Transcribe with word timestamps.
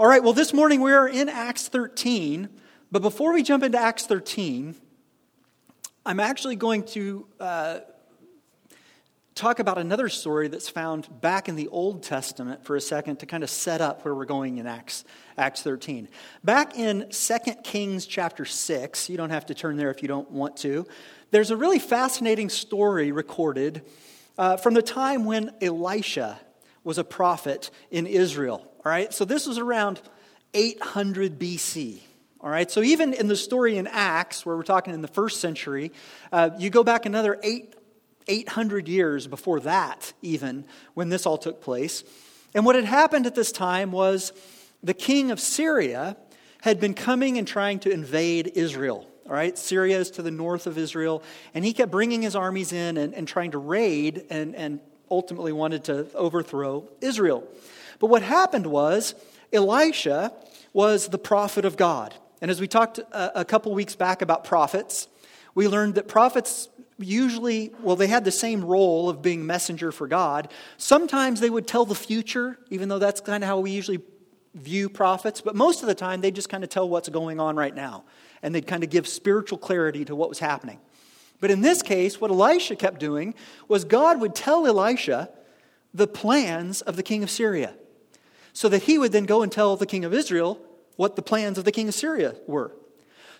All 0.00 0.06
right, 0.06 0.22
well, 0.22 0.32
this 0.32 0.54
morning 0.54 0.80
we 0.80 0.94
are 0.94 1.06
in 1.06 1.28
Acts 1.28 1.68
13, 1.68 2.48
but 2.90 3.02
before 3.02 3.34
we 3.34 3.42
jump 3.42 3.62
into 3.62 3.76
Acts 3.76 4.06
13, 4.06 4.74
I'm 6.06 6.18
actually 6.18 6.56
going 6.56 6.84
to 6.84 7.26
uh, 7.38 7.80
talk 9.34 9.58
about 9.58 9.76
another 9.76 10.08
story 10.08 10.48
that's 10.48 10.70
found 10.70 11.20
back 11.20 11.50
in 11.50 11.54
the 11.54 11.68
Old 11.68 12.02
Testament 12.02 12.64
for 12.64 12.76
a 12.76 12.80
second 12.80 13.16
to 13.16 13.26
kind 13.26 13.42
of 13.42 13.50
set 13.50 13.82
up 13.82 14.02
where 14.02 14.14
we're 14.14 14.24
going 14.24 14.56
in 14.56 14.66
Acts, 14.66 15.04
Acts 15.36 15.60
13. 15.60 16.08
Back 16.42 16.78
in 16.78 17.10
2 17.10 17.38
Kings 17.62 18.06
chapter 18.06 18.46
6, 18.46 19.10
you 19.10 19.18
don't 19.18 19.28
have 19.28 19.44
to 19.44 19.54
turn 19.54 19.76
there 19.76 19.90
if 19.90 20.00
you 20.00 20.08
don't 20.08 20.30
want 20.30 20.56
to, 20.56 20.86
there's 21.30 21.50
a 21.50 21.58
really 21.58 21.78
fascinating 21.78 22.48
story 22.48 23.12
recorded 23.12 23.82
uh, 24.38 24.56
from 24.56 24.72
the 24.72 24.80
time 24.80 25.26
when 25.26 25.52
Elisha 25.60 26.40
was 26.84 26.96
a 26.96 27.04
prophet 27.04 27.70
in 27.90 28.06
Israel. 28.06 28.69
All 28.82 28.90
right, 28.90 29.12
so 29.12 29.26
this 29.26 29.46
was 29.46 29.58
around 29.58 30.00
800 30.54 31.38
BC. 31.38 32.00
All 32.40 32.48
right, 32.48 32.70
so 32.70 32.80
even 32.80 33.12
in 33.12 33.28
the 33.28 33.36
story 33.36 33.76
in 33.76 33.86
Acts, 33.86 34.46
where 34.46 34.56
we're 34.56 34.62
talking 34.62 34.94
in 34.94 35.02
the 35.02 35.08
first 35.08 35.40
century, 35.40 35.92
uh, 36.32 36.48
you 36.58 36.70
go 36.70 36.82
back 36.82 37.04
another 37.04 37.38
eight, 37.42 37.74
800 38.26 38.88
years 38.88 39.26
before 39.26 39.60
that, 39.60 40.14
even, 40.22 40.64
when 40.94 41.10
this 41.10 41.26
all 41.26 41.36
took 41.36 41.60
place. 41.60 42.04
And 42.54 42.64
what 42.64 42.74
had 42.74 42.86
happened 42.86 43.26
at 43.26 43.34
this 43.34 43.52
time 43.52 43.92
was 43.92 44.32
the 44.82 44.94
king 44.94 45.30
of 45.30 45.40
Syria 45.40 46.16
had 46.62 46.80
been 46.80 46.94
coming 46.94 47.36
and 47.36 47.46
trying 47.46 47.80
to 47.80 47.90
invade 47.90 48.52
Israel. 48.54 49.06
All 49.26 49.32
right, 49.32 49.58
Syria 49.58 49.98
is 49.98 50.10
to 50.12 50.22
the 50.22 50.30
north 50.30 50.66
of 50.66 50.78
Israel, 50.78 51.22
and 51.52 51.66
he 51.66 51.74
kept 51.74 51.92
bringing 51.92 52.22
his 52.22 52.34
armies 52.34 52.72
in 52.72 52.96
and, 52.96 53.12
and 53.14 53.28
trying 53.28 53.50
to 53.50 53.58
raid 53.58 54.24
and, 54.30 54.56
and 54.56 54.80
ultimately 55.10 55.52
wanted 55.52 55.84
to 55.84 56.06
overthrow 56.14 56.88
Israel. 57.02 57.46
But 58.00 58.08
what 58.08 58.22
happened 58.22 58.66
was, 58.66 59.14
Elisha 59.52 60.32
was 60.72 61.08
the 61.08 61.18
prophet 61.18 61.64
of 61.64 61.76
God. 61.76 62.14
And 62.40 62.50
as 62.50 62.60
we 62.60 62.66
talked 62.66 62.98
a, 62.98 63.40
a 63.40 63.44
couple 63.44 63.72
weeks 63.74 63.94
back 63.94 64.22
about 64.22 64.44
prophets, 64.44 65.06
we 65.54 65.68
learned 65.68 65.94
that 65.94 66.08
prophets 66.08 66.68
usually, 66.98 67.72
well, 67.82 67.96
they 67.96 68.06
had 68.06 68.24
the 68.24 68.32
same 68.32 68.64
role 68.64 69.08
of 69.08 69.22
being 69.22 69.46
messenger 69.46 69.92
for 69.92 70.06
God. 70.06 70.50
Sometimes 70.76 71.40
they 71.40 71.50
would 71.50 71.66
tell 71.66 71.84
the 71.84 71.94
future, 71.94 72.58
even 72.70 72.88
though 72.88 72.98
that's 72.98 73.20
kind 73.20 73.42
of 73.42 73.48
how 73.48 73.60
we 73.60 73.70
usually 73.70 74.00
view 74.54 74.88
prophets, 74.88 75.40
but 75.40 75.54
most 75.54 75.82
of 75.82 75.86
the 75.86 75.94
time 75.94 76.20
they 76.20 76.30
just 76.30 76.48
kind 76.48 76.64
of 76.64 76.70
tell 76.70 76.88
what's 76.88 77.08
going 77.08 77.38
on 77.38 77.56
right 77.56 77.74
now. 77.74 78.04
And 78.42 78.54
they'd 78.54 78.66
kind 78.66 78.82
of 78.82 78.90
give 78.90 79.06
spiritual 79.06 79.58
clarity 79.58 80.04
to 80.06 80.16
what 80.16 80.28
was 80.28 80.38
happening. 80.38 80.80
But 81.40 81.50
in 81.50 81.60
this 81.60 81.82
case, 81.82 82.20
what 82.20 82.30
Elisha 82.30 82.76
kept 82.76 83.00
doing 83.00 83.34
was 83.68 83.84
God 83.84 84.20
would 84.20 84.34
tell 84.34 84.66
Elisha 84.66 85.30
the 85.92 86.06
plans 86.06 86.80
of 86.82 86.96
the 86.96 87.02
king 87.02 87.22
of 87.22 87.30
Syria 87.30 87.74
so 88.52 88.68
that 88.68 88.84
he 88.84 88.98
would 88.98 89.12
then 89.12 89.24
go 89.24 89.42
and 89.42 89.50
tell 89.50 89.76
the 89.76 89.86
king 89.86 90.04
of 90.04 90.14
Israel 90.14 90.60
what 90.96 91.16
the 91.16 91.22
plans 91.22 91.58
of 91.58 91.64
the 91.64 91.72
king 91.72 91.88
of 91.88 91.94
Syria 91.94 92.34
were. 92.46 92.72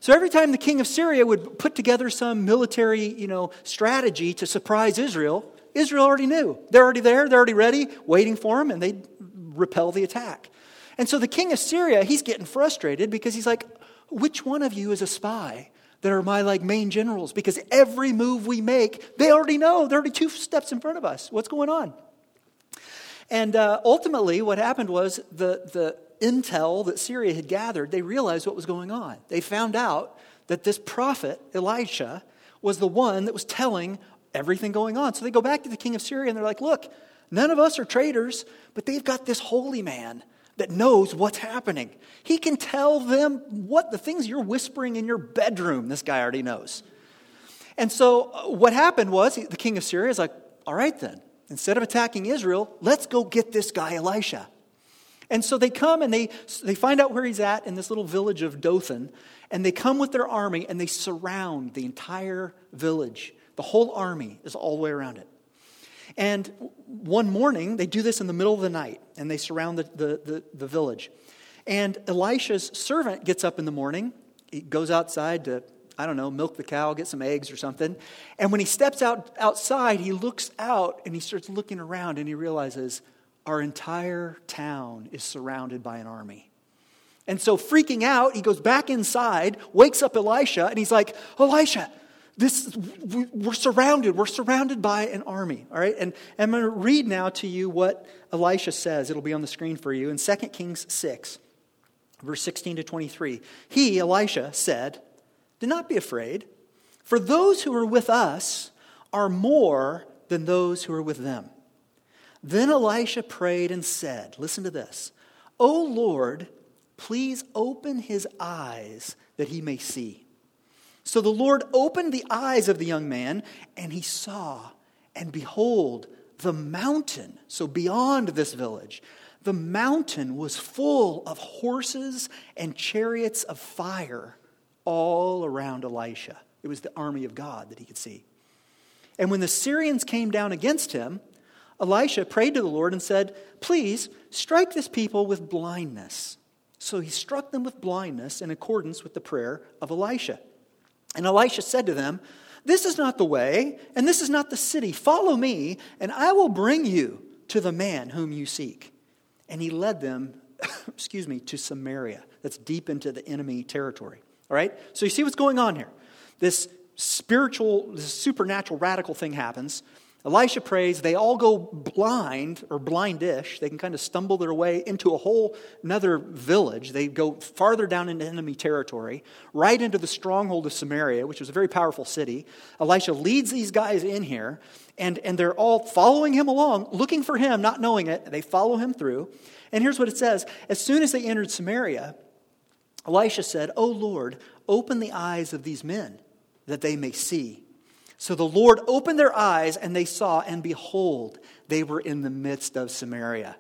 So 0.01 0.15
every 0.15 0.31
time 0.31 0.51
the 0.51 0.59
king 0.59 0.81
of 0.81 0.87
Syria 0.87 1.27
would 1.27 1.59
put 1.59 1.75
together 1.75 2.09
some 2.09 2.45
military, 2.45 3.05
you 3.05 3.27
know, 3.27 3.51
strategy 3.65 4.33
to 4.35 4.47
surprise 4.47 4.99
Israel, 4.99 5.53
Israel 5.75 6.07
already 6.07 6.27
knew. 6.27 6.59
They're 6.71 6.83
already 6.83 7.01
there, 7.01 7.29
they're 7.29 7.39
already 7.39 7.55
ready, 7.55 7.89
waiting 8.07 8.37
for 8.37 8.61
him, 8.61 8.71
and 8.71 8.83
they'd 8.83 9.07
repel 9.21 9.93
the 9.93 10.05
attack. 10.05 10.49
And 10.97 11.09
so 11.09 11.19
the 11.19 11.29
king 11.29 11.53
of 11.53 11.59
Syria, 11.59 12.03
he's 12.03 12.23
getting 12.23 12.47
frustrated 12.47 13.11
because 13.11 13.35
he's 13.35 13.47
like, 13.47 13.67
which 14.09 14.45
one 14.45 14.63
of 14.63 14.73
you 14.73 14.91
is 14.93 15.03
a 15.03 15.07
spy? 15.07 15.71
that 16.03 16.13
are 16.13 16.23
my 16.23 16.41
like 16.41 16.63
main 16.63 16.91
generals 16.91 17.33
because 17.33 17.59
every 17.71 18.13
move 18.13 18.47
we 18.47 18.61
make, 18.61 19.19
they 19.19 19.31
already 19.31 19.59
know. 19.59 19.87
They're 19.87 19.99
already 19.99 20.11
two 20.11 20.29
steps 20.29 20.73
in 20.73 20.81
front 20.81 20.99
of 20.99 21.05
us. 21.05 21.31
What's 21.31 21.49
going 21.49 21.69
on? 21.69 21.93
And 23.31 23.55
uh, 23.55 23.81
ultimately, 23.85 24.43
what 24.43 24.59
happened 24.59 24.91
was 24.91 25.21
the, 25.31 25.71
the 25.73 25.97
intel 26.21 26.85
that 26.87 26.99
Syria 26.99 27.33
had 27.33 27.49
gathered, 27.49 27.91
they 27.91 28.03
realized 28.03 28.47
what 28.47 28.57
was 28.57 28.67
going 28.67 28.91
on. 28.91 29.19
They 29.29 29.41
found 29.41 29.77
out 29.77 30.19
that 30.49 30.65
this 30.65 30.79
prophet, 30.79 31.41
Elisha, 31.55 32.23
was 32.61 32.79
the 32.79 32.89
one 32.89 33.25
that 33.27 33.33
was 33.33 33.45
telling 33.45 33.99
everything 34.35 34.73
going 34.73 34.97
on. 34.97 35.15
So 35.15 35.25
they 35.25 35.31
go 35.31 35.41
back 35.41 35.63
to 35.63 35.69
the 35.69 35.77
king 35.77 35.95
of 35.95 36.03
Syria 36.03 36.29
and 36.29 36.37
they're 36.37 36.45
like, 36.45 36.61
look, 36.61 36.93
none 37.31 37.51
of 37.51 37.59
us 37.59 37.79
are 37.79 37.85
traitors, 37.85 38.45
but 38.75 38.87
they've 38.87 39.05
got 39.05 39.27
this 39.27 39.39
holy 39.39 39.83
man 39.83 40.23
that 40.57 40.71
knows 40.71 41.15
what's 41.15 41.39
happening. 41.39 41.91
He 42.23 42.37
can 42.37 42.57
tell 42.57 43.01
them 43.01 43.39
what 43.49 43.91
the 43.91 43.99
things 43.99 44.29
you're 44.29 44.43
whispering 44.43 44.97
in 44.97 45.07
your 45.07 45.19
bedroom, 45.19 45.89
this 45.89 46.03
guy 46.03 46.21
already 46.21 46.43
knows. 46.43 46.83
And 47.79 47.91
so 47.91 48.31
uh, 48.33 48.51
what 48.51 48.73
happened 48.75 49.11
was 49.11 49.37
the 49.37 49.57
king 49.57 49.79
of 49.79 49.85
Syria 49.85 50.11
is 50.11 50.19
like, 50.19 50.33
all 50.67 50.75
right 50.75 50.99
then, 51.01 51.23
instead 51.51 51.77
of 51.77 51.83
attacking 51.83 52.27
Israel, 52.27 52.75
let's 52.81 53.07
go 53.07 53.25
get 53.25 53.53
this 53.53 53.71
guy 53.71 53.95
Elisha. 53.95 54.49
And 55.29 55.45
so 55.45 55.59
they 55.59 55.71
come 55.71 56.03
and 56.03 56.13
they, 56.13 56.31
they 56.63 56.75
find 56.75 57.01
out 57.01 57.13
where 57.13 57.25
he's 57.25 57.41
at 57.41 57.67
in 57.67 57.75
this 57.75 57.91
little 57.91 58.05
village 58.05 58.43
of 58.43 58.61
Dothan, 58.61 59.11
and 59.51 59.65
they 59.65 59.73
come 59.73 59.99
with 59.99 60.13
their 60.13 60.27
army 60.27 60.67
and 60.69 60.81
they 60.81 60.87
surround 60.87 61.75
the 61.75 61.85
entire 61.85 62.55
village. 62.73 63.35
The 63.57 63.63
whole 63.63 63.93
army 63.93 64.41
is 64.43 64.55
all 64.55 64.77
the 64.77 64.83
way 64.83 64.91
around 64.91 65.19
it. 65.19 65.29
And 66.17 66.53
one 66.87 67.31
morning, 67.31 67.77
they 67.77 67.87
do 67.87 68.03
this 68.03 68.21
in 68.21 68.27
the 68.27 68.33
middle 68.33 68.55
of 68.55 68.61
the 68.61 68.71
night, 68.71 69.01
and 69.17 69.31
they 69.31 69.37
surround 69.37 69.79
the, 69.79 69.85
the, 69.85 70.21
the, 70.25 70.45
the 70.55 70.67
village. 70.67 71.11
And 71.67 71.97
Elisha's 72.09 72.71
servant 72.75 73.25
gets 73.25 73.45
up 73.45 73.61
in 73.61 73.65
the 73.65 73.73
morning, 73.73 74.13
he 74.51 74.61
goes 74.61 74.91
outside 74.91 75.45
to 75.45 75.63
I 76.01 76.07
don't 76.07 76.17
know, 76.17 76.31
milk 76.31 76.57
the 76.57 76.65
cow, 76.65 76.95
get 76.95 77.07
some 77.07 77.23
eggs 77.23 77.51
or 77.51 77.57
something. 77.57 77.95
And 78.39 78.51
when 78.51 78.61
he 78.61 78.67
steps 78.67 79.03
out 79.03 79.31
outside, 79.39 80.01
he 80.01 80.13
looks 80.13 80.51
out 80.59 81.01
and 81.05 81.15
he 81.15 81.21
starts 81.21 81.49
looking 81.49 81.79
around 81.79 82.19
and 82.19 82.27
he 82.27 82.35
realizes 82.35 83.03
our 83.47 83.61
entire 83.61 84.39
town 84.47 85.09
is 85.13 85.23
surrounded 85.23 85.83
by 85.83 85.99
an 85.99 86.07
army. 86.07 86.51
And 87.27 87.41
so, 87.41 87.57
freaking 87.57 88.03
out, 88.03 88.35
he 88.35 88.43
goes 88.43 88.61
back 88.61 88.91
inside, 88.91 89.57
wakes 89.73 90.03
up 90.03 90.17
Elisha, 90.17 90.67
and 90.67 90.79
he's 90.79 90.91
like, 90.91 91.15
Elisha, 91.39 91.91
this, 92.37 92.75
we're 92.75 93.53
surrounded. 93.53 94.17
We're 94.17 94.27
surrounded 94.27 94.81
by 94.81 95.09
an 95.09 95.23
army. 95.23 95.67
All 95.71 95.79
right? 95.79 95.95
And, 95.99 96.13
I'm 96.39 96.51
going 96.51 96.63
to 96.63 96.71
read 96.71 97.07
now 97.07 97.29
to 97.29 97.47
you 97.47 97.69
what 97.69 98.07
Elisha 98.33 98.73
says. 98.73 99.11
It'll 99.11 99.23
be 99.23 99.33
on 99.33 99.43
the 99.43 99.47
screen 99.47 99.77
for 99.77 99.93
you 99.93 100.11
in 100.11 100.17
2 100.17 100.37
Kings 100.49 100.93
6, 100.93 101.39
verse 102.23 102.43
16 102.43 102.77
to 102.77 102.83
23. 102.83 103.41
He, 103.69 103.99
Elisha, 103.99 104.53
said, 104.53 105.01
Do 105.61 105.67
not 105.67 105.89
be 105.89 105.97
afraid, 105.97 106.47
for 107.05 107.21
those 107.21 107.63
who 107.63 107.75
are 107.75 107.87
with 107.87 108.11
us 108.11 108.71
are 109.13 109.29
more 109.29 110.07
than 110.29 110.47
those 110.47 110.85
who 110.85 110.93
are 110.95 111.03
with 111.03 111.19
them. 111.19 111.51
Then 112.43 112.71
Elisha 112.71 113.23
prayed 113.23 113.71
and 113.71 113.85
said, 113.85 114.37
Listen 114.39 114.65
to 114.65 114.71
this, 114.71 115.13
O 115.59 115.85
Lord, 115.85 116.49
please 116.97 117.45
open 117.55 117.99
his 117.99 118.27
eyes 118.39 119.17
that 119.37 119.49
he 119.49 119.61
may 119.61 119.77
see. 119.77 120.27
So 121.05 121.21
the 121.21 121.29
Lord 121.29 121.65
opened 121.73 122.13
the 122.13 122.25
eyes 122.31 122.69
of 122.69 122.79
the 122.79 122.87
young 122.87 123.09
man, 123.09 123.43
and 123.77 123.93
he 123.93 124.03
saw, 124.03 124.71
and 125.15 125.33
behold, 125.33 126.07
the 126.39 126.53
mountain, 126.53 127.39
so 127.49 127.67
beyond 127.67 128.29
this 128.29 128.55
village, 128.55 129.03
the 129.43 129.53
mountain 129.53 130.37
was 130.37 130.57
full 130.57 131.23
of 131.27 131.39
horses 131.39 132.29
and 132.57 132.75
chariots 132.77 133.43
of 133.43 133.59
fire 133.59 134.37
all 134.91 135.45
around 135.45 135.85
Elisha. 135.85 136.37
It 136.65 136.69
was 136.69 136.81
the 136.81 136.91
army 136.97 137.25
of 137.25 137.33
God 137.33 137.71
that 137.71 137.79
he 137.79 137.85
could 137.85 137.97
see. 137.97 138.25
And 139.21 139.31
when 139.31 139.39
the 139.39 139.47
Syrians 139.47 140.03
came 140.03 140.33
down 140.33 140.51
against 140.51 140.91
him, 140.91 141.21
Elisha 141.81 142.25
prayed 142.25 142.55
to 142.55 142.63
the 142.63 142.67
Lord 142.67 142.93
and 142.93 143.01
said, 143.01 143.37
Please 143.61 144.09
strike 144.31 144.73
this 144.73 144.89
people 144.89 145.27
with 145.27 145.49
blindness. 145.49 146.39
So 146.81 146.99
he 146.99 147.09
struck 147.09 147.53
them 147.53 147.63
with 147.63 147.81
blindness 147.81 148.43
in 148.43 148.51
accordance 148.51 149.05
with 149.05 149.15
the 149.15 149.21
prayer 149.21 149.63
of 149.81 149.93
Elisha. 149.93 150.41
And 151.15 151.25
Elisha 151.25 151.63
said 151.63 151.87
to 151.87 151.95
them, 151.95 152.19
This 152.65 152.85
is 152.85 152.99
not 152.99 153.17
the 153.17 153.25
way, 153.25 153.79
and 153.95 154.09
this 154.09 154.21
is 154.21 154.29
not 154.29 154.51
the 154.51 154.57
city. 154.57 154.91
Follow 154.91 155.37
me, 155.37 155.79
and 156.01 156.11
I 156.11 156.33
will 156.33 156.49
bring 156.49 156.85
you 156.85 157.23
to 157.49 157.61
the 157.61 157.71
man 157.71 158.11
whom 158.11 158.33
you 158.33 158.45
seek. 158.45 158.93
And 159.49 159.63
he 159.63 159.71
led 159.71 160.01
them, 160.01 160.35
excuse 160.89 161.29
me, 161.29 161.39
to 161.41 161.57
Samaria. 161.57 162.25
That's 162.43 162.59
deep 162.59 162.91
into 162.91 163.13
the 163.13 163.27
enemy 163.29 163.63
territory. 163.63 164.23
All 164.51 164.55
right? 164.57 164.73
So 164.93 165.07
you 165.07 165.11
see 165.11 165.23
what's 165.23 165.37
going 165.37 165.59
on 165.59 165.77
here. 165.77 165.89
This 166.39 166.69
spiritual, 166.97 167.93
this 167.93 168.13
supernatural, 168.13 168.79
radical 168.79 169.15
thing 169.15 169.33
happens. 169.33 169.83
Elisha 170.23 170.61
prays, 170.61 171.01
they 171.01 171.15
all 171.15 171.39
go 171.39 171.57
blind 171.57 172.63
or 172.69 172.79
blindish. 172.79 173.59
They 173.59 173.71
can 173.71 173.79
kind 173.79 173.95
of 173.95 174.01
stumble 174.03 174.37
their 174.37 174.53
way 174.53 174.83
into 174.87 175.15
a 175.15 175.17
whole 175.17 175.57
another 175.83 176.19
village. 176.19 176.91
They 176.93 177.09
go 177.09 177.33
farther 177.33 177.87
down 177.87 178.11
into 178.11 178.27
enemy 178.27 178.55
territory, 178.55 179.25
right 179.55 179.81
into 179.81 179.97
the 179.97 180.07
stronghold 180.07 180.67
of 180.67 180.75
Samaria, 180.75 181.27
which 181.27 181.41
was 181.41 181.49
a 181.49 181.53
very 181.53 181.69
powerful 181.69 182.05
city. 182.05 182.45
Elisha 182.79 183.15
leads 183.15 183.51
these 183.51 183.71
guys 183.71 184.05
in 184.05 184.23
here, 184.23 184.61
and, 184.99 185.19
and 185.21 185.39
they're 185.39 185.55
all 185.55 185.87
following 185.87 186.35
him 186.35 186.49
along, 186.49 186.89
looking 186.93 187.23
for 187.23 187.39
him, 187.39 187.63
not 187.63 187.81
knowing 187.81 188.07
it. 188.07 188.27
They 188.27 188.43
follow 188.43 188.77
him 188.77 188.93
through. 188.93 189.31
And 189.73 189.83
here's 189.83 189.99
what 189.99 190.09
it 190.09 190.19
says 190.19 190.45
As 190.69 190.85
soon 190.85 191.03
as 191.03 191.13
they 191.13 191.25
entered 191.25 191.51
Samaria, 191.51 192.15
Elisha 193.07 193.43
said, 193.43 193.71
O 193.77 193.87
Lord, 193.87 194.39
open 194.69 195.01
the 195.01 195.13
eyes 195.13 195.53
of 195.53 195.63
these 195.63 195.83
men 195.83 196.21
that 196.67 196.81
they 196.81 196.97
may 196.97 197.13
see. 197.13 197.63
So 198.19 198.35
the 198.35 198.47
Lord 198.47 198.81
opened 198.87 199.19
their 199.19 199.35
eyes, 199.35 199.77
and 199.77 199.97
they 199.97 200.05
saw, 200.05 200.41
and 200.41 200.63
behold, 200.63 201.39
they 201.69 201.83
were 201.83 202.01
in 202.01 202.21
the 202.21 202.31
midst 202.31 202.77
of 202.77 202.91
Samaria. 202.91 203.57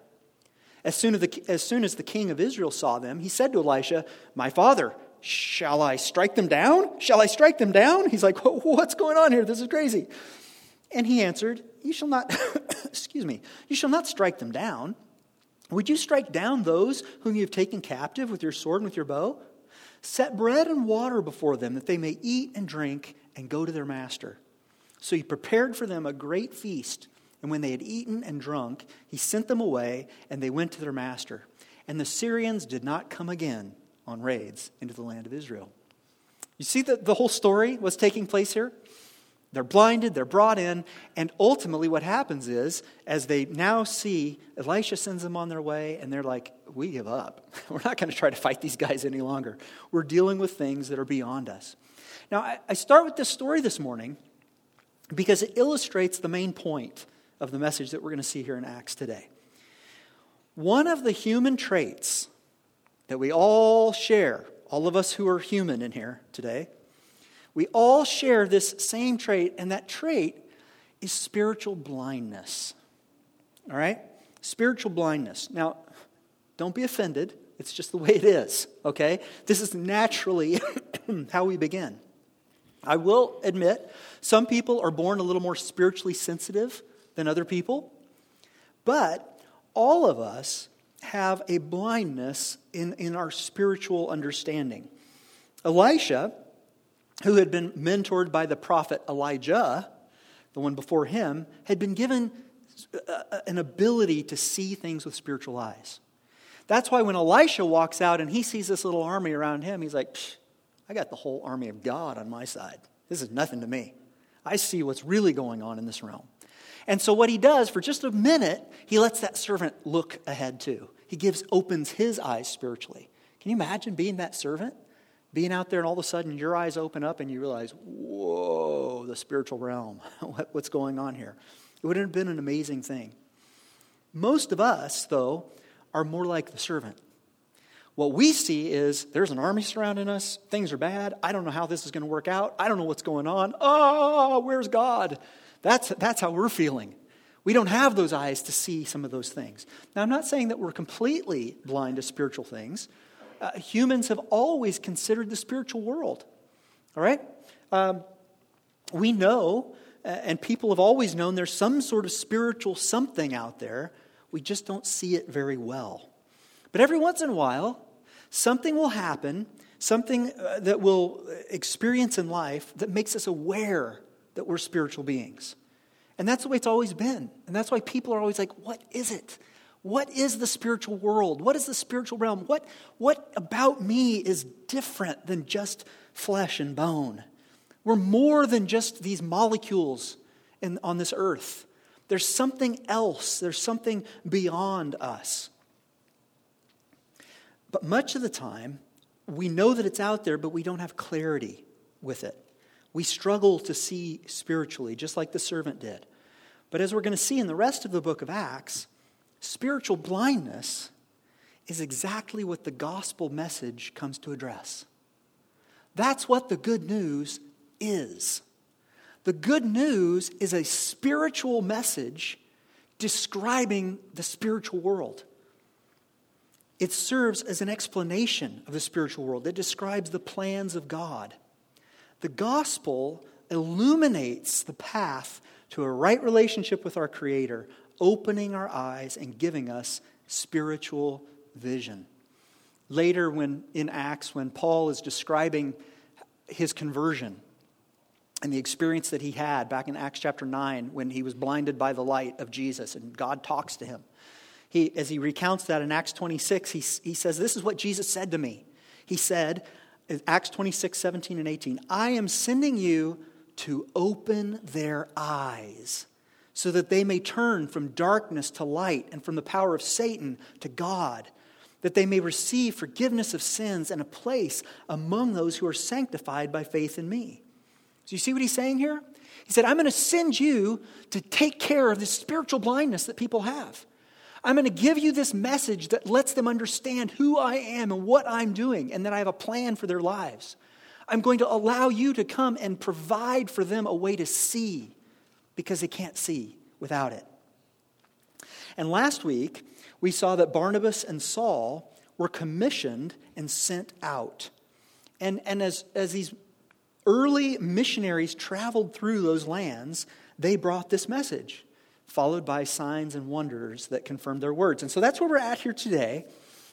As 0.84 0.94
soon 0.94 1.14
as 1.14 1.20
the, 1.20 1.44
as 1.48 1.62
soon 1.62 1.84
as 1.84 1.94
the 1.94 2.02
king 2.02 2.30
of 2.30 2.40
Israel 2.40 2.70
saw 2.70 2.98
them, 2.98 3.20
he 3.20 3.28
said 3.28 3.52
to 3.52 3.60
Elisha, 3.60 4.04
My 4.34 4.50
father, 4.50 4.94
shall 5.20 5.82
I 5.82 5.96
strike 5.96 6.34
them 6.34 6.46
down? 6.46 7.00
Shall 7.00 7.20
I 7.20 7.26
strike 7.26 7.58
them 7.58 7.72
down? 7.72 8.10
He's 8.10 8.22
like, 8.22 8.44
What's 8.44 8.94
going 8.94 9.16
on 9.16 9.32
here? 9.32 9.44
This 9.44 9.60
is 9.60 9.68
crazy. 9.68 10.08
And 10.92 11.06
he 11.06 11.22
answered, 11.22 11.62
You 11.82 11.92
shall 11.92 12.08
not, 12.08 12.34
excuse 12.84 13.24
me, 13.24 13.42
you 13.68 13.76
shall 13.76 13.90
not 13.90 14.06
strike 14.06 14.38
them 14.38 14.52
down. 14.52 14.94
Would 15.70 15.88
you 15.88 15.96
strike 15.96 16.32
down 16.32 16.62
those 16.62 17.02
whom 17.20 17.34
you 17.34 17.42
have 17.42 17.50
taken 17.50 17.80
captive 17.80 18.30
with 18.30 18.42
your 18.42 18.52
sword 18.52 18.82
and 18.82 18.86
with 18.86 18.96
your 18.96 19.04
bow? 19.04 19.38
Set 20.02 20.36
bread 20.36 20.66
and 20.66 20.86
water 20.86 21.20
before 21.20 21.56
them 21.56 21.74
that 21.74 21.86
they 21.86 21.98
may 21.98 22.18
eat 22.22 22.52
and 22.54 22.66
drink 22.66 23.14
and 23.36 23.48
go 23.48 23.64
to 23.64 23.72
their 23.72 23.84
master. 23.84 24.38
So 25.00 25.16
he 25.16 25.22
prepared 25.22 25.76
for 25.76 25.86
them 25.86 26.06
a 26.06 26.12
great 26.12 26.54
feast. 26.54 27.08
And 27.42 27.50
when 27.50 27.60
they 27.60 27.70
had 27.70 27.82
eaten 27.82 28.22
and 28.22 28.40
drunk, 28.40 28.86
he 29.06 29.16
sent 29.16 29.48
them 29.48 29.60
away, 29.60 30.08
and 30.28 30.42
they 30.42 30.50
went 30.50 30.72
to 30.72 30.80
their 30.80 30.92
master. 30.92 31.46
And 31.88 31.98
the 31.98 32.04
Syrians 32.04 32.66
did 32.66 32.84
not 32.84 33.08
come 33.08 33.28
again 33.28 33.72
on 34.06 34.20
raids 34.20 34.70
into 34.80 34.94
the 34.94 35.02
land 35.02 35.26
of 35.26 35.32
Israel. 35.32 35.70
You 36.58 36.64
see 36.64 36.82
that 36.82 37.06
the 37.06 37.14
whole 37.14 37.30
story 37.30 37.78
was 37.78 37.96
taking 37.96 38.26
place 38.26 38.52
here? 38.52 38.72
They're 39.52 39.64
blinded, 39.64 40.14
they're 40.14 40.24
brought 40.24 40.60
in, 40.60 40.84
and 41.16 41.32
ultimately 41.40 41.88
what 41.88 42.04
happens 42.04 42.46
is, 42.46 42.84
as 43.04 43.26
they 43.26 43.46
now 43.46 43.82
see, 43.82 44.38
Elisha 44.56 44.96
sends 44.96 45.24
them 45.24 45.36
on 45.36 45.48
their 45.48 45.60
way, 45.60 45.98
and 45.98 46.12
they're 46.12 46.22
like, 46.22 46.52
We 46.72 46.90
give 46.92 47.08
up. 47.08 47.52
We're 47.68 47.80
not 47.84 47.96
going 47.96 48.10
to 48.10 48.16
try 48.16 48.30
to 48.30 48.36
fight 48.36 48.60
these 48.60 48.76
guys 48.76 49.04
any 49.04 49.20
longer. 49.20 49.58
We're 49.90 50.04
dealing 50.04 50.38
with 50.38 50.52
things 50.52 50.88
that 50.88 51.00
are 51.00 51.04
beyond 51.04 51.48
us. 51.48 51.74
Now, 52.30 52.58
I 52.68 52.74
start 52.74 53.04
with 53.04 53.16
this 53.16 53.28
story 53.28 53.60
this 53.60 53.80
morning 53.80 54.16
because 55.12 55.42
it 55.42 55.54
illustrates 55.56 56.18
the 56.18 56.28
main 56.28 56.52
point 56.52 57.06
of 57.40 57.50
the 57.50 57.58
message 57.58 57.90
that 57.90 58.02
we're 58.02 58.10
going 58.10 58.18
to 58.18 58.22
see 58.22 58.44
here 58.44 58.56
in 58.56 58.64
Acts 58.64 58.94
today. 58.94 59.28
One 60.54 60.86
of 60.86 61.02
the 61.02 61.10
human 61.10 61.56
traits 61.56 62.28
that 63.08 63.18
we 63.18 63.32
all 63.32 63.92
share, 63.92 64.46
all 64.68 64.86
of 64.86 64.94
us 64.94 65.12
who 65.12 65.26
are 65.26 65.40
human 65.40 65.82
in 65.82 65.90
here 65.90 66.20
today, 66.32 66.68
we 67.54 67.66
all 67.68 68.04
share 68.04 68.46
this 68.46 68.74
same 68.78 69.18
trait, 69.18 69.54
and 69.58 69.72
that 69.72 69.88
trait 69.88 70.36
is 71.00 71.12
spiritual 71.12 71.74
blindness. 71.74 72.74
All 73.70 73.76
right? 73.76 73.98
Spiritual 74.40 74.90
blindness. 74.90 75.50
Now, 75.50 75.76
don't 76.56 76.74
be 76.74 76.82
offended. 76.82 77.34
It's 77.58 77.72
just 77.72 77.90
the 77.90 77.98
way 77.98 78.10
it 78.10 78.24
is, 78.24 78.66
okay? 78.84 79.20
This 79.46 79.60
is 79.60 79.74
naturally 79.74 80.60
how 81.32 81.44
we 81.44 81.56
begin. 81.56 81.98
I 82.82 82.96
will 82.96 83.40
admit, 83.44 83.94
some 84.20 84.46
people 84.46 84.80
are 84.80 84.90
born 84.90 85.18
a 85.18 85.22
little 85.22 85.42
more 85.42 85.54
spiritually 85.56 86.14
sensitive 86.14 86.82
than 87.14 87.28
other 87.28 87.44
people, 87.44 87.92
but 88.84 89.40
all 89.74 90.06
of 90.06 90.18
us 90.18 90.68
have 91.02 91.42
a 91.48 91.58
blindness 91.58 92.56
in, 92.72 92.94
in 92.94 93.16
our 93.16 93.30
spiritual 93.30 94.08
understanding. 94.08 94.88
Elisha, 95.64 96.32
who 97.22 97.36
had 97.36 97.50
been 97.50 97.72
mentored 97.72 98.32
by 98.32 98.46
the 98.46 98.56
prophet 98.56 99.02
Elijah, 99.08 99.88
the 100.54 100.60
one 100.60 100.74
before 100.74 101.04
him, 101.04 101.46
had 101.64 101.78
been 101.78 101.94
given 101.94 102.30
uh, 102.94 103.12
uh, 103.30 103.40
an 103.46 103.58
ability 103.58 104.22
to 104.24 104.36
see 104.36 104.74
things 104.74 105.04
with 105.04 105.14
spiritual 105.14 105.58
eyes. 105.58 106.00
That's 106.66 106.90
why 106.90 107.02
when 107.02 107.16
Elisha 107.16 107.64
walks 107.64 108.00
out 108.00 108.20
and 108.20 108.30
he 108.30 108.42
sees 108.42 108.68
this 108.68 108.84
little 108.84 109.02
army 109.02 109.32
around 109.32 109.62
him, 109.62 109.82
he's 109.82 109.94
like, 109.94 110.16
I 110.88 110.94
got 110.94 111.10
the 111.10 111.16
whole 111.16 111.42
army 111.44 111.68
of 111.68 111.82
God 111.82 112.16
on 112.16 112.30
my 112.30 112.44
side. 112.44 112.78
This 113.08 113.22
is 113.22 113.30
nothing 113.30 113.60
to 113.60 113.66
me. 113.66 113.94
I 114.44 114.56
see 114.56 114.82
what's 114.82 115.04
really 115.04 115.32
going 115.32 115.62
on 115.62 115.78
in 115.78 115.86
this 115.86 116.02
realm. 116.02 116.22
And 116.86 117.00
so, 117.00 117.12
what 117.12 117.28
he 117.28 117.38
does 117.38 117.68
for 117.68 117.80
just 117.80 118.04
a 118.04 118.10
minute, 118.10 118.62
he 118.86 118.98
lets 118.98 119.20
that 119.20 119.36
servant 119.36 119.74
look 119.84 120.18
ahead 120.26 120.60
too. 120.60 120.88
He 121.06 121.16
gives, 121.16 121.44
opens 121.52 121.90
his 121.90 122.18
eyes 122.18 122.48
spiritually. 122.48 123.10
Can 123.40 123.50
you 123.50 123.56
imagine 123.56 123.94
being 123.94 124.16
that 124.16 124.34
servant? 124.34 124.74
Being 125.32 125.52
out 125.52 125.70
there 125.70 125.80
and 125.80 125.86
all 125.86 125.92
of 125.92 125.98
a 125.98 126.02
sudden 126.02 126.36
your 126.38 126.56
eyes 126.56 126.76
open 126.76 127.04
up 127.04 127.20
and 127.20 127.30
you 127.30 127.40
realize, 127.40 127.72
whoa, 127.84 129.06
the 129.06 129.16
spiritual 129.16 129.58
realm. 129.58 130.00
What's 130.52 130.68
going 130.68 130.98
on 130.98 131.14
here? 131.14 131.36
It 131.82 131.86
would 131.86 131.96
have 131.96 132.12
been 132.12 132.28
an 132.28 132.38
amazing 132.38 132.82
thing. 132.82 133.12
Most 134.12 134.50
of 134.50 134.60
us, 134.60 135.06
though, 135.06 135.44
are 135.94 136.04
more 136.04 136.24
like 136.24 136.50
the 136.50 136.58
servant. 136.58 136.98
What 137.94 138.12
we 138.12 138.32
see 138.32 138.72
is 138.72 139.04
there's 139.06 139.30
an 139.30 139.38
army 139.38 139.62
surrounding 139.62 140.08
us, 140.08 140.38
things 140.48 140.72
are 140.72 140.78
bad, 140.78 141.14
I 141.22 141.32
don't 141.32 141.44
know 141.44 141.50
how 141.50 141.66
this 141.66 141.84
is 141.84 141.90
going 141.90 142.02
to 142.02 142.08
work 142.08 142.28
out, 142.28 142.54
I 142.58 142.68
don't 142.68 142.78
know 142.78 142.84
what's 142.84 143.02
going 143.02 143.26
on. 143.26 143.54
Oh, 143.60 144.40
where's 144.40 144.68
God? 144.68 145.18
That's, 145.62 145.88
that's 145.90 146.20
how 146.20 146.30
we're 146.30 146.48
feeling. 146.48 146.94
We 147.44 147.52
don't 147.52 147.68
have 147.68 147.96
those 147.96 148.12
eyes 148.12 148.42
to 148.44 148.52
see 148.52 148.84
some 148.84 149.04
of 149.04 149.10
those 149.10 149.30
things. 149.30 149.66
Now, 149.94 150.02
I'm 150.02 150.08
not 150.08 150.26
saying 150.26 150.48
that 150.48 150.58
we're 150.58 150.72
completely 150.72 151.56
blind 151.64 151.96
to 151.96 152.02
spiritual 152.02 152.44
things. 152.44 152.88
Uh, 153.40 153.52
humans 153.52 154.08
have 154.08 154.18
always 154.30 154.78
considered 154.78 155.30
the 155.30 155.36
spiritual 155.36 155.80
world. 155.80 156.24
All 156.96 157.02
right? 157.02 157.20
Um, 157.72 158.04
we 158.92 159.12
know, 159.12 159.74
uh, 160.04 160.08
and 160.08 160.40
people 160.40 160.70
have 160.70 160.78
always 160.78 161.14
known, 161.14 161.34
there's 161.34 161.52
some 161.52 161.80
sort 161.80 162.04
of 162.04 162.12
spiritual 162.12 162.74
something 162.74 163.34
out 163.34 163.58
there. 163.58 163.92
We 164.30 164.40
just 164.40 164.66
don't 164.66 164.86
see 164.86 165.14
it 165.14 165.28
very 165.28 165.56
well. 165.56 166.10
But 166.72 166.80
every 166.80 166.98
once 166.98 167.22
in 167.22 167.30
a 167.30 167.34
while, 167.34 167.84
something 168.30 168.76
will 168.76 168.90
happen, 168.90 169.46
something 169.78 170.32
uh, 170.38 170.60
that 170.60 170.80
we'll 170.80 171.24
experience 171.48 172.18
in 172.18 172.28
life 172.28 172.72
that 172.76 172.90
makes 172.90 173.16
us 173.16 173.26
aware 173.26 174.00
that 174.34 174.46
we're 174.46 174.58
spiritual 174.58 175.04
beings. 175.04 175.56
And 176.18 176.28
that's 176.28 176.42
the 176.42 176.50
way 176.50 176.56
it's 176.56 176.66
always 176.66 176.92
been. 176.92 177.30
And 177.46 177.56
that's 177.56 177.70
why 177.70 177.80
people 177.80 178.12
are 178.14 178.20
always 178.20 178.38
like, 178.38 178.52
what 178.58 178.82
is 178.90 179.10
it? 179.10 179.38
What 179.82 180.10
is 180.10 180.38
the 180.38 180.46
spiritual 180.46 180.96
world? 180.96 181.40
What 181.40 181.56
is 181.56 181.66
the 181.66 181.74
spiritual 181.74 182.18
realm? 182.18 182.40
What, 182.40 182.66
what 182.98 183.32
about 183.36 183.80
me 183.80 184.16
is 184.16 184.44
different 184.44 185.26
than 185.26 185.46
just 185.46 185.86
flesh 186.12 186.60
and 186.60 186.76
bone? 186.76 187.24
We're 187.82 187.96
more 187.96 188.46
than 188.46 188.66
just 188.66 189.02
these 189.02 189.22
molecules 189.22 190.18
in, 190.60 190.78
on 190.84 190.98
this 190.98 191.14
earth. 191.16 191.66
There's 192.08 192.26
something 192.26 192.80
else, 192.88 193.40
there's 193.40 193.60
something 193.60 194.04
beyond 194.28 194.96
us. 195.00 195.48
But 197.70 197.84
much 197.84 198.16
of 198.16 198.22
the 198.22 198.28
time, 198.28 198.80
we 199.26 199.48
know 199.48 199.74
that 199.74 199.86
it's 199.86 200.00
out 200.00 200.24
there, 200.24 200.36
but 200.36 200.48
we 200.48 200.62
don't 200.62 200.80
have 200.80 200.96
clarity 200.96 201.64
with 202.02 202.24
it. 202.24 202.36
We 202.92 203.04
struggle 203.04 203.60
to 203.60 203.72
see 203.72 204.20
spiritually, 204.26 204.96
just 204.96 205.16
like 205.16 205.32
the 205.32 205.38
servant 205.38 205.78
did. 205.78 206.04
But 206.70 206.80
as 206.80 206.92
we're 206.92 207.00
going 207.00 207.12
to 207.12 207.16
see 207.16 207.38
in 207.38 207.46
the 207.46 207.54
rest 207.54 207.84
of 207.84 207.92
the 207.92 208.00
book 208.00 208.22
of 208.22 208.28
Acts, 208.28 208.88
spiritual 209.40 209.96
blindness 209.96 210.90
is 211.66 211.80
exactly 211.80 212.44
what 212.44 212.64
the 212.64 212.70
gospel 212.70 213.28
message 213.30 213.94
comes 213.94 214.18
to 214.18 214.32
address. 214.32 214.84
That's 215.94 216.28
what 216.28 216.48
the 216.48 216.56
good 216.56 216.88
news 216.88 217.40
is. 217.80 218.42
The 219.24 219.32
good 219.32 219.64
news 219.64 220.30
is 220.40 220.52
a 220.52 220.64
spiritual 220.64 221.62
message 221.62 222.38
describing 222.98 223.98
the 224.14 224.22
spiritual 224.22 224.80
world. 224.80 225.24
It 226.78 226.92
serves 226.92 227.42
as 227.42 227.60
an 227.60 227.68
explanation 227.68 228.62
of 228.66 228.72
the 228.72 228.80
spiritual 228.80 229.24
world. 229.24 229.46
It 229.46 229.54
describes 229.54 230.10
the 230.10 230.18
plans 230.18 230.74
of 230.74 230.88
God. 230.88 231.34
The 232.20 232.28
gospel 232.28 233.22
illuminates 233.50 234.62
the 234.62 234.72
path 234.72 235.40
to 235.70 235.82
a 235.82 235.90
right 235.90 236.22
relationship 236.22 236.84
with 236.84 236.96
our 236.96 237.08
Creator, 237.08 237.68
opening 238.00 238.54
our 238.54 238.68
eyes 238.68 239.16
and 239.16 239.36
giving 239.38 239.68
us 239.68 240.00
spiritual 240.26 241.24
vision. 241.54 242.06
Later, 242.88 243.30
when 243.30 243.64
in 243.74 243.88
Acts, 243.88 244.34
when 244.34 244.50
Paul 244.50 244.90
is 244.90 245.00
describing 245.00 245.74
his 246.48 246.72
conversion 246.72 247.40
and 248.42 248.52
the 248.52 248.58
experience 248.58 249.10
that 249.10 249.22
he 249.22 249.32
had 249.32 249.68
back 249.68 249.86
in 249.88 249.96
Acts 249.96 250.20
chapter 250.20 250.46
9 250.46 250.90
when 250.92 251.10
he 251.10 251.22
was 251.22 251.34
blinded 251.34 251.78
by 251.78 251.92
the 251.92 252.02
light 252.02 252.40
of 252.40 252.50
Jesus 252.50 252.94
and 252.94 253.16
God 253.16 253.44
talks 253.44 253.76
to 253.76 253.84
him. 253.84 254.02
He, 254.68 254.96
as 254.96 255.08
he 255.08 255.18
recounts 255.18 255.64
that 255.64 255.82
in 255.82 255.92
Acts 255.92 256.12
26, 256.12 256.70
he, 256.70 256.80
he 257.02 257.14
says, 257.14 257.38
This 257.38 257.56
is 257.56 257.62
what 257.62 257.76
Jesus 257.76 258.08
said 258.08 258.30
to 258.30 258.38
me. 258.38 258.64
He 259.04 259.16
said, 259.16 259.64
Acts 260.26 260.50
26, 260.50 260.96
17, 260.96 261.38
and 261.38 261.48
18. 261.48 261.80
I 261.88 262.10
am 262.10 262.28
sending 262.28 262.76
you 262.76 263.18
to 263.56 263.86
open 263.94 264.60
their 264.62 265.08
eyes 265.16 266.06
so 266.60 266.70
that 266.70 266.90
they 266.90 267.04
may 267.04 267.18
turn 267.18 267.66
from 267.66 267.88
darkness 267.88 268.50
to 268.50 268.64
light 268.64 269.08
and 269.12 269.24
from 269.24 269.34
the 269.34 269.40
power 269.40 269.74
of 269.74 269.80
Satan 269.80 270.36
to 270.60 270.68
God, 270.68 271.26
that 271.80 271.94
they 271.94 272.04
may 272.04 272.20
receive 272.20 272.74
forgiveness 272.74 273.32
of 273.32 273.40
sins 273.40 273.90
and 273.90 273.98
a 273.98 274.04
place 274.04 274.62
among 274.86 275.32
those 275.32 275.56
who 275.56 275.66
are 275.66 275.72
sanctified 275.72 276.52
by 276.52 276.62
faith 276.62 276.98
in 276.98 277.08
me. 277.08 277.42
So 278.04 278.12
you 278.12 278.18
see 278.18 278.34
what 278.34 278.42
he's 278.42 278.52
saying 278.52 278.76
here? 278.76 279.02
He 279.46 279.54
said, 279.54 279.64
I'm 279.64 279.76
going 279.76 279.86
to 279.86 279.90
send 279.90 280.38
you 280.38 280.82
to 281.08 281.22
take 281.22 281.60
care 281.60 281.90
of 281.90 281.98
this 281.98 282.10
spiritual 282.10 282.60
blindness 282.60 283.04
that 283.04 283.16
people 283.16 283.40
have. 283.40 283.86
I'm 284.44 284.54
going 284.54 284.66
to 284.66 284.70
give 284.70 284.98
you 284.98 285.12
this 285.12 285.32
message 285.32 285.88
that 285.88 286.10
lets 286.10 286.34
them 286.34 286.46
understand 286.46 287.12
who 287.12 287.38
I 287.38 287.54
am 287.54 287.90
and 287.90 288.04
what 288.04 288.28
I'm 288.28 288.52
doing, 288.52 288.92
and 288.92 289.06
that 289.06 289.14
I 289.14 289.18
have 289.18 289.28
a 289.28 289.32
plan 289.32 289.76
for 289.76 289.86
their 289.86 290.00
lives. 290.00 290.56
I'm 291.08 291.22
going 291.22 291.38
to 291.38 291.50
allow 291.50 291.88
you 291.88 292.12
to 292.12 292.22
come 292.22 292.58
and 292.60 292.78
provide 292.78 293.50
for 293.50 293.64
them 293.64 293.86
a 293.86 293.94
way 293.94 294.14
to 294.14 294.26
see 294.26 294.94
because 295.56 295.80
they 295.80 295.88
can't 295.88 296.16
see 296.16 296.56
without 296.78 297.12
it. 297.12 297.24
And 298.76 298.90
last 298.90 299.24
week, 299.24 299.66
we 300.00 300.10
saw 300.10 300.36
that 300.36 300.52
Barnabas 300.52 301.04
and 301.04 301.20
Saul 301.20 301.94
were 302.16 302.28
commissioned 302.28 303.14
and 303.36 303.50
sent 303.50 303.92
out. 304.02 304.50
And, 305.20 305.40
and 305.44 305.62
as, 305.62 305.84
as 305.94 306.12
these 306.12 306.32
early 307.06 307.58
missionaries 307.58 308.34
traveled 308.34 308.94
through 308.94 309.22
those 309.22 309.46
lands, 309.46 310.06
they 310.38 310.56
brought 310.56 310.90
this 310.90 311.08
message, 311.08 311.64
followed 312.06 312.44
by 312.44 312.64
signs 312.64 313.14
and 313.14 313.28
wonders 313.28 313.88
that 313.88 314.04
confirmed 314.04 314.42
their 314.42 314.54
words. 314.54 314.82
And 314.82 314.90
so 314.90 315.00
that's 315.00 315.20
where 315.20 315.28
we're 315.28 315.38
at 315.38 315.60
here 315.60 315.72
today 315.72 316.24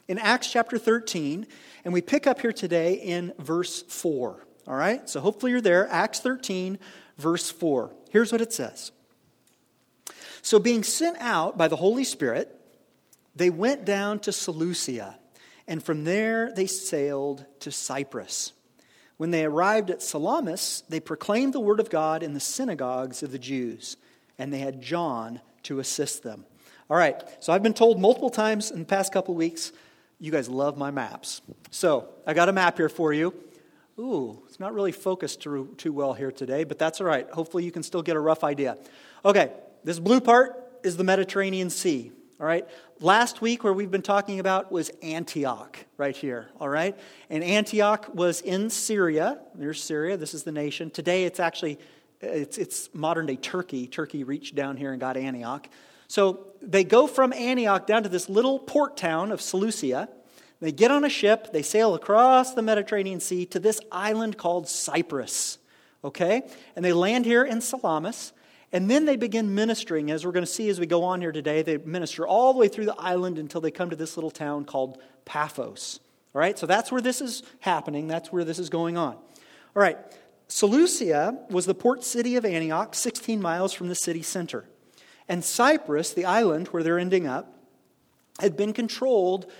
in 0.07 0.17
Acts 0.17 0.51
chapter 0.51 0.77
13, 0.77 1.45
and 1.83 1.93
we 1.93 2.01
pick 2.01 2.27
up 2.27 2.39
here 2.39 2.53
today 2.53 2.93
in 2.93 3.33
verse 3.39 3.83
4. 3.83 4.45
All 4.67 4.75
right? 4.75 5.09
So 5.09 5.19
hopefully 5.19 5.51
you're 5.51 5.61
there. 5.61 5.87
Acts 5.89 6.19
13, 6.19 6.79
verse 7.17 7.49
4. 7.51 7.91
Here's 8.17 8.31
what 8.31 8.41
it 8.41 8.51
says 8.51 8.91
So, 10.41 10.57
being 10.57 10.81
sent 10.81 11.17
out 11.19 11.55
by 11.55 11.67
the 11.67 11.75
Holy 11.75 12.03
Spirit, 12.03 12.49
they 13.35 13.51
went 13.51 13.85
down 13.85 14.17
to 14.21 14.31
Seleucia, 14.31 15.19
and 15.67 15.83
from 15.83 16.03
there 16.03 16.51
they 16.51 16.65
sailed 16.65 17.45
to 17.59 17.71
Cyprus. 17.71 18.53
When 19.17 19.29
they 19.29 19.45
arrived 19.45 19.91
at 19.91 20.01
Salamis, 20.01 20.81
they 20.89 20.99
proclaimed 20.99 21.53
the 21.53 21.59
word 21.59 21.79
of 21.79 21.91
God 21.91 22.23
in 22.23 22.33
the 22.33 22.39
synagogues 22.39 23.21
of 23.21 23.31
the 23.31 23.37
Jews, 23.37 23.97
and 24.39 24.51
they 24.51 24.61
had 24.61 24.81
John 24.81 25.39
to 25.61 25.77
assist 25.77 26.23
them. 26.23 26.43
All 26.89 26.97
right, 26.97 27.21
so 27.39 27.53
I've 27.53 27.61
been 27.61 27.75
told 27.75 28.01
multiple 28.01 28.31
times 28.31 28.71
in 28.71 28.79
the 28.79 28.85
past 28.85 29.13
couple 29.13 29.35
weeks, 29.35 29.71
you 30.19 30.31
guys 30.31 30.49
love 30.49 30.75
my 30.75 30.89
maps. 30.89 31.43
So 31.69 32.09
I 32.25 32.33
got 32.33 32.49
a 32.49 32.51
map 32.51 32.77
here 32.77 32.89
for 32.89 33.13
you. 33.13 33.35
Ooh, 33.99 34.43
it's 34.47 34.59
not 34.59 34.73
really 34.73 34.91
focused 34.91 35.41
too, 35.41 35.73
too 35.77 35.91
well 35.91 36.13
here 36.13 36.31
today, 36.31 36.63
but 36.63 36.77
that's 36.77 37.01
all 37.01 37.07
right. 37.07 37.29
Hopefully, 37.31 37.63
you 37.63 37.71
can 37.71 37.83
still 37.83 38.03
get 38.03 38.15
a 38.15 38.19
rough 38.19 38.43
idea. 38.43 38.77
Okay, 39.25 39.51
this 39.83 39.99
blue 39.99 40.21
part 40.21 40.79
is 40.83 40.97
the 40.97 41.03
Mediterranean 41.03 41.69
Sea. 41.69 42.11
All 42.39 42.45
right. 42.45 42.67
Last 42.99 43.41
week, 43.41 43.63
where 43.63 43.73
we've 43.73 43.89
been 43.89 44.03
talking 44.03 44.39
about 44.39 44.71
was 44.71 44.91
Antioch, 45.01 45.83
right 45.97 46.15
here. 46.15 46.49
All 46.59 46.69
right. 46.69 46.95
And 47.31 47.43
Antioch 47.43 48.13
was 48.13 48.41
in 48.41 48.69
Syria. 48.69 49.39
There's 49.55 49.81
Syria. 49.81 50.17
This 50.17 50.35
is 50.35 50.43
the 50.43 50.51
nation. 50.51 50.91
Today, 50.91 51.23
it's 51.23 51.39
actually 51.39 51.79
it's, 52.21 52.57
it's 52.57 52.89
modern 52.93 53.25
day 53.25 53.35
Turkey. 53.35 53.87
Turkey 53.87 54.23
reached 54.23 54.55
down 54.55 54.77
here 54.77 54.91
and 54.91 54.99
got 54.99 55.17
Antioch. 55.17 55.67
So 56.07 56.47
they 56.61 56.83
go 56.83 57.07
from 57.07 57.33
Antioch 57.33 57.85
down 57.85 58.03
to 58.03 58.09
this 58.09 58.29
little 58.29 58.59
port 58.59 58.97
town 58.97 59.31
of 59.31 59.41
Seleucia. 59.41 60.09
They 60.59 60.71
get 60.71 60.91
on 60.91 61.03
a 61.03 61.09
ship. 61.09 61.51
They 61.53 61.61
sail 61.61 61.93
across 61.93 62.53
the 62.53 62.61
Mediterranean 62.61 63.19
Sea 63.19 63.45
to 63.47 63.59
this 63.59 63.79
island 63.91 64.37
called 64.37 64.67
Cyprus. 64.67 65.59
Okay, 66.03 66.43
and 66.75 66.85
they 66.85 66.93
land 66.93 67.25
here 67.25 67.43
in 67.43 67.61
Salamis. 67.61 68.33
And 68.73 68.91
then 68.91 69.05
they 69.05 69.15
begin 69.15 69.55
ministering, 69.55 70.11
as 70.11 70.25
we're 70.25 70.33
going 70.33 70.45
to 70.45 70.51
see 70.51 70.67
as 70.69 70.79
we 70.79 70.85
go 70.85 71.03
on 71.03 71.21
here 71.21 71.31
today. 71.31 71.61
They 71.61 71.77
minister 71.77 72.27
all 72.27 72.53
the 72.53 72.59
way 72.59 72.67
through 72.67 72.85
the 72.85 72.99
island 72.99 73.37
until 73.37 73.61
they 73.61 73.71
come 73.71 73.89
to 73.89 73.95
this 73.95 74.17
little 74.17 74.31
town 74.31 74.65
called 74.65 75.01
Paphos. 75.25 75.99
All 76.35 76.41
right, 76.41 76.59
so 76.59 76.65
that's 76.65 76.91
where 76.91 77.01
this 77.01 77.21
is 77.21 77.43
happening. 77.61 78.07
That's 78.07 78.31
where 78.31 78.43
this 78.43 78.59
is 78.59 78.69
going 78.69 78.97
on. 78.97 79.13
All 79.13 79.81
right, 79.81 79.97
Seleucia 80.47 81.37
was 81.49 81.65
the 81.65 81.73
port 81.73 82.03
city 82.03 82.35
of 82.35 82.45
Antioch, 82.45 82.93
16 82.93 83.41
miles 83.41 83.73
from 83.73 83.87
the 83.87 83.95
city 83.95 84.21
center. 84.21 84.65
And 85.29 85.43
Cyprus, 85.43 86.13
the 86.13 86.25
island 86.25 86.67
where 86.67 86.83
they're 86.83 86.99
ending 86.99 87.25
up, 87.25 87.53
had 88.39 88.55
been 88.55 88.73
controlled. 88.73 89.51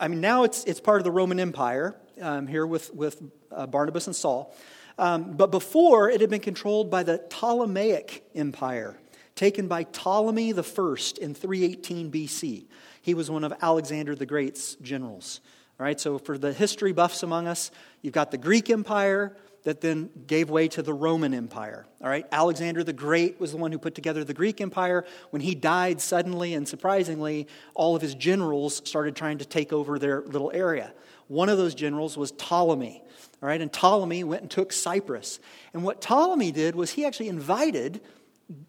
I 0.00 0.08
mean, 0.08 0.20
now 0.20 0.44
it's, 0.44 0.64
it's 0.64 0.80
part 0.80 1.00
of 1.00 1.04
the 1.04 1.10
Roman 1.10 1.40
Empire 1.40 1.96
um, 2.20 2.46
here 2.46 2.66
with, 2.66 2.94
with 2.94 3.22
uh, 3.50 3.66
Barnabas 3.66 4.06
and 4.06 4.16
Saul. 4.16 4.54
Um, 4.98 5.32
but 5.32 5.50
before, 5.50 6.10
it 6.10 6.20
had 6.20 6.30
been 6.30 6.40
controlled 6.40 6.90
by 6.90 7.02
the 7.02 7.18
Ptolemaic 7.18 8.24
Empire, 8.34 8.98
taken 9.34 9.68
by 9.68 9.84
Ptolemy 9.84 10.52
I 10.52 10.62
in 11.20 11.34
318 11.34 12.10
BC. 12.10 12.66
He 13.00 13.14
was 13.14 13.30
one 13.30 13.44
of 13.44 13.52
Alexander 13.62 14.14
the 14.14 14.26
Great's 14.26 14.74
generals. 14.76 15.40
All 15.80 15.84
right, 15.84 15.98
so 15.98 16.18
for 16.18 16.36
the 16.36 16.52
history 16.52 16.92
buffs 16.92 17.22
among 17.22 17.48
us, 17.48 17.70
you've 18.02 18.14
got 18.14 18.30
the 18.30 18.38
Greek 18.38 18.68
Empire 18.70 19.36
that 19.64 19.80
then 19.80 20.10
gave 20.26 20.50
way 20.50 20.68
to 20.68 20.82
the 20.82 20.92
Roman 20.92 21.34
Empire. 21.34 21.86
All 22.00 22.08
right, 22.08 22.26
Alexander 22.32 22.82
the 22.82 22.92
Great 22.92 23.40
was 23.40 23.52
the 23.52 23.56
one 23.56 23.72
who 23.72 23.78
put 23.78 23.94
together 23.94 24.24
the 24.24 24.34
Greek 24.34 24.60
Empire. 24.60 25.04
When 25.30 25.42
he 25.42 25.54
died 25.54 26.00
suddenly 26.00 26.54
and 26.54 26.66
surprisingly, 26.66 27.46
all 27.74 27.94
of 27.94 28.02
his 28.02 28.14
generals 28.14 28.82
started 28.84 29.14
trying 29.14 29.38
to 29.38 29.44
take 29.44 29.72
over 29.72 29.98
their 29.98 30.22
little 30.22 30.50
area. 30.52 30.92
One 31.28 31.48
of 31.48 31.58
those 31.58 31.74
generals 31.74 32.16
was 32.16 32.32
Ptolemy. 32.32 33.02
All 33.42 33.48
right, 33.48 33.60
and 33.60 33.72
Ptolemy 33.72 34.24
went 34.24 34.42
and 34.42 34.50
took 34.50 34.72
Cyprus. 34.72 35.40
And 35.72 35.82
what 35.82 36.00
Ptolemy 36.00 36.52
did 36.52 36.74
was 36.74 36.92
he 36.92 37.04
actually 37.04 37.28
invited 37.28 38.00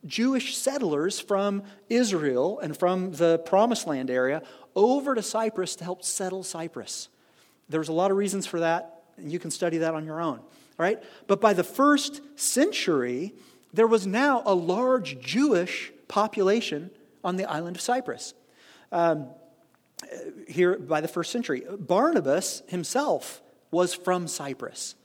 Jewish 0.06 0.56
settlers 0.56 1.20
from 1.20 1.64
Israel 1.90 2.60
and 2.60 2.78
from 2.78 3.12
the 3.14 3.40
Promised 3.40 3.88
Land 3.88 4.10
area 4.10 4.44
over 4.76 5.16
to 5.16 5.22
Cyprus 5.22 5.76
to 5.78 5.84
help 5.84 6.04
settle 6.04 6.44
Cyprus. 6.44 7.10
There's 7.70 7.90
a 7.90 7.94
lot 7.94 8.12
of 8.12 8.18
reasons 8.18 8.46
for 8.46 8.60
that, 8.62 9.04
and 9.18 9.32
you 9.32 9.40
can 9.40 9.52
study 9.52 9.80
that 9.80 9.94
on 9.94 10.06
your 10.06 10.22
own. 10.22 10.40
Right? 10.78 11.02
But 11.28 11.40
by 11.40 11.54
the 11.54 11.64
first 11.64 12.22
century, 12.36 13.34
there 13.74 13.88
was 13.88 14.08
now 14.08 14.42
a 14.46 14.54
large 14.54 15.20
Jewish 15.20 15.92
population 16.08 16.90
on 17.24 17.38
the 17.38 17.46
island 17.46 17.76
of 17.76 17.82
Cyprus. 17.82 18.34
Um, 18.92 19.28
here 20.48 20.78
by 20.78 21.02
the 21.02 21.08
first 21.08 21.32
century. 21.32 21.64
Barnabas 21.80 22.64
himself 22.68 23.42
was 23.72 23.94
from 23.94 24.28
Cyprus. 24.28 24.96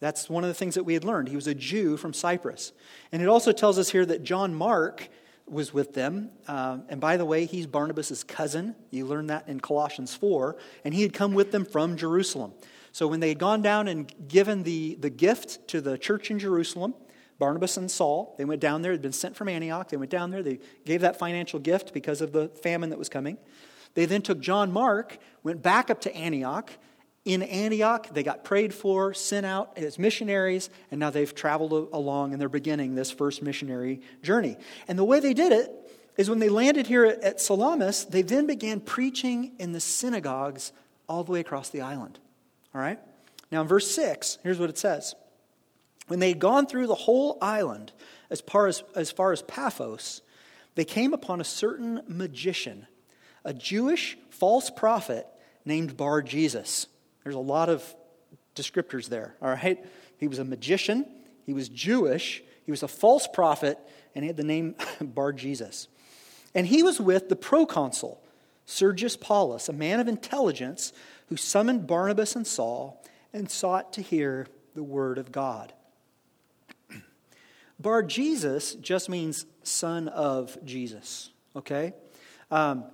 That's 0.00 0.28
one 0.28 0.44
of 0.44 0.48
the 0.48 0.54
things 0.54 0.74
that 0.74 0.84
we 0.84 0.94
had 0.94 1.04
learned. 1.04 1.28
He 1.28 1.36
was 1.36 1.46
a 1.46 1.54
Jew 1.54 1.96
from 1.96 2.12
Cyprus. 2.12 2.72
And 3.12 3.22
it 3.22 3.28
also 3.28 3.52
tells 3.52 3.78
us 3.78 3.90
here 3.90 4.04
that 4.06 4.24
John 4.24 4.54
Mark 4.54 5.08
was 5.46 5.72
with 5.72 5.94
them. 5.94 6.30
Uh, 6.48 6.78
and 6.88 7.00
by 7.00 7.16
the 7.16 7.24
way, 7.24 7.44
he's 7.44 7.66
Barnabas' 7.66 8.24
cousin. 8.24 8.74
You 8.90 9.06
learn 9.06 9.28
that 9.28 9.48
in 9.48 9.60
Colossians 9.60 10.14
4. 10.14 10.56
And 10.84 10.92
he 10.92 11.02
had 11.02 11.12
come 11.12 11.34
with 11.34 11.52
them 11.52 11.64
from 11.64 11.96
Jerusalem. 11.96 12.52
So 12.92 13.08
when 13.08 13.20
they 13.20 13.30
had 13.30 13.38
gone 13.38 13.62
down 13.62 13.88
and 13.88 14.12
given 14.28 14.62
the, 14.62 14.96
the 14.96 15.10
gift 15.10 15.66
to 15.68 15.80
the 15.80 15.98
church 15.98 16.30
in 16.30 16.38
Jerusalem, 16.38 16.94
Barnabas 17.38 17.76
and 17.76 17.90
Saul, 17.90 18.34
they 18.38 18.44
went 18.44 18.60
down 18.60 18.82
there, 18.82 18.92
had 18.92 19.02
been 19.02 19.12
sent 19.12 19.34
from 19.34 19.48
Antioch. 19.48 19.88
They 19.88 19.96
went 19.96 20.10
down 20.10 20.30
there, 20.30 20.42
they 20.42 20.60
gave 20.84 21.00
that 21.00 21.18
financial 21.18 21.58
gift 21.58 21.92
because 21.92 22.20
of 22.20 22.32
the 22.32 22.48
famine 22.48 22.90
that 22.90 22.98
was 22.98 23.08
coming. 23.08 23.38
They 23.94 24.04
then 24.04 24.22
took 24.22 24.40
John 24.40 24.72
Mark, 24.72 25.18
went 25.42 25.62
back 25.62 25.90
up 25.90 26.00
to 26.02 26.14
Antioch, 26.14 26.70
in 27.24 27.42
Antioch. 27.42 28.08
They 28.12 28.22
got 28.22 28.44
prayed 28.44 28.74
for, 28.74 29.14
sent 29.14 29.46
out 29.46 29.76
as 29.76 29.98
missionaries, 29.98 30.70
and 30.90 30.98
now 31.00 31.10
they've 31.10 31.34
traveled 31.34 31.72
along 31.92 32.32
and 32.32 32.40
they're 32.40 32.48
beginning 32.48 32.94
this 32.94 33.10
first 33.10 33.42
missionary 33.42 34.00
journey. 34.22 34.56
And 34.88 34.98
the 34.98 35.04
way 35.04 35.20
they 35.20 35.34
did 35.34 35.52
it 35.52 35.70
is 36.16 36.28
when 36.28 36.40
they 36.40 36.48
landed 36.48 36.86
here 36.86 37.06
at 37.06 37.40
Salamis, 37.40 38.04
they 38.04 38.22
then 38.22 38.46
began 38.46 38.80
preaching 38.80 39.52
in 39.58 39.72
the 39.72 39.80
synagogues 39.80 40.72
all 41.08 41.24
the 41.24 41.32
way 41.32 41.40
across 41.40 41.70
the 41.70 41.80
island. 41.80 42.18
All 42.74 42.80
right? 42.80 42.98
Now, 43.50 43.62
in 43.62 43.68
verse 43.68 43.90
6, 43.90 44.38
here's 44.42 44.58
what 44.58 44.70
it 44.70 44.78
says 44.78 45.14
When 46.08 46.18
they 46.18 46.28
had 46.28 46.38
gone 46.38 46.66
through 46.66 46.86
the 46.86 46.94
whole 46.94 47.38
island 47.40 47.92
as 48.30 48.40
far 48.40 48.66
as, 48.66 48.82
as 48.94 49.10
far 49.10 49.32
as 49.32 49.42
Paphos, 49.42 50.22
they 50.74 50.84
came 50.84 51.12
upon 51.12 51.40
a 51.40 51.44
certain 51.44 52.02
magician, 52.08 52.86
a 53.44 53.52
Jewish 53.52 54.16
false 54.30 54.70
prophet 54.70 55.26
named 55.64 55.96
Bar 55.96 56.22
Jesus 56.22 56.86
there's 57.24 57.36
a 57.36 57.40
lot 57.40 57.68
of 57.68 57.94
descriptors 58.54 59.08
there, 59.08 59.34
all 59.40 59.50
right? 59.50 59.84
He 60.18 60.28
was 60.28 60.38
a 60.38 60.44
magician, 60.44 61.06
he 61.46 61.52
was 61.52 61.68
Jewish, 61.68 62.42
he 62.64 62.70
was 62.70 62.82
a 62.82 62.88
false 62.88 63.28
prophet, 63.32 63.78
and 64.14 64.24
he 64.24 64.28
had 64.28 64.36
the 64.36 64.44
name 64.44 64.74
Bar 65.00 65.32
Jesus. 65.32 65.88
And 66.54 66.66
he 66.66 66.82
was 66.82 67.00
with 67.00 67.28
the 67.28 67.36
proconsul, 67.36 68.22
Sergius 68.66 69.16
Paulus, 69.16 69.68
a 69.68 69.72
man 69.72 70.00
of 70.00 70.08
intelligence 70.08 70.92
who 71.32 71.36
summoned 71.38 71.86
Barnabas 71.86 72.36
and 72.36 72.46
Saul 72.46 73.02
and 73.32 73.50
sought 73.50 73.94
to 73.94 74.02
hear 74.02 74.48
the 74.74 74.82
word 74.82 75.16
of 75.16 75.32
God. 75.32 75.72
Bar 77.80 78.02
Jesus 78.02 78.74
just 78.74 79.08
means 79.08 79.46
son 79.62 80.08
of 80.08 80.62
Jesus, 80.62 81.30
okay? 81.56 81.94
Um, 82.50 82.84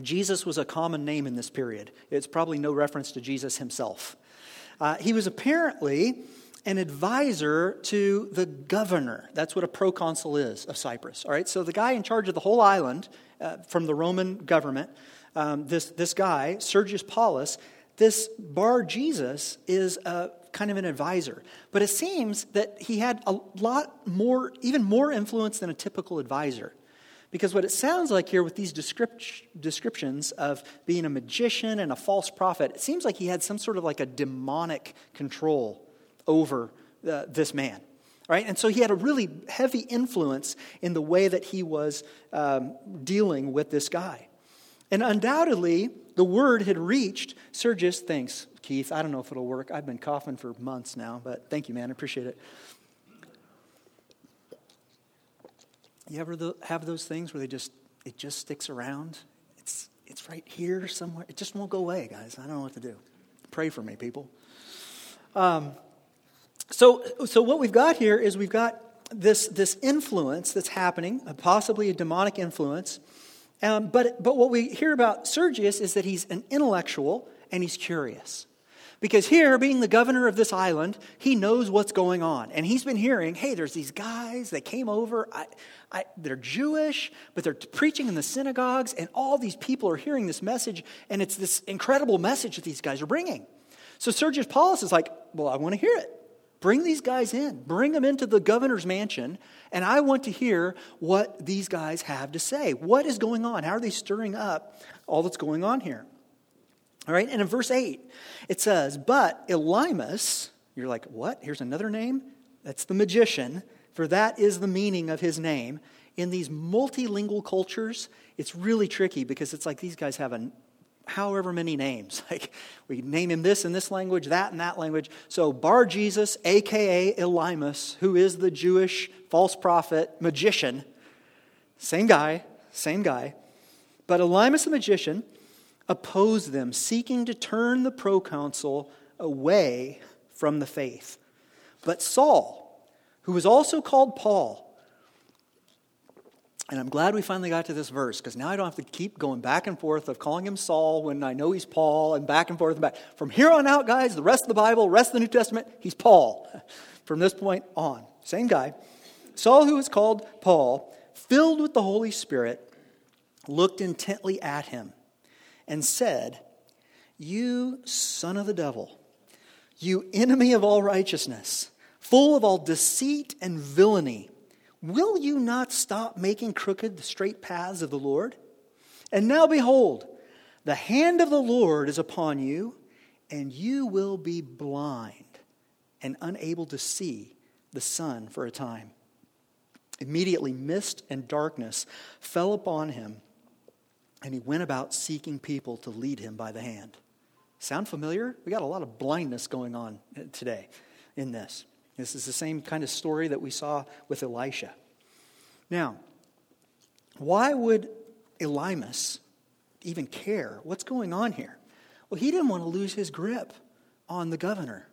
Jesus 0.00 0.46
was 0.46 0.56
a 0.56 0.64
common 0.64 1.04
name 1.04 1.26
in 1.26 1.36
this 1.36 1.50
period. 1.50 1.90
It's 2.10 2.26
probably 2.26 2.58
no 2.58 2.72
reference 2.72 3.12
to 3.12 3.20
Jesus 3.20 3.58
himself. 3.58 4.16
Uh, 4.80 4.94
he 4.94 5.12
was 5.12 5.26
apparently 5.26 6.14
an 6.64 6.78
advisor 6.78 7.72
to 7.82 8.30
the 8.32 8.46
governor. 8.46 9.28
That's 9.34 9.54
what 9.54 9.64
a 9.64 9.68
proconsul 9.68 10.38
is 10.38 10.64
of 10.64 10.78
Cyprus. 10.78 11.26
All 11.26 11.32
right, 11.32 11.46
so 11.46 11.62
the 11.62 11.74
guy 11.74 11.92
in 11.92 12.02
charge 12.02 12.26
of 12.30 12.34
the 12.34 12.40
whole 12.40 12.62
island 12.62 13.10
uh, 13.38 13.58
from 13.68 13.84
the 13.84 13.94
Roman 13.94 14.38
government, 14.38 14.88
um, 15.38 15.68
this, 15.68 15.86
this 15.90 16.14
guy, 16.14 16.56
Sergius 16.58 17.04
Paulus, 17.04 17.58
this 17.96 18.28
Bar 18.40 18.82
Jesus 18.82 19.56
is 19.68 19.96
a, 20.04 20.30
kind 20.50 20.72
of 20.72 20.76
an 20.76 20.84
advisor. 20.84 21.44
But 21.70 21.82
it 21.82 21.90
seems 21.90 22.44
that 22.46 22.82
he 22.82 22.98
had 22.98 23.22
a 23.24 23.38
lot 23.60 24.04
more, 24.04 24.52
even 24.62 24.82
more 24.82 25.12
influence 25.12 25.60
than 25.60 25.70
a 25.70 25.74
typical 25.74 26.18
advisor. 26.18 26.74
Because 27.30 27.54
what 27.54 27.64
it 27.64 27.70
sounds 27.70 28.10
like 28.10 28.28
here 28.28 28.42
with 28.42 28.56
these 28.56 28.72
descriptions 28.72 30.32
of 30.32 30.64
being 30.86 31.04
a 31.04 31.10
magician 31.10 31.78
and 31.78 31.92
a 31.92 31.96
false 31.96 32.30
prophet, 32.30 32.72
it 32.74 32.80
seems 32.80 33.04
like 33.04 33.16
he 33.16 33.26
had 33.26 33.42
some 33.42 33.58
sort 33.58 33.76
of 33.76 33.84
like 33.84 34.00
a 34.00 34.06
demonic 34.06 34.94
control 35.14 35.86
over 36.26 36.72
uh, 37.08 37.26
this 37.28 37.54
man. 37.54 37.80
Right? 38.28 38.44
And 38.44 38.58
so 38.58 38.68
he 38.68 38.80
had 38.80 38.90
a 38.90 38.96
really 38.96 39.28
heavy 39.48 39.80
influence 39.80 40.56
in 40.82 40.94
the 40.94 41.02
way 41.02 41.28
that 41.28 41.44
he 41.44 41.62
was 41.62 42.02
um, 42.32 42.76
dealing 43.04 43.52
with 43.52 43.70
this 43.70 43.88
guy. 43.88 44.27
And 44.90 45.02
undoubtedly, 45.02 45.90
the 46.16 46.24
word 46.24 46.62
had 46.62 46.78
reached 46.78 47.34
Sergius. 47.52 48.00
Thanks, 48.00 48.46
Keith. 48.62 48.90
I 48.90 49.02
don't 49.02 49.12
know 49.12 49.20
if 49.20 49.30
it'll 49.30 49.46
work. 49.46 49.70
I've 49.70 49.86
been 49.86 49.98
coughing 49.98 50.36
for 50.36 50.54
months 50.58 50.96
now, 50.96 51.20
but 51.22 51.50
thank 51.50 51.68
you, 51.68 51.74
man. 51.74 51.90
I 51.90 51.92
appreciate 51.92 52.26
it. 52.26 52.38
You 56.10 56.20
ever 56.20 56.54
have 56.62 56.86
those 56.86 57.04
things 57.04 57.34
where 57.34 57.40
they 57.40 57.46
just 57.46 57.70
it 58.06 58.16
just 58.16 58.38
sticks 58.38 58.70
around? 58.70 59.18
It's 59.58 59.90
it's 60.06 60.28
right 60.30 60.42
here 60.46 60.88
somewhere. 60.88 61.26
It 61.28 61.36
just 61.36 61.54
won't 61.54 61.68
go 61.68 61.78
away, 61.78 62.08
guys. 62.10 62.36
I 62.38 62.46
don't 62.46 62.56
know 62.56 62.62
what 62.62 62.72
to 62.74 62.80
do. 62.80 62.96
Pray 63.50 63.68
for 63.68 63.82
me, 63.82 63.94
people. 63.94 64.26
Um, 65.36 65.72
so 66.70 67.04
so 67.26 67.42
what 67.42 67.58
we've 67.58 67.72
got 67.72 67.96
here 67.96 68.16
is 68.16 68.38
we've 68.38 68.48
got 68.48 68.80
this 69.10 69.48
this 69.48 69.76
influence 69.82 70.52
that's 70.52 70.68
happening, 70.68 71.20
possibly 71.36 71.90
a 71.90 71.94
demonic 71.94 72.38
influence 72.38 73.00
um, 73.62 73.88
but, 73.88 74.22
but 74.22 74.36
what 74.36 74.50
we 74.50 74.68
hear 74.68 74.92
about 74.92 75.26
Sergius 75.26 75.80
is 75.80 75.94
that 75.94 76.04
he's 76.04 76.24
an 76.26 76.44
intellectual 76.50 77.28
and 77.50 77.62
he's 77.62 77.76
curious. 77.76 78.46
Because 79.00 79.28
here, 79.28 79.58
being 79.58 79.78
the 79.78 79.88
governor 79.88 80.26
of 80.26 80.34
this 80.34 80.52
island, 80.52 80.98
he 81.18 81.36
knows 81.36 81.70
what's 81.70 81.92
going 81.92 82.20
on. 82.20 82.50
And 82.50 82.66
he's 82.66 82.82
been 82.82 82.96
hearing, 82.96 83.36
hey, 83.36 83.54
there's 83.54 83.72
these 83.72 83.92
guys 83.92 84.50
that 84.50 84.64
came 84.64 84.88
over. 84.88 85.28
I, 85.32 85.46
I, 85.92 86.04
they're 86.16 86.34
Jewish, 86.34 87.12
but 87.34 87.44
they're 87.44 87.54
preaching 87.54 88.08
in 88.08 88.16
the 88.16 88.24
synagogues, 88.24 88.94
and 88.94 89.08
all 89.14 89.38
these 89.38 89.54
people 89.54 89.88
are 89.90 89.96
hearing 89.96 90.26
this 90.26 90.42
message, 90.42 90.82
and 91.08 91.22
it's 91.22 91.36
this 91.36 91.60
incredible 91.60 92.18
message 92.18 92.56
that 92.56 92.64
these 92.64 92.80
guys 92.80 93.00
are 93.00 93.06
bringing. 93.06 93.46
So 93.98 94.10
Sergius 94.10 94.46
Paulus 94.46 94.82
is 94.82 94.90
like, 94.90 95.12
well, 95.32 95.48
I 95.48 95.56
want 95.56 95.74
to 95.74 95.80
hear 95.80 95.96
it. 95.96 96.10
Bring 96.60 96.82
these 96.82 97.00
guys 97.00 97.34
in, 97.34 97.62
bring 97.62 97.92
them 97.92 98.04
into 98.04 98.26
the 98.26 98.40
governor's 98.40 98.84
mansion, 98.84 99.38
and 99.70 99.84
I 99.84 100.00
want 100.00 100.24
to 100.24 100.32
hear 100.32 100.74
what 100.98 101.44
these 101.46 101.68
guys 101.68 102.02
have 102.02 102.32
to 102.32 102.40
say. 102.40 102.72
What 102.72 103.06
is 103.06 103.18
going 103.18 103.44
on? 103.44 103.62
How 103.62 103.72
are 103.72 103.80
they 103.80 103.90
stirring 103.90 104.34
up 104.34 104.82
all 105.06 105.22
that's 105.22 105.36
going 105.36 105.62
on 105.62 105.80
here? 105.80 106.04
All 107.06 107.14
right, 107.14 107.28
and 107.28 107.40
in 107.40 107.46
verse 107.46 107.70
8, 107.70 108.00
it 108.48 108.60
says, 108.60 108.98
But 108.98 109.46
Elymas, 109.48 110.50
you're 110.74 110.88
like, 110.88 111.04
what? 111.06 111.38
Here's 111.42 111.60
another 111.60 111.90
name? 111.90 112.22
That's 112.64 112.84
the 112.84 112.94
magician, 112.94 113.62
for 113.94 114.08
that 114.08 114.38
is 114.38 114.60
the 114.60 114.66
meaning 114.66 115.10
of 115.10 115.20
his 115.20 115.38
name. 115.38 115.80
In 116.16 116.30
these 116.30 116.48
multilingual 116.48 117.44
cultures, 117.44 118.08
it's 118.36 118.56
really 118.56 118.88
tricky 118.88 119.22
because 119.22 119.54
it's 119.54 119.64
like 119.64 119.78
these 119.78 119.96
guys 119.96 120.16
have 120.16 120.32
a 120.32 120.50
however 121.08 121.52
many 121.52 121.76
names. 121.76 122.22
Like 122.30 122.52
we 122.88 123.02
name 123.02 123.30
him 123.30 123.42
this 123.42 123.64
in 123.64 123.72
this 123.72 123.90
language, 123.90 124.26
that 124.26 124.52
in 124.52 124.58
that 124.58 124.78
language. 124.78 125.10
So 125.28 125.52
Bar 125.52 125.86
Jesus, 125.86 126.36
aka 126.44 127.14
Elymas, 127.14 127.96
who 127.96 128.16
is 128.16 128.38
the 128.38 128.50
Jewish 128.50 129.10
false 129.30 129.56
prophet 129.56 130.10
magician, 130.20 130.84
same 131.78 132.06
guy, 132.06 132.44
same 132.70 133.02
guy. 133.02 133.34
But 134.06 134.20
Elymas 134.20 134.64
the 134.64 134.70
magician 134.70 135.22
opposed 135.88 136.52
them, 136.52 136.72
seeking 136.72 137.24
to 137.24 137.34
turn 137.34 137.82
the 137.82 137.90
proconsul 137.90 138.90
away 139.18 140.00
from 140.34 140.60
the 140.60 140.66
faith. 140.66 141.18
But 141.84 142.02
Saul, 142.02 142.84
who 143.22 143.32
was 143.32 143.46
also 143.46 143.80
called 143.80 144.16
Paul, 144.16 144.67
and 146.70 146.78
I'm 146.78 146.90
glad 146.90 147.14
we 147.14 147.22
finally 147.22 147.48
got 147.48 147.66
to 147.66 147.72
this 147.72 147.88
verse 147.88 148.20
because 148.20 148.36
now 148.36 148.48
I 148.48 148.56
don't 148.56 148.66
have 148.66 148.76
to 148.76 148.82
keep 148.82 149.18
going 149.18 149.40
back 149.40 149.66
and 149.66 149.78
forth 149.78 150.08
of 150.08 150.18
calling 150.18 150.46
him 150.46 150.56
Saul 150.56 151.02
when 151.02 151.22
I 151.22 151.32
know 151.32 151.52
he's 151.52 151.64
Paul 151.64 152.14
and 152.14 152.26
back 152.26 152.50
and 152.50 152.58
forth 152.58 152.74
and 152.74 152.82
back. 152.82 152.96
From 153.16 153.30
here 153.30 153.50
on 153.50 153.66
out, 153.66 153.86
guys, 153.86 154.14
the 154.14 154.22
rest 154.22 154.42
of 154.42 154.48
the 154.48 154.54
Bible, 154.54 154.90
rest 154.90 155.10
of 155.10 155.12
the 155.14 155.20
New 155.20 155.28
Testament, 155.28 155.66
he's 155.80 155.94
Paul. 155.94 156.46
From 157.04 157.20
this 157.20 157.32
point 157.32 157.64
on, 157.74 158.04
same 158.22 158.48
guy. 158.48 158.74
Saul, 159.34 159.64
who 159.64 159.78
is 159.78 159.88
called 159.88 160.26
Paul, 160.42 160.94
filled 161.14 161.60
with 161.60 161.72
the 161.72 161.82
Holy 161.82 162.10
Spirit, 162.10 162.70
looked 163.46 163.80
intently 163.80 164.40
at 164.42 164.66
him 164.66 164.92
and 165.66 165.82
said, 165.82 166.38
You 167.16 167.80
son 167.84 168.36
of 168.36 168.44
the 168.44 168.52
devil, 168.52 169.00
you 169.78 170.04
enemy 170.12 170.52
of 170.52 170.64
all 170.64 170.82
righteousness, 170.82 171.70
full 171.98 172.36
of 172.36 172.44
all 172.44 172.58
deceit 172.58 173.36
and 173.40 173.58
villainy. 173.58 174.28
Will 174.80 175.18
you 175.18 175.38
not 175.38 175.72
stop 175.72 176.16
making 176.16 176.54
crooked 176.54 176.96
the 176.96 177.02
straight 177.02 177.42
paths 177.42 177.82
of 177.82 177.90
the 177.90 177.98
Lord? 177.98 178.36
And 179.10 179.26
now 179.26 179.46
behold, 179.46 180.06
the 180.64 180.74
hand 180.74 181.20
of 181.20 181.30
the 181.30 181.42
Lord 181.42 181.88
is 181.88 181.98
upon 181.98 182.38
you, 182.38 182.76
and 183.30 183.52
you 183.52 183.86
will 183.86 184.16
be 184.16 184.40
blind 184.40 185.24
and 186.02 186.16
unable 186.20 186.66
to 186.66 186.78
see 186.78 187.36
the 187.72 187.80
sun 187.80 188.28
for 188.28 188.46
a 188.46 188.50
time. 188.50 188.90
Immediately, 189.98 190.52
mist 190.52 191.02
and 191.10 191.26
darkness 191.26 191.84
fell 192.20 192.52
upon 192.52 192.90
him, 192.90 193.20
and 194.22 194.32
he 194.32 194.40
went 194.40 194.62
about 194.62 194.94
seeking 194.94 195.38
people 195.38 195.76
to 195.78 195.90
lead 195.90 196.20
him 196.20 196.36
by 196.36 196.52
the 196.52 196.60
hand. 196.60 196.96
Sound 197.58 197.88
familiar? 197.88 198.36
We 198.44 198.52
got 198.52 198.62
a 198.62 198.66
lot 198.66 198.82
of 198.82 198.98
blindness 198.98 199.48
going 199.48 199.74
on 199.74 199.98
today 200.32 200.68
in 201.16 201.32
this. 201.32 201.64
This 201.98 202.14
is 202.14 202.24
the 202.24 202.32
same 202.32 202.62
kind 202.62 202.84
of 202.84 202.88
story 202.88 203.28
that 203.28 203.42
we 203.42 203.50
saw 203.50 203.84
with 204.08 204.22
Elisha. 204.22 204.72
Now, 205.68 205.96
why 207.18 207.52
would 207.52 207.88
Elymas 208.40 209.18
even 209.82 210.06
care? 210.06 210.60
What's 210.62 210.84
going 210.84 211.12
on 211.12 211.32
here? 211.32 211.58
Well, 212.08 212.20
he 212.20 212.30
didn't 212.30 212.48
want 212.48 212.62
to 212.62 212.68
lose 212.68 212.94
his 212.94 213.10
grip 213.10 213.52
on 214.08 214.30
the 214.30 214.36
governor. 214.36 214.86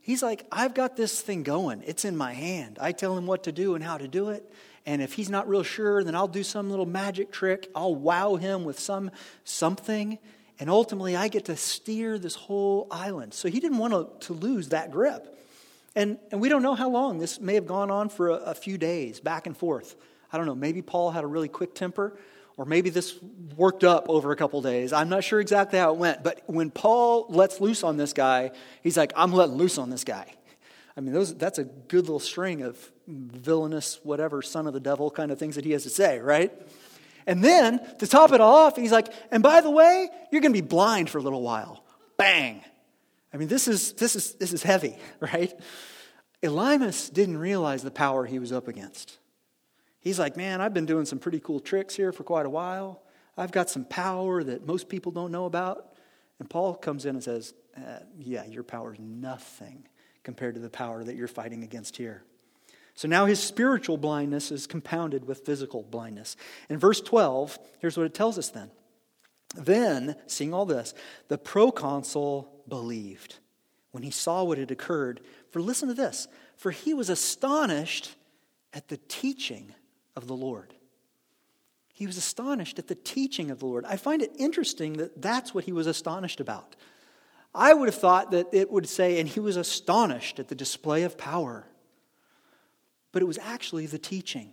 He's 0.00 0.22
like, 0.22 0.46
I've 0.50 0.72
got 0.72 0.96
this 0.96 1.20
thing 1.20 1.42
going. 1.42 1.82
It's 1.86 2.06
in 2.06 2.16
my 2.16 2.32
hand. 2.32 2.78
I 2.80 2.92
tell 2.92 3.16
him 3.16 3.26
what 3.26 3.44
to 3.44 3.52
do 3.52 3.74
and 3.74 3.84
how 3.84 3.98
to 3.98 4.08
do 4.08 4.30
it. 4.30 4.50
And 4.86 5.02
if 5.02 5.12
he's 5.12 5.28
not 5.28 5.46
real 5.46 5.62
sure, 5.62 6.02
then 6.02 6.14
I'll 6.14 6.26
do 6.26 6.42
some 6.42 6.70
little 6.70 6.86
magic 6.86 7.30
trick. 7.30 7.70
I'll 7.74 7.94
wow 7.94 8.36
him 8.36 8.64
with 8.64 8.80
some 8.80 9.10
something. 9.44 10.18
And 10.58 10.70
ultimately, 10.70 11.16
I 11.16 11.28
get 11.28 11.44
to 11.44 11.56
steer 11.56 12.18
this 12.18 12.34
whole 12.34 12.86
island. 12.90 13.34
So 13.34 13.48
he 13.48 13.60
didn't 13.60 13.76
want 13.76 13.92
to, 13.92 14.26
to 14.26 14.32
lose 14.32 14.70
that 14.70 14.90
grip. 14.90 15.36
And, 15.96 16.18
and 16.30 16.40
we 16.40 16.48
don't 16.48 16.62
know 16.62 16.74
how 16.74 16.88
long. 16.88 17.18
This 17.18 17.40
may 17.40 17.54
have 17.54 17.66
gone 17.66 17.90
on 17.90 18.08
for 18.08 18.30
a, 18.30 18.34
a 18.34 18.54
few 18.54 18.78
days, 18.78 19.20
back 19.20 19.46
and 19.46 19.56
forth. 19.56 19.96
I 20.32 20.36
don't 20.36 20.46
know. 20.46 20.54
Maybe 20.54 20.82
Paul 20.82 21.10
had 21.10 21.24
a 21.24 21.26
really 21.26 21.48
quick 21.48 21.74
temper, 21.74 22.16
or 22.56 22.64
maybe 22.64 22.90
this 22.90 23.18
worked 23.56 23.82
up 23.82 24.08
over 24.08 24.30
a 24.30 24.36
couple 24.36 24.62
days. 24.62 24.92
I'm 24.92 25.08
not 25.08 25.24
sure 25.24 25.40
exactly 25.40 25.78
how 25.78 25.92
it 25.92 25.96
went. 25.96 26.22
But 26.22 26.42
when 26.46 26.70
Paul 26.70 27.26
lets 27.28 27.60
loose 27.60 27.82
on 27.82 27.96
this 27.96 28.12
guy, 28.12 28.52
he's 28.82 28.96
like, 28.96 29.12
I'm 29.16 29.32
letting 29.32 29.56
loose 29.56 29.78
on 29.78 29.90
this 29.90 30.04
guy. 30.04 30.32
I 30.96 31.00
mean, 31.00 31.12
those, 31.12 31.34
that's 31.34 31.58
a 31.58 31.64
good 31.64 32.02
little 32.02 32.20
string 32.20 32.62
of 32.62 32.78
villainous, 33.06 33.98
whatever, 34.02 34.42
son 34.42 34.66
of 34.66 34.74
the 34.74 34.80
devil 34.80 35.10
kind 35.10 35.32
of 35.32 35.38
things 35.38 35.56
that 35.56 35.64
he 35.64 35.72
has 35.72 35.84
to 35.84 35.90
say, 35.90 36.18
right? 36.18 36.52
And 37.26 37.42
then, 37.42 37.80
to 37.98 38.06
top 38.06 38.32
it 38.32 38.40
all 38.40 38.54
off, 38.66 38.76
he's 38.76 38.92
like, 38.92 39.12
and 39.30 39.42
by 39.42 39.60
the 39.60 39.70
way, 39.70 40.08
you're 40.30 40.40
going 40.40 40.52
to 40.52 40.62
be 40.62 40.66
blind 40.66 41.10
for 41.10 41.18
a 41.18 41.22
little 41.22 41.42
while. 41.42 41.82
Bang. 42.16 42.62
I 43.32 43.36
mean, 43.36 43.48
this 43.48 43.68
is, 43.68 43.92
this 43.94 44.16
is, 44.16 44.34
this 44.34 44.52
is 44.52 44.62
heavy, 44.62 44.96
right? 45.20 45.52
Elymas 46.42 47.12
didn't 47.12 47.38
realize 47.38 47.82
the 47.82 47.90
power 47.90 48.26
he 48.26 48.38
was 48.38 48.52
up 48.52 48.68
against. 48.68 49.18
He's 50.00 50.18
like, 50.18 50.36
man, 50.36 50.60
I've 50.60 50.72
been 50.72 50.86
doing 50.86 51.04
some 51.04 51.18
pretty 51.18 51.40
cool 51.40 51.60
tricks 51.60 51.94
here 51.94 52.12
for 52.12 52.24
quite 52.24 52.46
a 52.46 52.50
while. 52.50 53.02
I've 53.36 53.52
got 53.52 53.68
some 53.68 53.84
power 53.84 54.42
that 54.42 54.66
most 54.66 54.88
people 54.88 55.12
don't 55.12 55.30
know 55.30 55.44
about. 55.44 55.94
And 56.38 56.48
Paul 56.48 56.74
comes 56.74 57.04
in 57.04 57.16
and 57.16 57.22
says, 57.22 57.52
uh, 57.76 58.00
yeah, 58.18 58.46
your 58.46 58.62
power 58.62 58.94
is 58.94 58.98
nothing 58.98 59.86
compared 60.24 60.54
to 60.54 60.60
the 60.60 60.70
power 60.70 61.04
that 61.04 61.16
you're 61.16 61.28
fighting 61.28 61.62
against 61.62 61.96
here. 61.96 62.22
So 62.94 63.08
now 63.08 63.26
his 63.26 63.40
spiritual 63.40 63.96
blindness 63.98 64.50
is 64.50 64.66
compounded 64.66 65.26
with 65.26 65.44
physical 65.46 65.82
blindness. 65.82 66.36
In 66.68 66.78
verse 66.78 67.00
12, 67.00 67.58
here's 67.78 67.96
what 67.96 68.06
it 68.06 68.14
tells 68.14 68.38
us 68.38 68.48
then. 68.48 68.70
Then, 69.56 70.16
seeing 70.26 70.54
all 70.54 70.66
this, 70.66 70.94
the 71.28 71.38
proconsul 71.38 72.50
believed 72.68 73.36
when 73.90 74.02
he 74.02 74.10
saw 74.10 74.44
what 74.44 74.58
had 74.58 74.70
occurred. 74.70 75.20
For 75.50 75.60
listen 75.60 75.88
to 75.88 75.94
this 75.94 76.28
for 76.60 76.70
he 76.70 76.92
was 76.92 77.08
astonished 77.08 78.14
at 78.74 78.88
the 78.88 78.98
teaching 79.08 79.72
of 80.14 80.26
the 80.26 80.36
Lord. 80.36 80.74
He 81.94 82.06
was 82.06 82.18
astonished 82.18 82.78
at 82.78 82.86
the 82.86 82.94
teaching 82.94 83.50
of 83.50 83.60
the 83.60 83.66
Lord. 83.66 83.86
I 83.86 83.96
find 83.96 84.20
it 84.20 84.30
interesting 84.38 84.94
that 84.94 85.22
that's 85.22 85.54
what 85.54 85.64
he 85.64 85.72
was 85.72 85.86
astonished 85.86 86.38
about. 86.38 86.76
I 87.54 87.72
would 87.72 87.88
have 87.88 87.98
thought 87.98 88.30
that 88.32 88.48
it 88.52 88.70
would 88.70 88.86
say, 88.86 89.18
and 89.18 89.28
he 89.28 89.40
was 89.40 89.56
astonished 89.56 90.38
at 90.38 90.48
the 90.48 90.54
display 90.54 91.02
of 91.02 91.16
power. 91.16 91.66
But 93.10 93.22
it 93.22 93.26
was 93.26 93.38
actually 93.38 93.86
the 93.86 93.98
teaching. 93.98 94.52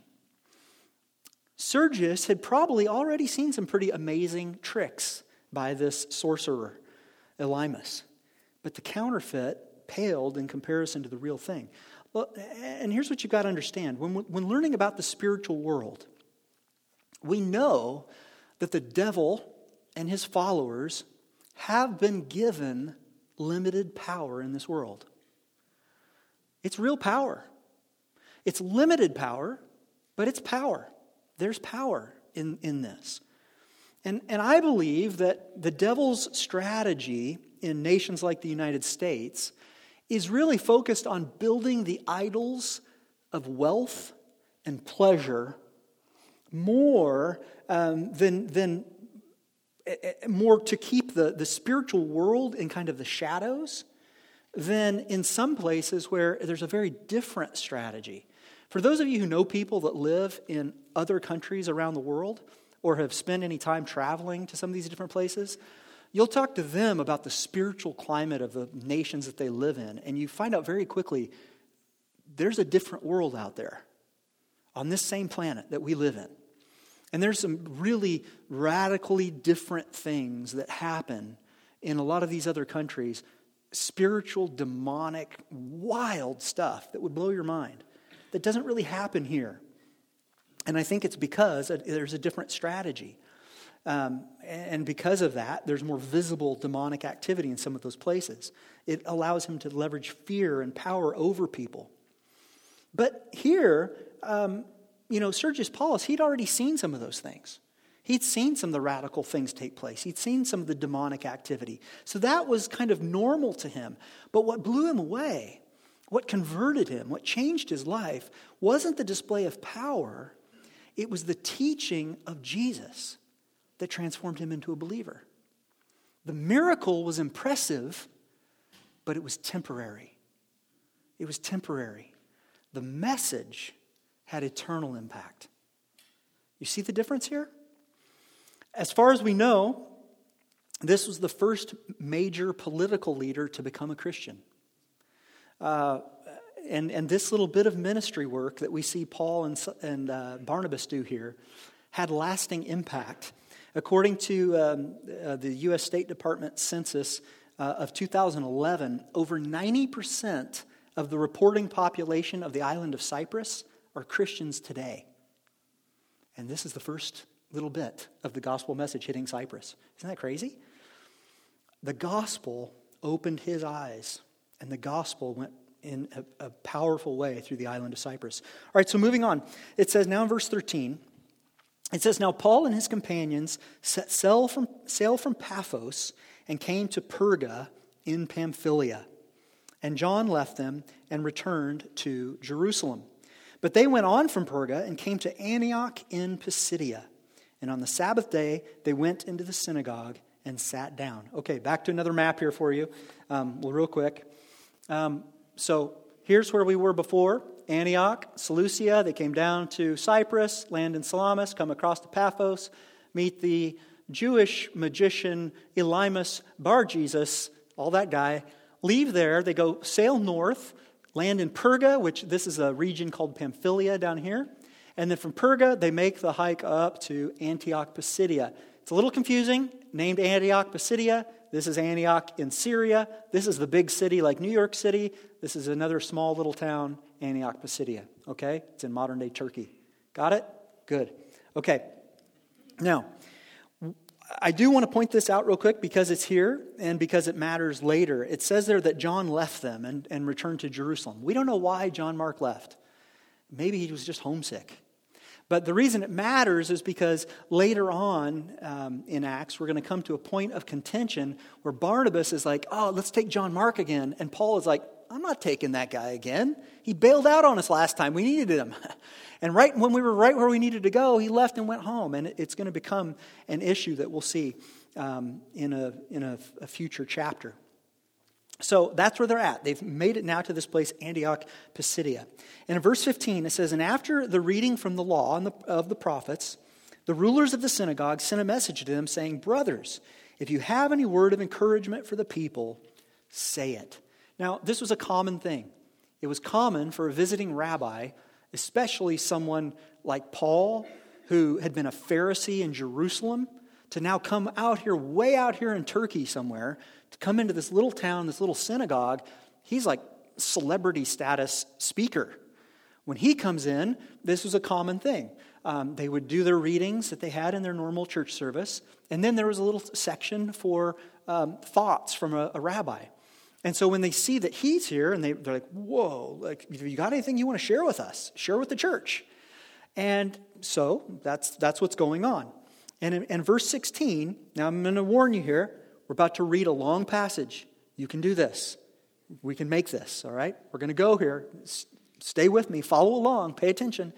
Sergius 1.58 2.28
had 2.28 2.40
probably 2.40 2.86
already 2.86 3.26
seen 3.26 3.52
some 3.52 3.66
pretty 3.66 3.90
amazing 3.90 4.58
tricks 4.62 5.24
by 5.52 5.74
this 5.74 6.06
sorcerer, 6.08 6.80
Elymas. 7.38 8.02
But 8.62 8.74
the 8.74 8.80
counterfeit 8.80 9.86
paled 9.88 10.38
in 10.38 10.46
comparison 10.46 11.02
to 11.02 11.08
the 11.08 11.16
real 11.16 11.36
thing. 11.36 11.68
And 12.62 12.92
here's 12.92 13.10
what 13.10 13.22
you've 13.22 13.32
got 13.32 13.42
to 13.42 13.48
understand 13.48 13.98
when, 13.98 14.14
when 14.14 14.48
learning 14.48 14.74
about 14.74 14.96
the 14.96 15.02
spiritual 15.02 15.60
world, 15.60 16.06
we 17.22 17.40
know 17.40 18.06
that 18.60 18.70
the 18.70 18.80
devil 18.80 19.52
and 19.96 20.08
his 20.08 20.24
followers 20.24 21.04
have 21.54 21.98
been 21.98 22.28
given 22.28 22.94
limited 23.36 23.96
power 23.96 24.40
in 24.40 24.52
this 24.52 24.68
world. 24.68 25.06
It's 26.62 26.78
real 26.78 26.96
power. 26.96 27.44
It's 28.44 28.60
limited 28.60 29.14
power, 29.14 29.60
but 30.14 30.28
it's 30.28 30.40
power. 30.40 30.88
There's 31.38 31.58
power 31.58 32.12
in, 32.34 32.58
in 32.62 32.82
this. 32.82 33.20
And, 34.04 34.20
and 34.28 34.40
I 34.40 34.60
believe 34.60 35.18
that 35.18 35.60
the 35.60 35.70
devil's 35.70 36.36
strategy 36.36 37.38
in 37.60 37.82
nations 37.82 38.22
like 38.22 38.40
the 38.40 38.48
United 38.48 38.84
States 38.84 39.52
is 40.08 40.30
really 40.30 40.58
focused 40.58 41.06
on 41.06 41.30
building 41.38 41.84
the 41.84 42.00
idols 42.06 42.80
of 43.32 43.46
wealth 43.46 44.12
and 44.64 44.84
pleasure 44.84 45.56
more 46.50 47.40
um, 47.68 48.12
than, 48.12 48.46
than 48.46 48.84
more 50.26 50.60
to 50.60 50.76
keep 50.76 51.14
the, 51.14 51.32
the 51.32 51.46
spiritual 51.46 52.06
world 52.06 52.54
in 52.54 52.68
kind 52.68 52.88
of 52.88 52.98
the 52.98 53.04
shadows 53.04 53.84
than 54.54 55.00
in 55.00 55.22
some 55.22 55.56
places 55.56 56.10
where 56.10 56.38
there's 56.42 56.62
a 56.62 56.66
very 56.66 56.90
different 56.90 57.56
strategy. 57.56 58.26
For 58.70 58.80
those 58.80 59.00
of 59.00 59.08
you 59.08 59.20
who 59.20 59.26
know 59.26 59.44
people 59.44 59.80
that 59.82 59.94
live 59.94 60.40
in 60.48 60.72
other 60.98 61.20
countries 61.20 61.68
around 61.68 61.94
the 61.94 62.00
world 62.00 62.42
or 62.82 62.96
have 62.96 63.12
spent 63.12 63.42
any 63.42 63.56
time 63.56 63.84
traveling 63.84 64.46
to 64.48 64.56
some 64.56 64.70
of 64.70 64.74
these 64.74 64.88
different 64.88 65.12
places, 65.12 65.56
you'll 66.12 66.26
talk 66.26 66.54
to 66.56 66.62
them 66.62 67.00
about 67.00 67.24
the 67.24 67.30
spiritual 67.30 67.94
climate 67.94 68.42
of 68.42 68.52
the 68.52 68.68
nations 68.72 69.26
that 69.26 69.36
they 69.36 69.48
live 69.48 69.78
in, 69.78 69.98
and 70.00 70.18
you 70.18 70.28
find 70.28 70.54
out 70.54 70.66
very 70.66 70.84
quickly 70.84 71.30
there's 72.36 72.58
a 72.58 72.64
different 72.64 73.04
world 73.04 73.34
out 73.34 73.56
there 73.56 73.82
on 74.74 74.88
this 74.88 75.02
same 75.02 75.28
planet 75.28 75.70
that 75.70 75.82
we 75.82 75.94
live 75.94 76.16
in. 76.16 76.28
And 77.12 77.22
there's 77.22 77.38
some 77.38 77.64
really 77.78 78.24
radically 78.50 79.30
different 79.30 79.92
things 79.92 80.52
that 80.52 80.68
happen 80.68 81.38
in 81.80 81.96
a 81.96 82.02
lot 82.02 82.22
of 82.22 82.30
these 82.30 82.46
other 82.46 82.64
countries 82.64 83.22
spiritual, 83.70 84.48
demonic, 84.48 85.36
wild 85.50 86.42
stuff 86.42 86.90
that 86.92 87.02
would 87.02 87.14
blow 87.14 87.28
your 87.28 87.44
mind 87.44 87.84
that 88.32 88.42
doesn't 88.42 88.64
really 88.64 88.82
happen 88.82 89.24
here. 89.24 89.60
And 90.68 90.76
I 90.76 90.82
think 90.82 91.06
it's 91.06 91.16
because 91.16 91.68
there's 91.68 92.12
a 92.12 92.18
different 92.18 92.50
strategy. 92.50 93.16
Um, 93.86 94.26
and 94.44 94.84
because 94.84 95.22
of 95.22 95.32
that, 95.32 95.66
there's 95.66 95.82
more 95.82 95.96
visible 95.96 96.56
demonic 96.56 97.06
activity 97.06 97.48
in 97.48 97.56
some 97.56 97.74
of 97.74 97.80
those 97.80 97.96
places. 97.96 98.52
It 98.86 99.00
allows 99.06 99.46
him 99.46 99.58
to 99.60 99.70
leverage 99.70 100.10
fear 100.10 100.60
and 100.60 100.74
power 100.74 101.16
over 101.16 101.46
people. 101.46 101.90
But 102.94 103.28
here, 103.32 103.96
um, 104.22 104.66
you 105.08 105.20
know, 105.20 105.30
Sergius 105.30 105.70
Paulus, 105.70 106.04
he'd 106.04 106.20
already 106.20 106.44
seen 106.44 106.76
some 106.76 106.92
of 106.92 107.00
those 107.00 107.18
things. 107.18 107.60
He'd 108.02 108.22
seen 108.22 108.54
some 108.54 108.68
of 108.68 108.72
the 108.74 108.80
radical 108.82 109.22
things 109.22 109.54
take 109.54 109.74
place. 109.74 110.02
He'd 110.02 110.18
seen 110.18 110.44
some 110.44 110.60
of 110.60 110.66
the 110.66 110.74
demonic 110.74 111.24
activity. 111.24 111.80
So 112.04 112.18
that 112.18 112.46
was 112.46 112.68
kind 112.68 112.90
of 112.90 113.00
normal 113.00 113.54
to 113.54 113.68
him. 113.68 113.96
But 114.32 114.44
what 114.44 114.62
blew 114.62 114.90
him 114.90 114.98
away, 114.98 115.62
what 116.10 116.28
converted 116.28 116.88
him, 116.88 117.08
what 117.08 117.24
changed 117.24 117.70
his 117.70 117.86
life, 117.86 118.28
wasn't 118.60 118.98
the 118.98 119.04
display 119.04 119.46
of 119.46 119.62
power, 119.62 120.34
it 120.98 121.08
was 121.08 121.24
the 121.24 121.34
teaching 121.34 122.16
of 122.26 122.42
Jesus 122.42 123.18
that 123.78 123.86
transformed 123.86 124.40
him 124.40 124.50
into 124.50 124.72
a 124.72 124.76
believer. 124.76 125.22
The 126.26 126.32
miracle 126.32 127.04
was 127.04 127.20
impressive, 127.20 128.08
but 129.04 129.16
it 129.16 129.22
was 129.22 129.36
temporary. 129.36 130.18
It 131.20 131.26
was 131.26 131.38
temporary. 131.38 132.12
The 132.72 132.82
message 132.82 133.74
had 134.24 134.42
eternal 134.42 134.96
impact. 134.96 135.46
You 136.58 136.66
see 136.66 136.82
the 136.82 136.92
difference 136.92 137.28
here? 137.28 137.48
As 138.74 138.90
far 138.90 139.12
as 139.12 139.22
we 139.22 139.34
know, 139.34 139.86
this 140.80 141.06
was 141.06 141.20
the 141.20 141.28
first 141.28 141.76
major 142.00 142.52
political 142.52 143.14
leader 143.14 143.46
to 143.50 143.62
become 143.62 143.92
a 143.92 143.96
Christian. 143.96 144.38
Uh, 145.60 146.00
and, 146.68 146.90
and 146.90 147.08
this 147.08 147.30
little 147.32 147.46
bit 147.46 147.66
of 147.66 147.76
ministry 147.76 148.26
work 148.26 148.58
that 148.58 148.70
we 148.70 148.82
see 148.82 149.04
Paul 149.04 149.44
and, 149.44 149.66
and 149.82 150.10
uh, 150.10 150.38
Barnabas 150.40 150.86
do 150.86 151.02
here 151.02 151.36
had 151.90 152.10
lasting 152.10 152.64
impact. 152.64 153.32
According 153.74 154.16
to 154.18 154.58
um, 154.58 154.94
uh, 155.24 155.36
the 155.36 155.52
U.S. 155.54 155.82
State 155.82 156.08
Department 156.08 156.58
census 156.58 157.20
uh, 157.58 157.74
of 157.78 157.92
2011, 157.92 159.04
over 159.14 159.40
90% 159.40 160.64
of 160.96 161.10
the 161.10 161.18
reporting 161.18 161.68
population 161.68 162.42
of 162.42 162.52
the 162.52 162.62
island 162.62 162.94
of 162.94 163.02
Cyprus 163.02 163.64
are 163.94 164.04
Christians 164.04 164.60
today. 164.60 165.06
And 166.36 166.48
this 166.48 166.66
is 166.66 166.72
the 166.72 166.80
first 166.80 167.24
little 167.52 167.70
bit 167.70 168.08
of 168.22 168.32
the 168.32 168.40
gospel 168.40 168.74
message 168.74 169.06
hitting 169.06 169.26
Cyprus. 169.26 169.74
Isn't 169.98 170.08
that 170.08 170.18
crazy? 170.18 170.56
The 171.82 171.92
gospel 171.92 172.72
opened 173.02 173.40
his 173.40 173.64
eyes, 173.64 174.20
and 174.60 174.70
the 174.70 174.76
gospel 174.76 175.34
went 175.34 175.52
in 175.82 176.08
a, 176.14 176.46
a, 176.46 176.50
powerful 176.50 177.16
way 177.16 177.40
through 177.40 177.56
the 177.56 177.66
island 177.66 177.92
of 177.92 177.98
Cyprus. 177.98 178.42
All 178.66 178.72
right, 178.74 178.88
so 178.88 178.98
moving 178.98 179.24
on. 179.24 179.42
It 179.76 179.90
says 179.90 180.06
now 180.06 180.22
in 180.22 180.28
verse 180.28 180.48
13, 180.48 180.98
it 181.92 182.02
says, 182.02 182.20
Now 182.20 182.32
Paul 182.32 182.66
and 182.66 182.74
his 182.74 182.88
companions 182.88 183.58
set 183.80 184.10
sail 184.10 184.48
from, 184.48 184.68
sail 184.86 185.16
from 185.16 185.34
Paphos 185.34 186.12
and 186.46 186.60
came 186.60 186.88
to 186.88 187.00
Perga 187.00 187.68
in 188.04 188.26
Pamphylia. 188.26 189.06
And 189.82 189.96
John 189.96 190.26
left 190.26 190.56
them 190.56 190.84
and 191.10 191.24
returned 191.24 191.88
to 191.96 192.38
Jerusalem. 192.42 193.04
But 193.60 193.74
they 193.74 193.86
went 193.86 194.06
on 194.06 194.28
from 194.28 194.44
Perga 194.44 194.86
and 194.86 194.98
came 194.98 195.18
to 195.20 195.40
Antioch 195.40 196.00
in 196.10 196.38
Pisidia. 196.38 197.04
And 197.60 197.70
on 197.70 197.80
the 197.80 197.86
Sabbath 197.86 198.30
day, 198.30 198.62
they 198.84 198.92
went 198.92 199.24
into 199.24 199.44
the 199.44 199.52
synagogue 199.52 200.18
and 200.44 200.60
sat 200.60 200.96
down. 200.96 201.28
Okay, 201.34 201.58
back 201.58 201.84
to 201.84 201.90
another 201.90 202.12
map 202.12 202.38
here 202.38 202.52
for 202.52 202.72
you, 202.72 202.88
um, 203.30 203.60
well, 203.60 203.72
real 203.72 203.86
quick. 203.86 204.24
Um, 204.88 205.24
so 205.58 205.94
here's 206.22 206.52
where 206.52 206.64
we 206.64 206.76
were 206.76 206.92
before 206.92 207.42
Antioch, 207.68 208.26
Seleucia. 208.36 209.02
They 209.04 209.12
came 209.12 209.34
down 209.34 209.68
to 209.68 209.96
Cyprus, 209.96 210.66
land 210.70 210.94
in 210.94 211.02
Salamis, 211.02 211.52
come 211.52 211.70
across 211.70 212.00
to 212.00 212.08
Paphos, 212.08 212.70
meet 213.12 213.40
the 213.40 213.76
Jewish 214.10 214.70
magician 214.74 215.52
Elymas 215.76 216.42
Bar 216.58 216.84
Jesus, 216.84 217.50
all 217.76 217.90
that 217.90 218.10
guy. 218.10 218.44
Leave 218.82 219.12
there, 219.12 219.42
they 219.42 219.52
go 219.52 219.82
sail 219.82 220.18
north 220.18 220.74
land 221.14 221.40
in 221.40 221.50
Perga, 221.50 222.00
which 222.00 222.22
this 222.22 222.46
is 222.46 222.60
a 222.60 222.72
region 222.72 223.10
called 223.10 223.34
Pamphylia 223.34 223.98
down 223.98 224.18
here. 224.18 224.48
And 224.96 225.10
then 225.10 225.18
from 225.18 225.32
Perga, 225.32 225.78
they 225.78 225.90
make 225.90 226.20
the 226.20 226.32
hike 226.32 226.62
up 226.62 227.00
to 227.02 227.34
Antioch 227.40 227.94
Pisidia. 227.94 228.52
It's 228.82 228.92
a 228.92 228.94
little 228.94 229.10
confusing, 229.10 229.70
named 229.92 230.20
Antioch 230.20 230.72
Pisidia. 230.72 231.26
This 231.50 231.66
is 231.66 231.78
Antioch 231.78 232.38
in 232.38 232.50
Syria. 232.50 233.08
This 233.32 233.46
is 233.46 233.58
the 233.58 233.66
big 233.66 233.90
city 233.90 234.22
like 234.22 234.40
New 234.40 234.50
York 234.50 234.74
City. 234.74 235.12
This 235.40 235.56
is 235.56 235.68
another 235.68 236.00
small 236.00 236.34
little 236.34 236.52
town, 236.52 236.98
Antioch 237.20 237.60
Pisidia. 237.60 238.04
Okay? 238.26 238.62
It's 238.74 238.84
in 238.84 238.92
modern 238.92 239.18
day 239.18 239.28
Turkey. 239.28 239.70
Got 240.14 240.32
it? 240.32 240.44
Good. 240.86 241.12
Okay. 241.56 241.82
Now, 242.80 243.06
I 244.40 244.50
do 244.50 244.70
want 244.70 244.84
to 244.84 244.92
point 244.92 245.10
this 245.10 245.30
out 245.30 245.46
real 245.46 245.56
quick 245.56 245.80
because 245.80 246.10
it's 246.10 246.24
here 246.24 246.62
and 246.78 246.98
because 246.98 247.28
it 247.28 247.36
matters 247.36 247.82
later. 247.82 248.24
It 248.24 248.42
says 248.42 248.66
there 248.66 248.80
that 248.80 248.98
John 248.98 249.28
left 249.28 249.62
them 249.62 249.84
and, 249.84 250.06
and 250.10 250.26
returned 250.26 250.60
to 250.60 250.70
Jerusalem. 250.70 251.22
We 251.22 251.34
don't 251.34 251.46
know 251.46 251.56
why 251.56 251.88
John 251.88 252.16
Mark 252.16 252.40
left. 252.40 252.76
Maybe 253.50 253.78
he 253.78 253.90
was 253.90 254.04
just 254.04 254.20
homesick. 254.20 254.72
But 255.48 255.64
the 255.64 255.72
reason 255.72 256.02
it 256.02 256.10
matters 256.10 256.70
is 256.70 256.82
because 256.82 257.26
later 257.48 257.90
on 257.90 258.52
um, 258.60 259.04
in 259.06 259.24
Acts, 259.24 259.58
we're 259.58 259.66
going 259.66 259.80
to 259.80 259.88
come 259.88 260.02
to 260.02 260.14
a 260.14 260.18
point 260.18 260.52
of 260.52 260.66
contention 260.66 261.38
where 261.62 261.72
Barnabas 261.72 262.32
is 262.32 262.44
like, 262.44 262.66
oh, 262.70 262.90
let's 262.94 263.10
take 263.10 263.28
John 263.28 263.52
Mark 263.52 263.78
again. 263.78 264.14
And 264.18 264.30
Paul 264.30 264.58
is 264.58 264.66
like, 264.66 264.82
I'm 265.10 265.22
not 265.22 265.40
taking 265.40 265.72
that 265.72 265.90
guy 265.90 266.10
again. 266.10 266.54
He 266.82 266.92
bailed 266.92 267.26
out 267.26 267.46
on 267.46 267.58
us 267.58 267.70
last 267.70 267.96
time. 267.96 268.12
We 268.12 268.24
needed 268.24 268.50
him. 268.50 268.74
And 269.40 269.54
right 269.54 269.76
when 269.78 269.92
we 269.92 270.02
were 270.02 270.12
right 270.12 270.36
where 270.36 270.48
we 270.48 270.58
needed 270.58 270.82
to 270.82 270.90
go, 270.90 271.18
he 271.18 271.28
left 271.28 271.58
and 271.58 271.68
went 271.68 271.82
home. 271.82 272.16
And 272.16 272.34
it's 272.38 272.56
going 272.56 272.66
to 272.66 272.72
become 272.72 273.14
an 273.46 273.62
issue 273.62 273.94
that 273.94 274.10
we'll 274.10 274.20
see 274.20 274.56
um, 274.96 275.42
in, 275.54 275.72
a, 275.72 275.92
in 276.10 276.24
a, 276.24 276.38
a 276.60 276.66
future 276.66 277.04
chapter. 277.04 277.54
So 278.60 278.92
that's 278.94 279.18
where 279.18 279.26
they're 279.28 279.38
at. 279.38 279.62
They've 279.62 279.80
made 279.80 280.16
it 280.16 280.24
now 280.24 280.42
to 280.42 280.52
this 280.52 280.66
place, 280.66 280.92
Antioch 281.00 281.44
Pisidia. 281.74 282.26
And 282.66 282.76
in 282.76 282.82
verse 282.82 283.04
15, 283.04 283.46
it 283.46 283.50
says, 283.50 283.72
And 283.72 283.82
after 283.82 284.26
the 284.26 284.40
reading 284.40 284.76
from 284.76 284.96
the 284.96 285.04
law 285.04 285.36
and 285.36 285.46
the, 285.46 285.52
of 285.66 285.88
the 285.88 285.94
prophets, 285.94 286.56
the 287.06 287.14
rulers 287.14 287.54
of 287.54 287.62
the 287.62 287.68
synagogue 287.68 288.20
sent 288.20 288.40
a 288.40 288.44
message 288.44 288.80
to 288.80 288.92
them 288.92 289.06
saying, 289.06 289.38
Brothers, 289.38 290.00
if 290.38 290.50
you 290.50 290.58
have 290.58 290.92
any 290.92 291.04
word 291.04 291.32
of 291.32 291.40
encouragement 291.40 292.06
for 292.06 292.16
the 292.16 292.24
people, 292.24 292.80
say 293.28 293.72
it. 293.72 294.00
Now, 294.38 294.60
this 294.64 294.80
was 294.80 294.90
a 294.90 294.96
common 294.96 295.38
thing. 295.38 295.70
It 296.20 296.26
was 296.26 296.40
common 296.40 296.90
for 296.90 297.08
a 297.08 297.12
visiting 297.12 297.54
rabbi 297.54 298.10
especially 298.52 299.16
someone 299.16 299.72
like 300.04 300.32
Paul, 300.32 300.86
who 301.26 301.58
had 301.58 301.74
been 301.74 301.86
a 301.86 301.92
Pharisee 301.92 302.60
in 302.60 302.72
Jerusalem, 302.72 303.48
to 303.90 304.00
now 304.00 304.18
come 304.18 304.50
out 304.56 304.80
here, 304.80 304.94
way 304.94 305.36
out 305.36 305.56
here 305.56 305.74
in 305.74 305.84
Turkey 305.84 306.24
somewhere, 306.24 306.78
to 307.10 307.18
come 307.18 307.40
into 307.40 307.52
this 307.52 307.72
little 307.72 307.92
town, 307.92 308.26
this 308.26 308.40
little 308.40 308.54
synagogue. 308.54 309.22
He's 309.62 309.86
like 309.86 310.00
celebrity 310.36 311.04
status 311.04 311.66
speaker. 311.78 312.38
When 313.04 313.16
he 313.16 313.34
comes 313.34 313.66
in, 313.66 313.96
this 314.22 314.44
was 314.44 314.54
a 314.54 314.60
common 314.60 314.98
thing. 314.98 315.30
Um, 315.64 315.96
they 315.96 316.08
would 316.08 316.28
do 316.28 316.44
their 316.44 316.58
readings 316.58 317.10
that 317.10 317.20
they 317.20 317.30
had 317.30 317.54
in 317.54 317.62
their 317.62 317.72
normal 317.72 318.06
church 318.06 318.34
service, 318.34 318.80
and 319.10 319.24
then 319.24 319.34
there 319.34 319.46
was 319.46 319.58
a 319.58 319.62
little 319.62 319.80
section 319.80 320.52
for 320.52 320.96
um, 321.26 321.58
thoughts 321.58 322.14
from 322.14 322.34
a, 322.34 322.50
a 322.54 322.60
rabbi. 322.60 323.04
And 323.64 323.74
so 323.74 323.88
when 323.88 324.00
they 324.00 324.12
see 324.12 324.38
that 324.38 324.54
he's 324.54 324.86
here 324.86 325.12
and 325.12 325.22
they, 325.22 325.32
they're 325.32 325.54
like, 325.54 325.68
whoa, 325.70 326.38
like, 326.40 326.66
you 326.70 326.96
got 326.96 327.12
anything 327.12 327.36
you 327.36 327.46
want 327.46 327.58
to 327.58 327.64
share 327.64 327.84
with 327.84 327.98
us? 327.98 328.30
Share 328.34 328.56
with 328.56 328.68
the 328.68 328.76
church. 328.76 329.24
And 329.96 330.38
so 330.60 331.02
that's, 331.24 331.56
that's 331.56 331.80
what's 331.80 331.96
going 331.96 332.24
on. 332.24 332.52
And 333.00 333.24
in, 333.24 333.42
verse 333.42 333.68
16, 333.68 334.36
now 334.56 334.66
I'm 334.66 334.82
going 334.82 334.96
to 334.96 335.04
warn 335.04 335.32
you 335.32 335.42
here, 335.42 335.70
we're 336.08 336.14
about 336.14 336.36
to 336.36 336.42
read 336.42 336.66
a 336.66 336.72
long 336.72 337.04
passage. 337.04 337.66
You 337.96 338.08
can 338.08 338.20
do 338.20 338.34
this. 338.34 338.76
We 339.42 339.54
can 339.54 339.68
make 339.68 339.90
this, 339.90 340.24
all 340.24 340.32
right? 340.32 340.56
We're 340.72 340.78
going 340.78 340.88
to 340.88 340.94
go 340.94 341.16
here. 341.16 341.46
S- 341.62 341.86
stay 342.18 342.48
with 342.48 342.70
me, 342.70 342.80
follow 342.80 343.14
along, 343.14 343.54
pay 343.54 343.68
attention. 343.68 344.12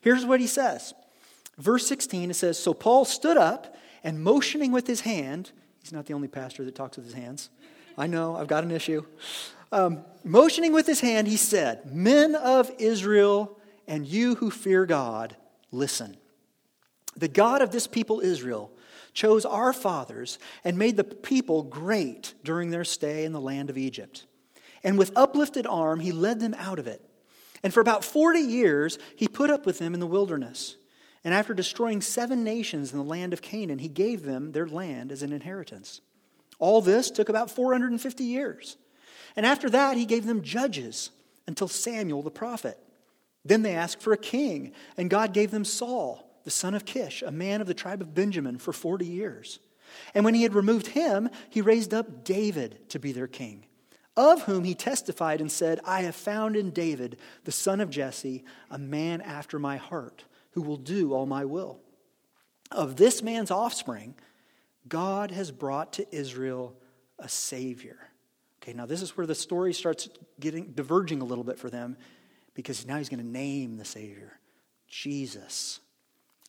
Here's 0.00 0.24
what 0.24 0.38
he 0.40 0.46
says. 0.46 0.94
Verse 1.58 1.86
16, 1.86 2.30
it 2.30 2.34
says 2.34 2.58
So 2.58 2.74
Paul 2.74 3.04
stood 3.04 3.36
up 3.36 3.74
and 4.04 4.22
motioning 4.22 4.70
with 4.70 4.86
his 4.86 5.00
hand, 5.00 5.52
he's 5.82 5.92
not 5.92 6.06
the 6.06 6.14
only 6.14 6.28
pastor 6.28 6.64
that 6.64 6.74
talks 6.74 6.96
with 6.96 7.06
his 7.06 7.14
hands. 7.14 7.50
I 7.98 8.06
know, 8.06 8.36
I've 8.36 8.46
got 8.46 8.64
an 8.64 8.70
issue. 8.70 9.04
Um, 9.72 10.04
motioning 10.24 10.72
with 10.72 10.86
his 10.86 11.00
hand, 11.00 11.28
he 11.28 11.36
said, 11.36 11.94
Men 11.94 12.34
of 12.34 12.70
Israel 12.78 13.58
and 13.86 14.06
you 14.06 14.36
who 14.36 14.50
fear 14.50 14.86
God, 14.86 15.36
listen. 15.70 16.16
The 17.16 17.28
God 17.28 17.62
of 17.62 17.70
this 17.70 17.86
people, 17.86 18.20
Israel, 18.20 18.70
chose 19.12 19.44
our 19.44 19.72
fathers 19.72 20.38
and 20.64 20.78
made 20.78 20.96
the 20.96 21.04
people 21.04 21.62
great 21.62 22.34
during 22.44 22.70
their 22.70 22.84
stay 22.84 23.24
in 23.24 23.32
the 23.32 23.40
land 23.40 23.70
of 23.70 23.78
Egypt. 23.78 24.26
And 24.82 24.96
with 24.98 25.16
uplifted 25.16 25.66
arm, 25.66 26.00
he 26.00 26.12
led 26.12 26.40
them 26.40 26.54
out 26.54 26.78
of 26.78 26.86
it. 26.86 27.04
And 27.62 27.74
for 27.74 27.80
about 27.80 28.04
40 28.04 28.40
years, 28.40 28.98
he 29.16 29.28
put 29.28 29.50
up 29.50 29.66
with 29.66 29.78
them 29.78 29.92
in 29.94 30.00
the 30.00 30.06
wilderness. 30.06 30.76
And 31.24 31.34
after 31.34 31.52
destroying 31.52 32.00
seven 32.00 32.44
nations 32.44 32.92
in 32.92 32.98
the 32.98 33.04
land 33.04 33.32
of 33.32 33.42
Canaan, 33.42 33.78
he 33.78 33.88
gave 33.88 34.22
them 34.22 34.52
their 34.52 34.66
land 34.66 35.12
as 35.12 35.22
an 35.22 35.32
inheritance. 35.32 36.00
All 36.58 36.80
this 36.80 37.10
took 37.10 37.28
about 37.28 37.50
450 37.50 38.24
years. 38.24 38.76
And 39.36 39.44
after 39.44 39.68
that, 39.70 39.96
he 39.96 40.06
gave 40.06 40.24
them 40.24 40.42
judges 40.42 41.10
until 41.46 41.68
Samuel 41.68 42.22
the 42.22 42.30
prophet. 42.30 42.78
Then 43.44 43.62
they 43.62 43.74
asked 43.74 44.02
for 44.02 44.12
a 44.12 44.18
king, 44.18 44.72
and 44.96 45.10
God 45.10 45.32
gave 45.32 45.50
them 45.50 45.64
Saul, 45.64 46.29
the 46.44 46.50
son 46.50 46.74
of 46.74 46.84
Kish, 46.84 47.22
a 47.22 47.30
man 47.30 47.60
of 47.60 47.66
the 47.66 47.74
tribe 47.74 48.00
of 48.00 48.14
Benjamin, 48.14 48.58
for 48.58 48.72
40 48.72 49.06
years. 49.06 49.58
And 50.14 50.24
when 50.24 50.34
he 50.34 50.42
had 50.42 50.54
removed 50.54 50.88
him, 50.88 51.28
he 51.48 51.60
raised 51.60 51.92
up 51.92 52.24
David 52.24 52.88
to 52.90 52.98
be 52.98 53.12
their 53.12 53.26
king 53.26 53.66
of 54.16 54.42
whom 54.42 54.64
he 54.64 54.74
testified 54.74 55.40
and 55.40 55.50
said, 55.50 55.80
I 55.84 56.02
have 56.02 56.14
found 56.14 56.56
in 56.56 56.70
David, 56.70 57.16
the 57.44 57.52
son 57.52 57.80
of 57.80 57.90
Jesse, 57.90 58.44
a 58.70 58.78
man 58.78 59.20
after 59.20 59.58
my 59.58 59.76
heart, 59.76 60.24
who 60.52 60.62
will 60.62 60.76
do 60.76 61.14
all 61.14 61.26
my 61.26 61.44
will. 61.44 61.80
Of 62.70 62.96
this 62.96 63.22
man's 63.22 63.50
offspring, 63.50 64.14
God 64.88 65.30
has 65.30 65.50
brought 65.50 65.94
to 65.94 66.14
Israel 66.14 66.76
a 67.18 67.28
Savior. 67.28 67.98
Okay, 68.62 68.74
now 68.74 68.84
this 68.84 69.00
is 69.00 69.16
where 69.16 69.26
the 69.26 69.34
story 69.34 69.72
starts 69.72 70.08
getting 70.38 70.72
diverging 70.72 71.22
a 71.22 71.24
little 71.24 71.44
bit 71.44 71.58
for 71.58 71.70
them 71.70 71.96
because 72.54 72.86
now 72.86 72.98
he's 72.98 73.08
going 73.08 73.22
to 73.22 73.26
name 73.26 73.78
the 73.78 73.84
Savior, 73.84 74.38
Jesus, 74.86 75.80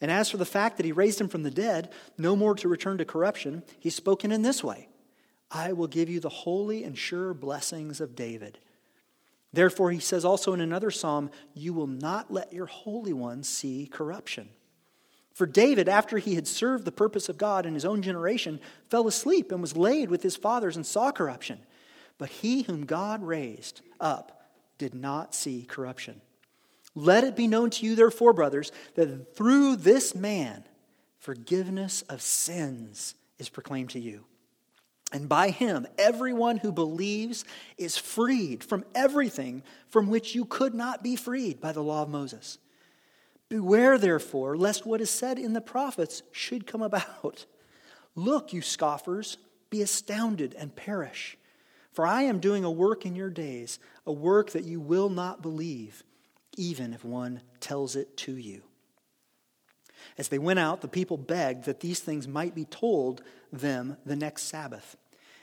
And 0.00 0.10
as 0.10 0.30
for 0.30 0.36
the 0.36 0.44
fact 0.44 0.76
that 0.76 0.86
he 0.86 0.92
raised 0.92 1.20
him 1.20 1.28
from 1.28 1.42
the 1.42 1.50
dead, 1.50 1.90
no 2.18 2.36
more 2.36 2.54
to 2.56 2.68
return 2.68 2.98
to 2.98 3.04
corruption, 3.04 3.62
he's 3.78 3.94
spoken 3.94 4.30
in 4.30 4.42
this 4.42 4.62
way 4.62 4.88
I 5.50 5.72
will 5.72 5.86
give 5.86 6.08
you 6.08 6.20
the 6.20 6.28
holy 6.28 6.84
and 6.84 6.98
sure 6.98 7.32
blessings 7.32 8.00
of 8.00 8.16
David. 8.16 8.58
Therefore, 9.52 9.90
he 9.90 10.00
says 10.00 10.24
also 10.24 10.52
in 10.52 10.60
another 10.60 10.90
psalm, 10.90 11.30
You 11.54 11.72
will 11.72 11.86
not 11.86 12.32
let 12.32 12.52
your 12.52 12.66
Holy 12.66 13.12
One 13.12 13.42
see 13.42 13.86
corruption. 13.86 14.50
For 15.32 15.46
David, 15.46 15.88
after 15.88 16.18
he 16.18 16.34
had 16.34 16.48
served 16.48 16.84
the 16.84 16.92
purpose 16.92 17.28
of 17.28 17.38
God 17.38 17.66
in 17.66 17.74
his 17.74 17.84
own 17.84 18.02
generation, 18.02 18.58
fell 18.88 19.06
asleep 19.06 19.52
and 19.52 19.60
was 19.60 19.76
laid 19.76 20.10
with 20.10 20.22
his 20.22 20.36
fathers 20.36 20.76
and 20.76 20.84
saw 20.84 21.12
corruption. 21.12 21.60
But 22.18 22.30
he 22.30 22.62
whom 22.62 22.86
God 22.86 23.22
raised 23.22 23.82
up 24.00 24.50
did 24.78 24.94
not 24.94 25.34
see 25.34 25.64
corruption. 25.64 26.20
Let 26.98 27.24
it 27.24 27.36
be 27.36 27.46
known 27.46 27.68
to 27.70 27.84
you, 27.84 27.94
therefore, 27.94 28.32
brothers, 28.32 28.72
that 28.94 29.36
through 29.36 29.76
this 29.76 30.14
man 30.14 30.64
forgiveness 31.18 32.02
of 32.02 32.22
sins 32.22 33.14
is 33.38 33.50
proclaimed 33.50 33.90
to 33.90 34.00
you. 34.00 34.24
And 35.12 35.28
by 35.28 35.50
him, 35.50 35.86
everyone 35.98 36.56
who 36.56 36.72
believes 36.72 37.44
is 37.76 37.98
freed 37.98 38.64
from 38.64 38.84
everything 38.94 39.62
from 39.88 40.08
which 40.08 40.34
you 40.34 40.46
could 40.46 40.74
not 40.74 41.02
be 41.02 41.16
freed 41.16 41.60
by 41.60 41.72
the 41.72 41.82
law 41.82 42.02
of 42.02 42.08
Moses. 42.08 42.58
Beware, 43.48 43.98
therefore, 43.98 44.56
lest 44.56 44.86
what 44.86 45.02
is 45.02 45.10
said 45.10 45.38
in 45.38 45.52
the 45.52 45.60
prophets 45.60 46.22
should 46.32 46.66
come 46.66 46.82
about. 46.82 47.44
Look, 48.14 48.54
you 48.54 48.62
scoffers, 48.62 49.36
be 49.68 49.82
astounded 49.82 50.54
and 50.58 50.74
perish. 50.74 51.36
For 51.92 52.06
I 52.06 52.22
am 52.22 52.40
doing 52.40 52.64
a 52.64 52.70
work 52.70 53.04
in 53.04 53.14
your 53.14 53.30
days, 53.30 53.78
a 54.06 54.12
work 54.12 54.50
that 54.52 54.64
you 54.64 54.80
will 54.80 55.10
not 55.10 55.42
believe 55.42 56.02
even 56.56 56.92
if 56.92 57.04
one 57.04 57.40
tells 57.60 57.96
it 57.96 58.16
to 58.18 58.32
you. 58.36 58.62
As 60.18 60.28
they 60.28 60.38
went 60.38 60.58
out, 60.58 60.80
the 60.80 60.88
people 60.88 61.16
begged 61.16 61.64
that 61.64 61.80
these 61.80 62.00
things 62.00 62.26
might 62.26 62.54
be 62.54 62.64
told 62.64 63.22
them 63.52 63.96
the 64.04 64.16
next 64.16 64.42
Sabbath. 64.42 64.96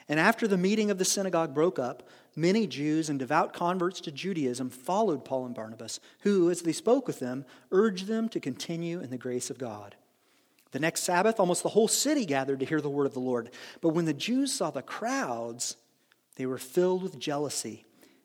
And 0.10 0.20
after 0.20 0.48
the 0.48 0.58
meeting 0.58 0.92
of 0.92 0.98
the 0.98 1.06
synagogue 1.06 1.54
broke 1.54 1.80
up, 1.80 2.08
many 2.36 2.68
Jews 2.68 3.10
and 3.10 3.18
devout 3.18 3.54
converts 3.54 4.02
to 4.02 4.12
Judaism 4.12 4.70
followed 4.70 5.24
Paul 5.24 5.46
and 5.46 5.56
Barnabas, 5.56 6.00
who, 6.20 6.50
as 6.50 6.62
they 6.62 6.74
spoke 6.74 7.08
with 7.08 7.20
them, 7.20 7.46
urged 7.72 8.08
them 8.08 8.28
to 8.30 8.40
continue 8.40 9.00
in 9.00 9.10
the 9.10 9.18
grace 9.18 9.50
of 9.50 9.58
God. 9.58 9.96
The 10.72 10.80
next 10.80 11.04
Sabbath, 11.04 11.40
almost 11.40 11.64
the 11.64 11.70
whole 11.70 11.88
city 11.88 12.26
gathered 12.26 12.60
to 12.60 12.66
hear 12.66 12.82
the 12.82 12.90
word 12.90 13.06
of 13.06 13.14
the 13.14 13.20
Lord. 13.20 13.52
But 13.80 13.90
when 13.90 14.06
the 14.06 14.14
Jews 14.14 14.52
saw 14.52 14.72
the 14.72 14.82
crowds, 14.82 15.78
they 16.36 16.48
were 16.48 16.58
filled 16.58 17.04
with 17.04 17.20
jealousy 17.20 17.86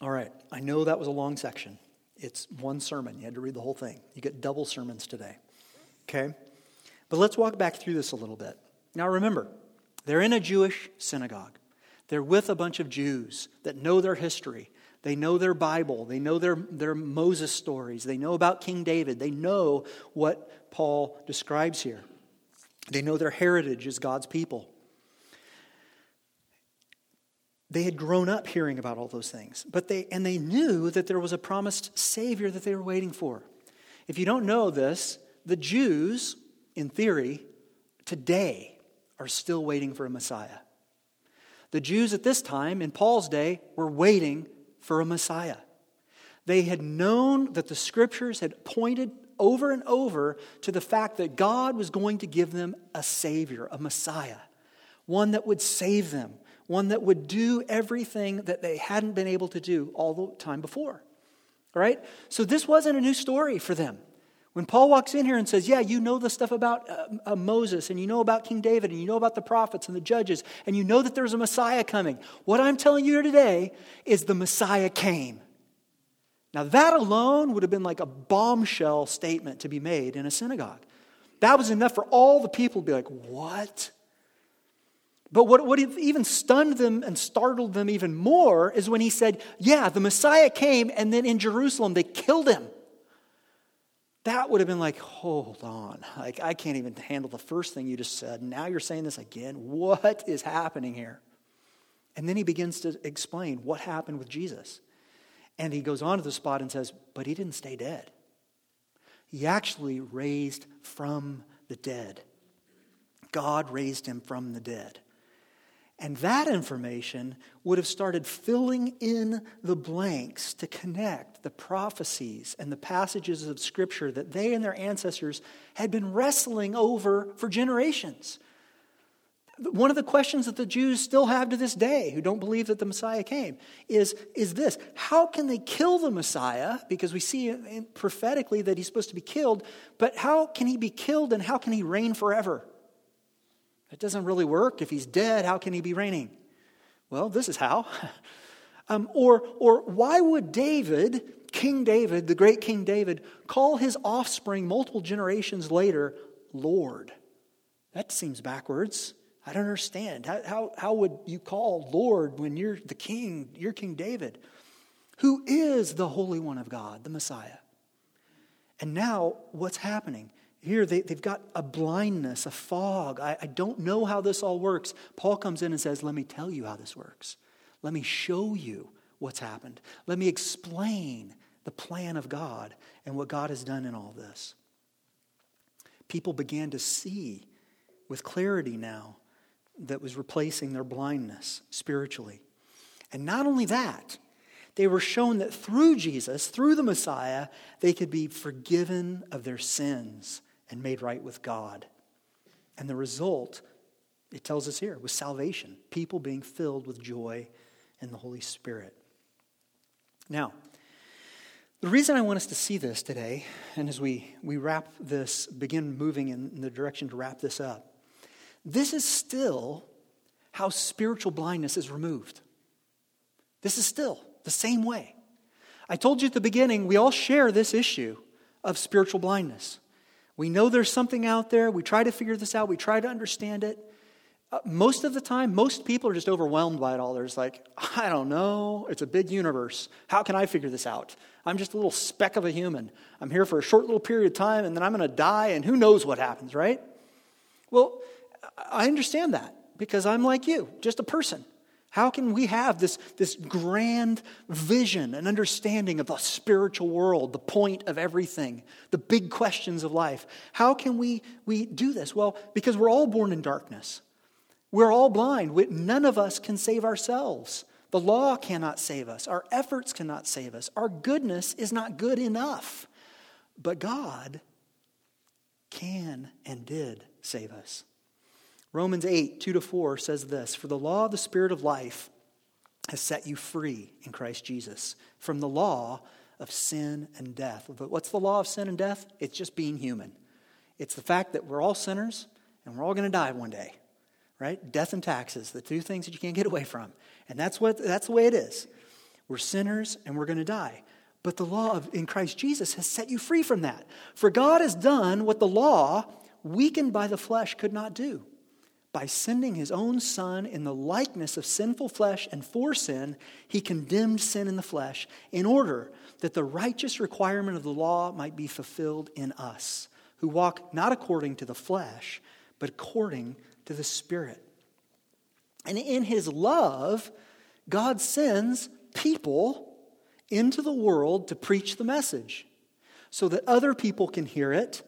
All 0.00 0.10
right, 0.10 0.32
I 0.52 0.60
know 0.60 0.84
that 0.84 0.98
was 0.98 1.08
a 1.08 1.12
long 1.12 1.36
section. 1.36 1.78
It's 2.16 2.48
one 2.60 2.80
sermon. 2.80 3.18
You 3.18 3.24
had 3.24 3.34
to 3.34 3.40
read 3.40 3.54
the 3.54 3.60
whole 3.60 3.74
thing. 3.74 4.00
You 4.14 4.22
get 4.22 4.40
double 4.40 4.64
sermons 4.64 5.06
today. 5.06 5.36
Okay? 6.08 6.34
But 7.08 7.18
let's 7.18 7.36
walk 7.36 7.58
back 7.58 7.76
through 7.76 7.94
this 7.94 8.12
a 8.12 8.16
little 8.16 8.36
bit. 8.36 8.56
Now 8.94 9.08
remember, 9.08 9.48
they're 10.04 10.20
in 10.20 10.32
a 10.32 10.40
Jewish 10.40 10.88
synagogue. 10.98 11.58
They're 12.08 12.22
with 12.22 12.48
a 12.48 12.54
bunch 12.54 12.80
of 12.80 12.88
Jews 12.88 13.48
that 13.64 13.76
know 13.76 14.00
their 14.00 14.14
history. 14.14 14.70
They 15.02 15.14
know 15.14 15.38
their 15.38 15.54
Bible. 15.54 16.04
They 16.04 16.18
know 16.18 16.38
their, 16.38 16.56
their 16.56 16.94
Moses 16.94 17.52
stories. 17.52 18.04
They 18.04 18.16
know 18.16 18.34
about 18.34 18.60
King 18.60 18.84
David. 18.84 19.18
They 19.18 19.30
know 19.30 19.84
what 20.14 20.70
Paul 20.70 21.20
describes 21.26 21.82
here. 21.82 22.02
They 22.90 23.02
know 23.02 23.16
their 23.16 23.30
heritage 23.30 23.86
as 23.86 23.98
God's 23.98 24.26
people. 24.26 24.68
They 27.70 27.82
had 27.82 27.96
grown 27.96 28.28
up 28.28 28.46
hearing 28.46 28.78
about 28.78 28.96
all 28.96 29.08
those 29.08 29.30
things, 29.30 29.66
but 29.70 29.88
they, 29.88 30.06
and 30.10 30.24
they 30.24 30.38
knew 30.38 30.90
that 30.90 31.06
there 31.06 31.20
was 31.20 31.32
a 31.32 31.38
promised 31.38 31.98
Savior 31.98 32.50
that 32.50 32.64
they 32.64 32.74
were 32.74 32.82
waiting 32.82 33.10
for. 33.10 33.42
If 34.06 34.18
you 34.18 34.24
don't 34.24 34.46
know 34.46 34.70
this, 34.70 35.18
the 35.44 35.56
Jews, 35.56 36.36
in 36.74 36.88
theory, 36.88 37.42
today 38.06 38.78
are 39.18 39.28
still 39.28 39.64
waiting 39.64 39.92
for 39.92 40.06
a 40.06 40.10
Messiah. 40.10 40.58
The 41.70 41.80
Jews 41.80 42.14
at 42.14 42.22
this 42.22 42.40
time, 42.40 42.80
in 42.80 42.90
Paul's 42.90 43.28
day, 43.28 43.60
were 43.76 43.90
waiting 43.90 44.46
for 44.80 45.00
a 45.00 45.06
Messiah. 45.06 45.58
They 46.46 46.62
had 46.62 46.80
known 46.80 47.52
that 47.52 47.68
the 47.68 47.74
scriptures 47.74 48.40
had 48.40 48.64
pointed 48.64 49.10
over 49.38 49.70
and 49.70 49.82
over 49.82 50.38
to 50.62 50.72
the 50.72 50.80
fact 50.80 51.18
that 51.18 51.36
God 51.36 51.76
was 51.76 51.90
going 51.90 52.18
to 52.18 52.26
give 52.26 52.52
them 52.52 52.74
a 52.94 53.02
Savior, 53.02 53.68
a 53.70 53.76
Messiah, 53.76 54.38
one 55.04 55.32
that 55.32 55.46
would 55.46 55.60
save 55.60 56.10
them, 56.10 56.32
one 56.68 56.88
that 56.88 57.02
would 57.02 57.26
do 57.26 57.62
everything 57.68 58.42
that 58.42 58.62
they 58.62 58.76
hadn't 58.76 59.12
been 59.12 59.26
able 59.26 59.48
to 59.48 59.60
do 59.60 59.90
all 59.94 60.14
the 60.14 60.36
time 60.36 60.60
before. 60.60 61.02
All 61.74 61.82
right? 61.82 61.98
So 62.28 62.44
this 62.44 62.68
wasn't 62.68 62.96
a 62.96 63.00
new 63.00 63.14
story 63.14 63.58
for 63.58 63.74
them. 63.74 63.98
When 64.52 64.66
Paul 64.66 64.90
walks 64.90 65.14
in 65.14 65.24
here 65.24 65.38
and 65.38 65.48
says, 65.48 65.68
Yeah, 65.68 65.80
you 65.80 66.00
know 66.00 66.18
the 66.18 66.30
stuff 66.30 66.50
about 66.52 66.88
uh, 66.90 67.06
uh, 67.26 67.36
Moses, 67.36 67.90
and 67.90 67.98
you 68.00 68.06
know 68.06 68.20
about 68.20 68.44
King 68.44 68.60
David, 68.60 68.90
and 68.90 69.00
you 69.00 69.06
know 69.06 69.16
about 69.16 69.34
the 69.34 69.42
prophets 69.42 69.86
and 69.86 69.96
the 69.96 70.00
judges, 70.00 70.44
and 70.66 70.76
you 70.76 70.84
know 70.84 71.00
that 71.00 71.14
there's 71.14 71.32
a 71.32 71.38
Messiah 71.38 71.84
coming. 71.84 72.18
What 72.44 72.60
I'm 72.60 72.76
telling 72.76 73.04
you 73.04 73.14
here 73.14 73.22
today 73.22 73.72
is 74.04 74.24
the 74.24 74.34
Messiah 74.34 74.90
came. 74.90 75.40
Now, 76.52 76.64
that 76.64 76.92
alone 76.92 77.52
would 77.54 77.62
have 77.62 77.70
been 77.70 77.82
like 77.82 78.00
a 78.00 78.06
bombshell 78.06 79.06
statement 79.06 79.60
to 79.60 79.68
be 79.68 79.80
made 79.80 80.16
in 80.16 80.26
a 80.26 80.30
synagogue. 80.30 80.80
That 81.40 81.56
was 81.56 81.70
enough 81.70 81.94
for 81.94 82.04
all 82.06 82.40
the 82.40 82.48
people 82.48 82.82
to 82.82 82.86
be 82.86 82.92
like, 82.92 83.08
What? 83.08 83.90
But 85.30 85.44
what, 85.44 85.64
what 85.66 85.78
even 85.78 86.24
stunned 86.24 86.78
them 86.78 87.02
and 87.02 87.18
startled 87.18 87.74
them 87.74 87.90
even 87.90 88.14
more 88.14 88.72
is 88.72 88.88
when 88.88 89.00
he 89.00 89.10
said, 89.10 89.42
Yeah, 89.58 89.88
the 89.88 90.00
Messiah 90.00 90.48
came, 90.48 90.90
and 90.96 91.12
then 91.12 91.26
in 91.26 91.38
Jerusalem 91.38 91.94
they 91.94 92.02
killed 92.02 92.48
him. 92.48 92.66
That 94.24 94.50
would 94.50 94.60
have 94.60 94.68
been 94.68 94.80
like, 94.80 94.98
hold 94.98 95.62
on. 95.62 96.04
Like, 96.18 96.40
I 96.42 96.52
can't 96.52 96.76
even 96.76 96.94
handle 96.96 97.30
the 97.30 97.38
first 97.38 97.72
thing 97.72 97.86
you 97.86 97.96
just 97.96 98.18
said. 98.18 98.42
Now 98.42 98.66
you're 98.66 98.80
saying 98.80 99.04
this 99.04 99.16
again. 99.16 99.70
What 99.70 100.24
is 100.26 100.42
happening 100.42 100.92
here? 100.92 101.20
And 102.14 102.28
then 102.28 102.36
he 102.36 102.42
begins 102.42 102.80
to 102.80 102.98
explain 103.06 103.58
what 103.64 103.80
happened 103.80 104.18
with 104.18 104.28
Jesus. 104.28 104.80
And 105.58 105.72
he 105.72 105.80
goes 105.80 106.02
on 106.02 106.18
to 106.18 106.24
the 106.24 106.32
spot 106.32 106.60
and 106.60 106.70
says, 106.70 106.92
But 107.14 107.26
he 107.26 107.34
didn't 107.34 107.54
stay 107.54 107.76
dead. 107.76 108.10
He 109.30 109.46
actually 109.46 110.00
raised 110.00 110.66
from 110.82 111.44
the 111.68 111.76
dead. 111.76 112.22
God 113.32 113.70
raised 113.70 114.06
him 114.06 114.20
from 114.20 114.52
the 114.52 114.60
dead. 114.60 115.00
And 116.00 116.16
that 116.18 116.46
information 116.46 117.34
would 117.64 117.78
have 117.78 117.86
started 117.86 118.24
filling 118.24 118.94
in 119.00 119.42
the 119.64 119.74
blanks 119.74 120.54
to 120.54 120.68
connect 120.68 121.42
the 121.42 121.50
prophecies 121.50 122.54
and 122.58 122.70
the 122.70 122.76
passages 122.76 123.48
of 123.48 123.58
Scripture 123.58 124.12
that 124.12 124.30
they 124.30 124.54
and 124.54 124.64
their 124.64 124.78
ancestors 124.78 125.42
had 125.74 125.90
been 125.90 126.12
wrestling 126.12 126.76
over 126.76 127.32
for 127.36 127.48
generations. 127.48 128.38
One 129.58 129.90
of 129.90 129.96
the 129.96 130.04
questions 130.04 130.46
that 130.46 130.54
the 130.54 130.66
Jews 130.66 131.00
still 131.00 131.26
have 131.26 131.48
to 131.48 131.56
this 131.56 131.74
day, 131.74 132.12
who 132.12 132.22
don't 132.22 132.38
believe 132.38 132.68
that 132.68 132.78
the 132.78 132.86
Messiah 132.86 133.24
came, 133.24 133.58
is, 133.88 134.14
is 134.36 134.54
this 134.54 134.78
How 134.94 135.26
can 135.26 135.48
they 135.48 135.58
kill 135.58 135.98
the 135.98 136.12
Messiah? 136.12 136.78
Because 136.88 137.12
we 137.12 137.18
see 137.18 137.52
prophetically 137.94 138.62
that 138.62 138.76
he's 138.76 138.86
supposed 138.86 139.08
to 139.08 139.16
be 139.16 139.20
killed, 139.20 139.64
but 139.98 140.16
how 140.16 140.46
can 140.46 140.68
he 140.68 140.76
be 140.76 140.90
killed 140.90 141.32
and 141.32 141.42
how 141.42 141.58
can 141.58 141.72
he 141.72 141.82
reign 141.82 142.14
forever? 142.14 142.64
It 143.90 143.98
doesn't 143.98 144.24
really 144.24 144.44
work. 144.44 144.82
If 144.82 144.90
he's 144.90 145.06
dead, 145.06 145.44
how 145.44 145.58
can 145.58 145.72
he 145.72 145.80
be 145.80 145.94
reigning? 145.94 146.30
Well, 147.10 147.28
this 147.28 147.48
is 147.48 147.56
how. 147.56 147.86
um, 148.88 149.08
or, 149.14 149.42
or 149.58 149.82
why 149.82 150.20
would 150.20 150.52
David, 150.52 151.50
King 151.52 151.84
David, 151.84 152.26
the 152.26 152.34
great 152.34 152.60
King 152.60 152.84
David, 152.84 153.22
call 153.46 153.76
his 153.76 153.96
offspring 154.04 154.66
multiple 154.66 155.00
generations 155.00 155.70
later 155.70 156.14
Lord? 156.52 157.12
That 157.92 158.12
seems 158.12 158.40
backwards. 158.40 159.14
I 159.46 159.54
don't 159.54 159.62
understand. 159.62 160.26
How, 160.26 160.42
how, 160.44 160.72
how 160.76 160.92
would 160.94 161.18
you 161.24 161.38
call 161.38 161.88
Lord 161.90 162.38
when 162.38 162.56
you're 162.58 162.78
the 162.84 162.94
king? 162.94 163.48
You're 163.54 163.72
King 163.72 163.94
David, 163.94 164.38
who 165.18 165.42
is 165.46 165.94
the 165.94 166.08
Holy 166.08 166.38
One 166.38 166.58
of 166.58 166.68
God, 166.68 167.02
the 167.02 167.10
Messiah. 167.10 167.56
And 168.80 168.92
now, 168.92 169.36
what's 169.52 169.78
happening? 169.78 170.30
Here, 170.60 170.84
they, 170.84 171.04
have 171.08 171.22
got 171.22 171.40
a 171.54 171.62
blindness, 171.62 172.44
a 172.46 172.50
fog. 172.50 173.20
I, 173.20 173.36
I 173.40 173.46
don't 173.46 173.78
know 173.78 174.04
how 174.04 174.20
this 174.20 174.42
all 174.42 174.58
works. 174.58 174.92
Paul 175.16 175.36
comes 175.36 175.62
in 175.62 175.72
and 175.72 175.80
says, 175.80 176.02
Let 176.02 176.14
me 176.14 176.24
tell 176.24 176.50
you 176.50 176.64
how 176.64 176.76
this 176.76 176.96
works. 176.96 177.36
Let 177.82 177.92
me 177.92 178.02
show 178.02 178.54
you 178.54 178.90
what's 179.20 179.38
happened. 179.38 179.80
Let 180.06 180.18
me 180.18 180.26
explain 180.26 181.34
the 181.64 181.70
plan 181.70 182.16
of 182.16 182.28
God 182.28 182.74
and 183.06 183.14
what 183.14 183.28
God 183.28 183.50
has 183.50 183.62
done 183.62 183.84
in 183.84 183.94
all 183.94 184.14
this. 184.16 184.54
People 186.08 186.32
began 186.32 186.70
to 186.70 186.78
see 186.78 187.46
with 188.08 188.24
clarity 188.24 188.76
now 188.76 189.16
that 189.78 190.02
was 190.02 190.16
replacing 190.16 190.72
their 190.72 190.84
blindness 190.84 191.62
spiritually. 191.70 192.40
And 193.12 193.24
not 193.24 193.46
only 193.46 193.66
that, 193.66 194.18
they 194.74 194.86
were 194.86 195.00
shown 195.00 195.38
that 195.38 195.54
through 195.54 195.96
Jesus, 195.96 196.48
through 196.48 196.74
the 196.74 196.82
Messiah, 196.82 197.48
they 197.80 197.92
could 197.92 198.10
be 198.10 198.26
forgiven 198.26 199.24
of 199.30 199.44
their 199.44 199.58
sins 199.58 200.40
and 200.70 200.82
made 200.82 201.02
right 201.02 201.22
with 201.22 201.42
God. 201.42 201.86
And 202.76 202.88
the 202.88 202.96
result, 202.96 203.60
it 204.32 204.44
tells 204.44 204.68
us 204.68 204.78
here, 204.78 204.98
was 204.98 205.12
salvation, 205.12 205.76
people 205.90 206.20
being 206.20 206.42
filled 206.42 206.86
with 206.86 207.02
joy 207.02 207.48
in 208.00 208.10
the 208.10 208.18
Holy 208.18 208.40
Spirit. 208.40 208.94
Now, 210.28 210.52
the 211.80 211.88
reason 211.88 212.16
I 212.16 212.22
want 212.22 212.38
us 212.38 212.46
to 212.46 212.54
see 212.54 212.76
this 212.76 213.02
today, 213.02 213.44
and 213.76 213.88
as 213.88 214.00
we, 214.00 214.34
we 214.42 214.56
wrap 214.56 214.88
this, 214.98 215.46
begin 215.46 215.96
moving 215.96 216.28
in 216.28 216.60
the 216.60 216.70
direction 216.70 217.08
to 217.10 217.16
wrap 217.16 217.40
this 217.40 217.60
up, 217.60 217.94
this 218.64 218.92
is 218.92 219.04
still 219.04 219.86
how 220.52 220.68
spiritual 220.70 221.30
blindness 221.30 221.76
is 221.76 221.90
removed. 221.90 222.40
This 223.62 223.78
is 223.78 223.86
still 223.86 224.24
the 224.44 224.50
same 224.50 224.82
way. 224.82 225.14
I 225.88 225.96
told 225.96 226.20
you 226.20 226.26
at 226.26 226.34
the 226.34 226.40
beginning, 226.40 226.86
we 226.86 226.96
all 226.96 227.10
share 227.10 227.50
this 227.50 227.72
issue 227.72 228.16
of 228.64 228.76
spiritual 228.76 229.20
blindness. 229.20 229.78
We 230.38 230.48
know 230.48 230.68
there's 230.68 230.90
something 230.90 231.26
out 231.26 231.50
there. 231.50 231.68
We 231.68 231.82
try 231.82 232.04
to 232.04 232.12
figure 232.12 232.36
this 232.36 232.54
out. 232.54 232.68
We 232.68 232.76
try 232.76 233.00
to 233.00 233.08
understand 233.08 233.64
it. 233.64 233.78
Uh, 234.52 234.60
most 234.64 235.02
of 235.02 235.12
the 235.12 235.20
time, 235.20 235.52
most 235.52 235.84
people 235.84 236.08
are 236.08 236.14
just 236.14 236.28
overwhelmed 236.28 236.78
by 236.78 236.94
it 236.94 237.00
all. 237.00 237.12
There's 237.12 237.36
like, 237.36 237.66
I 237.96 238.08
don't 238.08 238.28
know. 238.28 238.86
It's 238.88 239.02
a 239.02 239.06
big 239.06 239.30
universe. 239.30 239.88
How 240.06 240.22
can 240.22 240.36
I 240.36 240.46
figure 240.46 240.70
this 240.70 240.86
out? 240.86 241.16
I'm 241.44 241.58
just 241.58 241.74
a 241.74 241.76
little 241.76 241.90
speck 241.90 242.36
of 242.36 242.44
a 242.44 242.52
human. 242.52 242.92
I'm 243.20 243.30
here 243.30 243.44
for 243.44 243.58
a 243.58 243.62
short 243.62 243.86
little 243.86 244.00
period 244.00 244.28
of 244.28 244.34
time 244.34 244.64
and 244.64 244.76
then 244.76 244.82
I'm 244.84 244.92
going 244.92 245.06
to 245.06 245.14
die 245.14 245.48
and 245.48 245.64
who 245.64 245.76
knows 245.76 246.06
what 246.06 246.18
happens, 246.18 246.54
right? 246.54 246.80
Well, 247.72 247.98
I 248.70 248.86
understand 248.86 249.34
that 249.34 249.54
because 249.76 250.06
I'm 250.06 250.22
like 250.22 250.46
you, 250.46 250.68
just 250.80 251.00
a 251.00 251.02
person. 251.04 251.44
How 251.90 252.10
can 252.10 252.32
we 252.34 252.46
have 252.46 252.78
this, 252.78 252.98
this 253.16 253.34
grand 253.34 254.22
vision 254.48 255.14
and 255.14 255.26
understanding 255.26 256.00
of 256.00 256.06
the 256.06 256.16
spiritual 256.16 256.90
world, 256.90 257.32
the 257.32 257.38
point 257.38 257.84
of 257.86 257.96
everything, 257.96 258.62
the 258.90 258.98
big 258.98 259.30
questions 259.30 259.84
of 259.84 259.92
life? 259.92 260.26
How 260.52 260.74
can 260.74 260.98
we, 260.98 261.22
we 261.46 261.64
do 261.64 261.92
this? 261.92 262.14
Well, 262.14 262.36
because 262.52 262.76
we're 262.76 262.90
all 262.90 263.06
born 263.06 263.32
in 263.32 263.40
darkness. 263.40 264.02
We're 264.70 264.92
all 264.92 265.08
blind. 265.08 265.54
We, 265.54 265.66
none 265.66 266.04
of 266.04 266.18
us 266.18 266.38
can 266.38 266.58
save 266.58 266.84
ourselves. 266.84 267.64
The 267.90 268.00
law 268.00 268.36
cannot 268.36 268.78
save 268.78 269.08
us. 269.08 269.26
Our 269.26 269.44
efforts 269.50 269.94
cannot 269.94 270.26
save 270.26 270.54
us. 270.54 270.68
Our 270.76 270.90
goodness 270.90 271.54
is 271.54 271.72
not 271.72 271.96
good 271.96 272.18
enough. 272.18 272.86
But 273.60 273.78
God 273.78 274.40
can 275.70 276.30
and 276.44 276.66
did 276.66 277.04
save 277.22 277.50
us. 277.50 277.84
Romans 278.72 279.04
8, 279.04 279.40
2 279.40 279.52
to 279.54 279.60
4 279.60 279.96
says 279.96 280.26
this 280.26 280.54
For 280.54 280.66
the 280.66 280.78
law 280.78 281.06
of 281.06 281.10
the 281.10 281.18
Spirit 281.18 281.52
of 281.52 281.62
life 281.62 282.10
has 282.90 283.00
set 283.00 283.26
you 283.26 283.36
free 283.36 283.92
in 284.02 284.12
Christ 284.12 284.44
Jesus 284.44 284.96
from 285.18 285.40
the 285.40 285.48
law 285.48 286.00
of 286.38 286.50
sin 286.50 287.08
and 287.16 287.34
death. 287.34 287.68
But 287.74 287.90
what's 287.90 288.10
the 288.10 288.20
law 288.20 288.40
of 288.40 288.46
sin 288.46 288.68
and 288.68 288.78
death? 288.78 289.06
It's 289.18 289.36
just 289.36 289.56
being 289.56 289.76
human. 289.76 290.12
It's 290.78 290.94
the 290.94 291.02
fact 291.02 291.32
that 291.32 291.44
we're 291.44 291.60
all 291.60 291.74
sinners 291.74 292.26
and 292.64 292.76
we're 292.76 292.84
all 292.84 292.94
going 292.94 293.04
to 293.04 293.10
die 293.10 293.32
one 293.32 293.50
day, 293.50 293.74
right? 294.38 294.70
Death 294.70 294.92
and 294.92 295.02
taxes, 295.02 295.50
the 295.50 295.60
two 295.60 295.80
things 295.80 296.06
that 296.06 296.12
you 296.12 296.20
can't 296.20 296.34
get 296.34 296.46
away 296.46 296.64
from. 296.64 296.92
And 297.28 297.38
that's, 297.38 297.60
what, 297.60 297.78
that's 297.78 298.06
the 298.06 298.12
way 298.12 298.26
it 298.26 298.34
is. 298.34 298.68
We're 299.26 299.38
sinners 299.38 299.98
and 300.06 300.16
we're 300.16 300.26
going 300.26 300.38
to 300.38 300.44
die. 300.44 300.82
But 301.22 301.36
the 301.36 301.44
law 301.44 301.72
of, 301.72 301.90
in 301.92 302.06
Christ 302.06 302.38
Jesus 302.38 302.74
has 302.74 302.86
set 302.86 303.10
you 303.10 303.18
free 303.18 303.42
from 303.42 303.62
that. 303.62 303.86
For 304.14 304.30
God 304.30 304.60
has 304.60 304.74
done 304.74 305.24
what 305.24 305.40
the 305.40 305.48
law, 305.48 306.04
weakened 306.42 306.92
by 306.92 307.08
the 307.08 307.18
flesh, 307.18 307.54
could 307.56 307.72
not 307.72 307.92
do. 307.92 308.24
By 308.92 309.06
sending 309.06 309.54
his 309.54 309.70
own 309.70 310.00
Son 310.00 310.46
in 310.46 310.64
the 310.64 310.74
likeness 310.74 311.36
of 311.36 311.44
sinful 311.44 311.90
flesh 311.90 312.26
and 312.32 312.44
for 312.44 312.74
sin, 312.74 313.16
he 313.46 313.60
condemned 313.60 314.20
sin 314.20 314.48
in 314.48 314.56
the 314.56 314.62
flesh 314.62 315.06
in 315.30 315.44
order 315.44 315.92
that 316.20 316.34
the 316.34 316.44
righteous 316.44 316.98
requirement 316.98 317.56
of 317.56 317.62
the 317.62 317.72
law 317.72 318.12
might 318.12 318.34
be 318.34 318.46
fulfilled 318.46 319.10
in 319.14 319.32
us, 319.32 319.88
who 320.16 320.28
walk 320.28 320.72
not 320.72 320.92
according 320.92 321.36
to 321.36 321.44
the 321.44 321.54
flesh, 321.54 322.22
but 322.58 322.70
according 322.70 323.36
to 323.66 323.74
the 323.74 323.84
Spirit. 323.84 324.42
And 325.66 325.76
in 325.76 326.02
his 326.02 326.26
love, 326.26 327.10
God 327.68 328.00
sends 328.00 328.70
people 328.94 329.76
into 330.30 330.62
the 330.62 330.72
world 330.72 331.28
to 331.28 331.36
preach 331.36 331.76
the 331.76 331.84
message 331.84 332.46
so 333.10 333.28
that 333.28 333.44
other 333.46 333.74
people 333.74 334.08
can 334.08 334.24
hear 334.24 334.52
it 334.52 334.82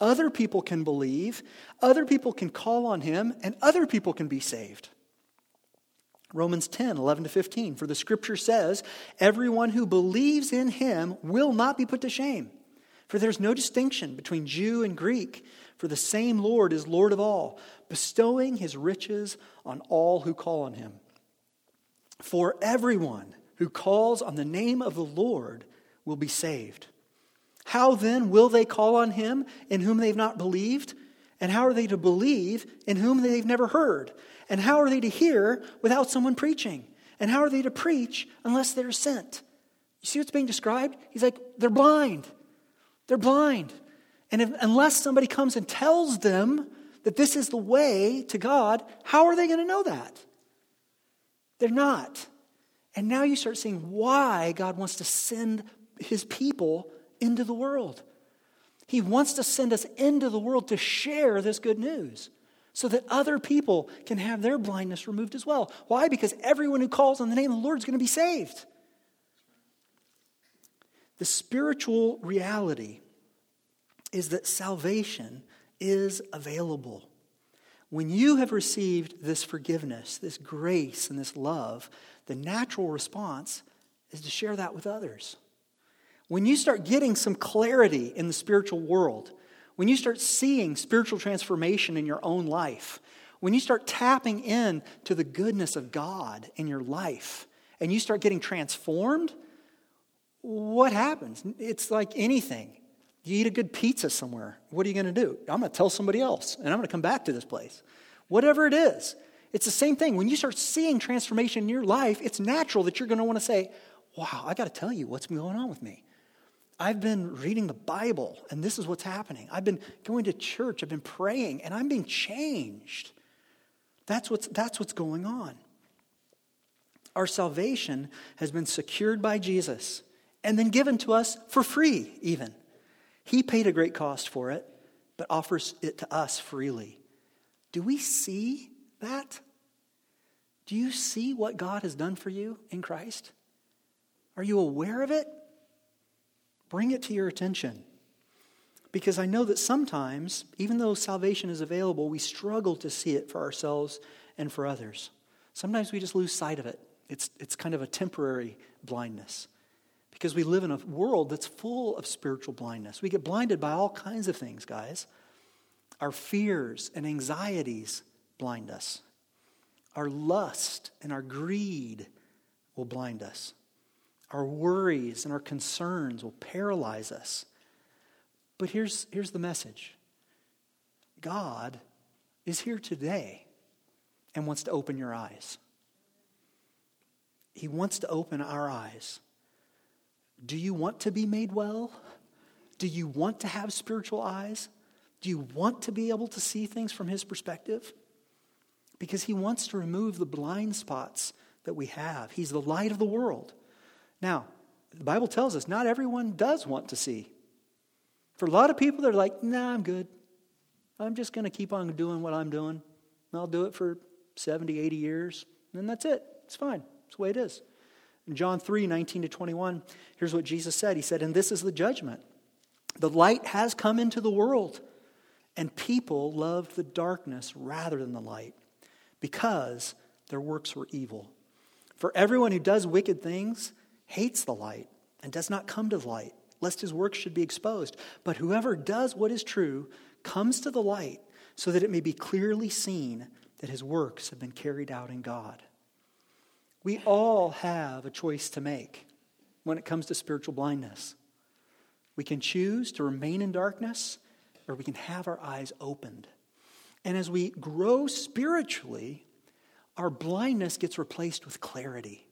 other 0.00 0.30
people 0.30 0.62
can 0.62 0.84
believe, 0.84 1.42
other 1.82 2.04
people 2.04 2.32
can 2.32 2.50
call 2.50 2.86
on 2.86 3.00
him, 3.00 3.34
and 3.42 3.54
other 3.60 3.86
people 3.86 4.12
can 4.12 4.28
be 4.28 4.40
saved. 4.40 4.88
Romans 6.32 6.68
10, 6.68 6.96
11 6.96 7.24
to 7.24 7.30
15. 7.30 7.74
For 7.74 7.86
the 7.86 7.94
scripture 7.94 8.36
says, 8.36 8.82
Everyone 9.18 9.70
who 9.70 9.86
believes 9.86 10.52
in 10.52 10.68
him 10.68 11.16
will 11.22 11.52
not 11.52 11.76
be 11.76 11.86
put 11.86 12.02
to 12.02 12.08
shame. 12.08 12.50
For 13.08 13.18
there's 13.18 13.40
no 13.40 13.54
distinction 13.54 14.14
between 14.14 14.46
Jew 14.46 14.84
and 14.84 14.96
Greek, 14.96 15.44
for 15.78 15.88
the 15.88 15.96
same 15.96 16.38
Lord 16.38 16.72
is 16.72 16.86
Lord 16.86 17.12
of 17.12 17.18
all, 17.18 17.58
bestowing 17.88 18.56
his 18.56 18.76
riches 18.76 19.36
on 19.66 19.80
all 19.88 20.20
who 20.20 20.32
call 20.32 20.62
on 20.62 20.74
him. 20.74 20.92
For 22.20 22.54
everyone 22.62 23.34
who 23.56 23.68
calls 23.68 24.22
on 24.22 24.36
the 24.36 24.44
name 24.44 24.80
of 24.80 24.94
the 24.94 25.04
Lord 25.04 25.64
will 26.04 26.16
be 26.16 26.28
saved. 26.28 26.86
How 27.70 27.94
then 27.94 28.30
will 28.30 28.48
they 28.48 28.64
call 28.64 28.96
on 28.96 29.12
him 29.12 29.46
in 29.68 29.80
whom 29.80 29.98
they've 29.98 30.16
not 30.16 30.36
believed? 30.36 30.94
And 31.40 31.52
how 31.52 31.68
are 31.68 31.72
they 31.72 31.86
to 31.86 31.96
believe 31.96 32.66
in 32.84 32.96
whom 32.96 33.22
they've 33.22 33.46
never 33.46 33.68
heard? 33.68 34.10
And 34.48 34.60
how 34.60 34.80
are 34.80 34.90
they 34.90 34.98
to 34.98 35.08
hear 35.08 35.62
without 35.80 36.10
someone 36.10 36.34
preaching? 36.34 36.88
And 37.20 37.30
how 37.30 37.44
are 37.44 37.48
they 37.48 37.62
to 37.62 37.70
preach 37.70 38.26
unless 38.42 38.72
they're 38.72 38.90
sent? 38.90 39.42
You 40.00 40.08
see 40.08 40.18
what's 40.18 40.32
being 40.32 40.46
described? 40.46 40.96
He's 41.10 41.22
like, 41.22 41.38
they're 41.58 41.70
blind. 41.70 42.26
They're 43.06 43.16
blind. 43.16 43.72
And 44.32 44.42
if, 44.42 44.50
unless 44.60 45.00
somebody 45.00 45.28
comes 45.28 45.54
and 45.54 45.68
tells 45.68 46.18
them 46.18 46.66
that 47.04 47.14
this 47.14 47.36
is 47.36 47.50
the 47.50 47.56
way 47.56 48.24
to 48.30 48.38
God, 48.38 48.82
how 49.04 49.26
are 49.26 49.36
they 49.36 49.46
going 49.46 49.60
to 49.60 49.64
know 49.64 49.84
that? 49.84 50.18
They're 51.60 51.68
not. 51.68 52.26
And 52.96 53.06
now 53.06 53.22
you 53.22 53.36
start 53.36 53.58
seeing 53.58 53.92
why 53.92 54.50
God 54.56 54.76
wants 54.76 54.96
to 54.96 55.04
send 55.04 55.62
his 56.00 56.24
people 56.24 56.90
into 57.20 57.44
the 57.44 57.54
world. 57.54 58.02
He 58.86 59.00
wants 59.00 59.34
to 59.34 59.44
send 59.44 59.72
us 59.72 59.84
into 59.96 60.30
the 60.30 60.38
world 60.38 60.68
to 60.68 60.76
share 60.76 61.40
this 61.40 61.58
good 61.58 61.78
news 61.78 62.30
so 62.72 62.88
that 62.88 63.04
other 63.08 63.38
people 63.38 63.88
can 64.06 64.18
have 64.18 64.42
their 64.42 64.58
blindness 64.58 65.06
removed 65.06 65.34
as 65.34 65.46
well. 65.46 65.70
Why? 65.86 66.08
Because 66.08 66.34
everyone 66.42 66.80
who 66.80 66.88
calls 66.88 67.20
on 67.20 67.30
the 67.30 67.36
name 67.36 67.50
of 67.52 67.58
the 67.58 67.62
Lord 67.62 67.78
is 67.78 67.84
going 67.84 67.98
to 67.98 68.02
be 68.02 68.06
saved. 68.06 68.64
The 71.18 71.24
spiritual 71.24 72.18
reality 72.22 73.00
is 74.12 74.30
that 74.30 74.46
salvation 74.46 75.42
is 75.78 76.22
available. 76.32 77.08
When 77.90 78.08
you 78.08 78.36
have 78.36 78.52
received 78.52 79.22
this 79.22 79.44
forgiveness, 79.44 80.18
this 80.18 80.38
grace, 80.38 81.10
and 81.10 81.18
this 81.18 81.36
love, 81.36 81.90
the 82.26 82.34
natural 82.34 82.88
response 82.88 83.62
is 84.10 84.20
to 84.22 84.30
share 84.30 84.56
that 84.56 84.74
with 84.74 84.86
others. 84.86 85.36
When 86.30 86.46
you 86.46 86.54
start 86.54 86.84
getting 86.84 87.16
some 87.16 87.34
clarity 87.34 88.12
in 88.14 88.28
the 88.28 88.32
spiritual 88.32 88.78
world, 88.78 89.32
when 89.74 89.88
you 89.88 89.96
start 89.96 90.20
seeing 90.20 90.76
spiritual 90.76 91.18
transformation 91.18 91.96
in 91.96 92.06
your 92.06 92.20
own 92.24 92.46
life, 92.46 93.00
when 93.40 93.52
you 93.52 93.58
start 93.58 93.84
tapping 93.84 94.38
in 94.44 94.84
to 95.06 95.16
the 95.16 95.24
goodness 95.24 95.74
of 95.74 95.90
God 95.90 96.48
in 96.54 96.68
your 96.68 96.82
life, 96.82 97.48
and 97.80 97.92
you 97.92 97.98
start 97.98 98.20
getting 98.20 98.38
transformed, 98.38 99.34
what 100.42 100.92
happens? 100.92 101.42
It's 101.58 101.90
like 101.90 102.12
anything. 102.14 102.78
You 103.24 103.38
eat 103.38 103.48
a 103.48 103.50
good 103.50 103.72
pizza 103.72 104.08
somewhere. 104.08 104.60
What 104.70 104.86
are 104.86 104.88
you 104.88 104.94
going 104.94 105.12
to 105.12 105.20
do? 105.20 105.36
I'm 105.48 105.58
going 105.58 105.72
to 105.72 105.76
tell 105.76 105.90
somebody 105.90 106.20
else, 106.20 106.54
and 106.54 106.68
I'm 106.68 106.76
going 106.76 106.86
to 106.86 106.92
come 106.92 107.00
back 107.00 107.24
to 107.24 107.32
this 107.32 107.44
place. 107.44 107.82
Whatever 108.28 108.68
it 108.68 108.72
is, 108.72 109.16
it's 109.52 109.64
the 109.64 109.72
same 109.72 109.96
thing. 109.96 110.14
When 110.14 110.28
you 110.28 110.36
start 110.36 110.56
seeing 110.56 111.00
transformation 111.00 111.64
in 111.64 111.68
your 111.68 111.82
life, 111.82 112.20
it's 112.22 112.38
natural 112.38 112.84
that 112.84 113.00
you're 113.00 113.08
going 113.08 113.18
to 113.18 113.24
want 113.24 113.36
to 113.36 113.44
say, 113.44 113.72
Wow, 114.16 114.44
I 114.46 114.54
got 114.54 114.72
to 114.72 114.80
tell 114.80 114.92
you 114.92 115.08
what's 115.08 115.26
going 115.26 115.56
on 115.56 115.68
with 115.68 115.82
me. 115.82 116.04
I've 116.80 117.00
been 117.00 117.36
reading 117.36 117.66
the 117.66 117.74
Bible, 117.74 118.38
and 118.50 118.64
this 118.64 118.78
is 118.78 118.86
what's 118.86 119.02
happening. 119.02 119.48
I've 119.52 119.64
been 119.64 119.80
going 120.04 120.24
to 120.24 120.32
church, 120.32 120.82
I've 120.82 120.88
been 120.88 121.02
praying, 121.02 121.60
and 121.62 121.74
I'm 121.74 121.88
being 121.88 122.06
changed. 122.06 123.12
That's 124.06 124.30
what's, 124.30 124.48
that's 124.48 124.80
what's 124.80 124.94
going 124.94 125.26
on. 125.26 125.54
Our 127.14 127.26
salvation 127.26 128.08
has 128.36 128.50
been 128.50 128.64
secured 128.64 129.20
by 129.20 129.38
Jesus 129.38 130.02
and 130.42 130.58
then 130.58 130.70
given 130.70 130.96
to 130.98 131.12
us 131.12 131.36
for 131.48 131.62
free, 131.62 132.10
even. 132.22 132.54
He 133.24 133.42
paid 133.42 133.66
a 133.66 133.72
great 133.72 133.92
cost 133.92 134.30
for 134.30 134.50
it, 134.50 134.66
but 135.18 135.26
offers 135.28 135.74
it 135.82 135.98
to 135.98 136.12
us 136.12 136.40
freely. 136.40 136.98
Do 137.72 137.82
we 137.82 137.98
see 137.98 138.70
that? 139.00 139.38
Do 140.64 140.76
you 140.76 140.92
see 140.92 141.34
what 141.34 141.58
God 141.58 141.82
has 141.82 141.94
done 141.94 142.16
for 142.16 142.30
you 142.30 142.58
in 142.70 142.80
Christ? 142.80 143.32
Are 144.38 144.42
you 144.42 144.58
aware 144.58 145.02
of 145.02 145.10
it? 145.10 145.26
Bring 146.70 146.92
it 146.92 147.02
to 147.02 147.12
your 147.12 147.28
attention. 147.28 147.84
Because 148.92 149.18
I 149.18 149.26
know 149.26 149.44
that 149.44 149.58
sometimes, 149.58 150.46
even 150.56 150.78
though 150.78 150.94
salvation 150.94 151.50
is 151.50 151.60
available, 151.60 152.08
we 152.08 152.18
struggle 152.18 152.74
to 152.76 152.88
see 152.88 153.14
it 153.14 153.30
for 153.30 153.40
ourselves 153.42 154.00
and 154.38 154.50
for 154.50 154.66
others. 154.66 155.10
Sometimes 155.52 155.92
we 155.92 156.00
just 156.00 156.14
lose 156.14 156.32
sight 156.32 156.58
of 156.58 156.66
it. 156.66 156.80
It's, 157.08 157.30
it's 157.38 157.54
kind 157.54 157.74
of 157.74 157.82
a 157.82 157.86
temporary 157.86 158.56
blindness. 158.82 159.48
Because 160.10 160.34
we 160.34 160.42
live 160.42 160.64
in 160.64 160.70
a 160.70 160.76
world 160.76 161.30
that's 161.30 161.46
full 161.46 161.96
of 161.96 162.06
spiritual 162.06 162.54
blindness. 162.54 163.02
We 163.02 163.08
get 163.08 163.24
blinded 163.24 163.60
by 163.60 163.72
all 163.72 163.90
kinds 163.90 164.28
of 164.28 164.36
things, 164.36 164.64
guys. 164.64 165.06
Our 166.00 166.12
fears 166.12 166.90
and 166.94 167.06
anxieties 167.06 168.02
blind 168.38 168.70
us, 168.70 169.02
our 169.94 170.08
lust 170.08 170.92
and 171.02 171.12
our 171.12 171.20
greed 171.20 172.06
will 172.74 172.86
blind 172.86 173.22
us. 173.22 173.52
Our 174.30 174.44
worries 174.44 175.24
and 175.24 175.32
our 175.32 175.40
concerns 175.40 176.22
will 176.22 176.32
paralyze 176.32 177.10
us. 177.10 177.46
But 178.58 178.70
here's, 178.70 179.06
here's 179.10 179.30
the 179.30 179.38
message 179.38 179.94
God 181.20 181.80
is 182.46 182.60
here 182.60 182.78
today 182.78 183.46
and 184.34 184.46
wants 184.46 184.62
to 184.64 184.70
open 184.70 184.96
your 184.96 185.14
eyes. 185.14 185.58
He 187.54 187.68
wants 187.68 187.98
to 188.00 188.08
open 188.08 188.40
our 188.40 188.70
eyes. 188.70 189.20
Do 190.44 190.56
you 190.56 190.72
want 190.72 191.00
to 191.00 191.10
be 191.10 191.26
made 191.26 191.52
well? 191.52 191.90
Do 192.78 192.86
you 192.86 193.06
want 193.06 193.40
to 193.40 193.48
have 193.48 193.72
spiritual 193.72 194.22
eyes? 194.22 194.68
Do 195.20 195.28
you 195.28 195.40
want 195.54 195.82
to 195.82 195.92
be 195.92 196.08
able 196.08 196.28
to 196.28 196.40
see 196.40 196.66
things 196.66 196.92
from 196.92 197.08
His 197.08 197.24
perspective? 197.24 197.92
Because 198.98 199.24
He 199.24 199.34
wants 199.34 199.66
to 199.68 199.78
remove 199.78 200.18
the 200.18 200.26
blind 200.26 200.76
spots 200.76 201.34
that 201.64 201.74
we 201.74 201.86
have. 201.86 202.30
He's 202.32 202.50
the 202.50 202.60
light 202.60 202.90
of 202.90 202.98
the 202.98 203.04
world. 203.04 203.52
Now, 204.20 204.46
the 204.96 205.04
Bible 205.04 205.28
tells 205.28 205.56
us 205.56 205.68
not 205.68 205.86
everyone 205.86 206.32
does 206.36 206.66
want 206.66 206.88
to 206.88 206.96
see. 206.96 207.30
For 208.36 208.46
a 208.46 208.50
lot 208.50 208.70
of 208.70 208.76
people, 208.76 209.02
they're 209.02 209.12
like, 209.12 209.42
nah, 209.42 209.72
I'm 209.72 209.82
good. 209.82 210.08
I'm 210.98 211.14
just 211.14 211.32
going 211.32 211.44
to 211.44 211.50
keep 211.50 211.72
on 211.72 211.92
doing 211.92 212.22
what 212.22 212.34
I'm 212.34 212.50
doing. 212.50 212.82
I'll 213.32 213.46
do 213.46 213.64
it 213.64 213.74
for 213.74 213.98
70, 214.36 214.78
80 214.78 214.96
years, 214.96 215.46
and 215.72 215.88
that's 215.88 216.04
it. 216.04 216.22
It's 216.44 216.56
fine. 216.56 216.82
It's 217.06 217.16
the 217.16 217.22
way 217.22 217.30
it 217.30 217.36
is. 217.36 217.62
In 218.26 218.34
John 218.34 218.60
3 218.60 218.86
19 218.86 219.22
to 219.22 219.28
21, 219.28 219.82
here's 220.16 220.34
what 220.34 220.44
Jesus 220.44 220.74
said 220.74 220.96
He 220.96 221.02
said, 221.02 221.22
And 221.22 221.34
this 221.34 221.52
is 221.52 221.62
the 221.62 221.72
judgment. 221.72 222.20
The 222.98 223.08
light 223.08 223.46
has 223.46 223.74
come 223.74 223.98
into 223.98 224.20
the 224.20 224.30
world, 224.30 224.80
and 225.56 225.74
people 225.74 226.32
loved 226.32 226.76
the 226.76 226.82
darkness 226.82 227.54
rather 227.56 227.98
than 227.98 228.12
the 228.12 228.20
light 228.20 228.54
because 229.20 229.94
their 230.28 230.40
works 230.40 230.74
were 230.74 230.88
evil. 230.90 231.30
For 231.96 232.12
everyone 232.14 232.52
who 232.52 232.58
does 232.58 232.86
wicked 232.86 233.22
things 233.22 233.72
hates 234.10 234.42
the 234.42 234.52
light 234.52 234.88
and 235.22 235.32
does 235.32 235.48
not 235.48 235.68
come 235.68 235.88
to 235.88 235.98
the 235.98 236.08
light, 236.08 236.32
lest 236.60 236.80
his 236.80 236.92
works 236.92 237.16
should 237.16 237.32
be 237.32 237.42
exposed. 237.42 237.96
But 238.24 238.38
whoever 238.38 238.74
does 238.74 239.14
what 239.14 239.30
is 239.30 239.44
true 239.44 239.88
comes 240.24 240.60
to 240.62 240.72
the 240.72 240.82
light, 240.82 241.20
so 241.54 241.70
that 241.70 241.84
it 241.84 241.90
may 241.90 242.00
be 242.00 242.12
clearly 242.12 242.68
seen 242.68 243.28
that 243.60 243.70
his 243.70 243.84
works 243.84 244.30
have 244.30 244.40
been 244.40 244.50
carried 244.50 244.90
out 244.90 245.10
in 245.10 245.22
God. 245.22 245.62
We 246.82 246.98
all 247.04 247.50
have 247.50 248.04
a 248.04 248.10
choice 248.10 248.50
to 248.50 248.60
make 248.60 249.06
when 249.62 249.78
it 249.78 249.84
comes 249.84 250.06
to 250.06 250.14
spiritual 250.16 250.54
blindness. 250.54 251.14
We 252.16 252.24
can 252.24 252.40
choose 252.40 252.90
to 252.92 253.04
remain 253.04 253.42
in 253.42 253.52
darkness, 253.52 254.18
or 254.66 254.74
we 254.74 254.84
can 254.84 254.94
have 254.94 255.28
our 255.28 255.38
eyes 255.40 255.72
opened. 255.80 256.26
And 257.04 257.16
as 257.16 257.30
we 257.30 257.50
grow 257.50 258.08
spiritually, 258.08 259.24
our 259.96 260.10
blindness 260.10 260.78
gets 260.78 260.98
replaced 260.98 261.44
with 261.44 261.60
clarity. 261.60 262.26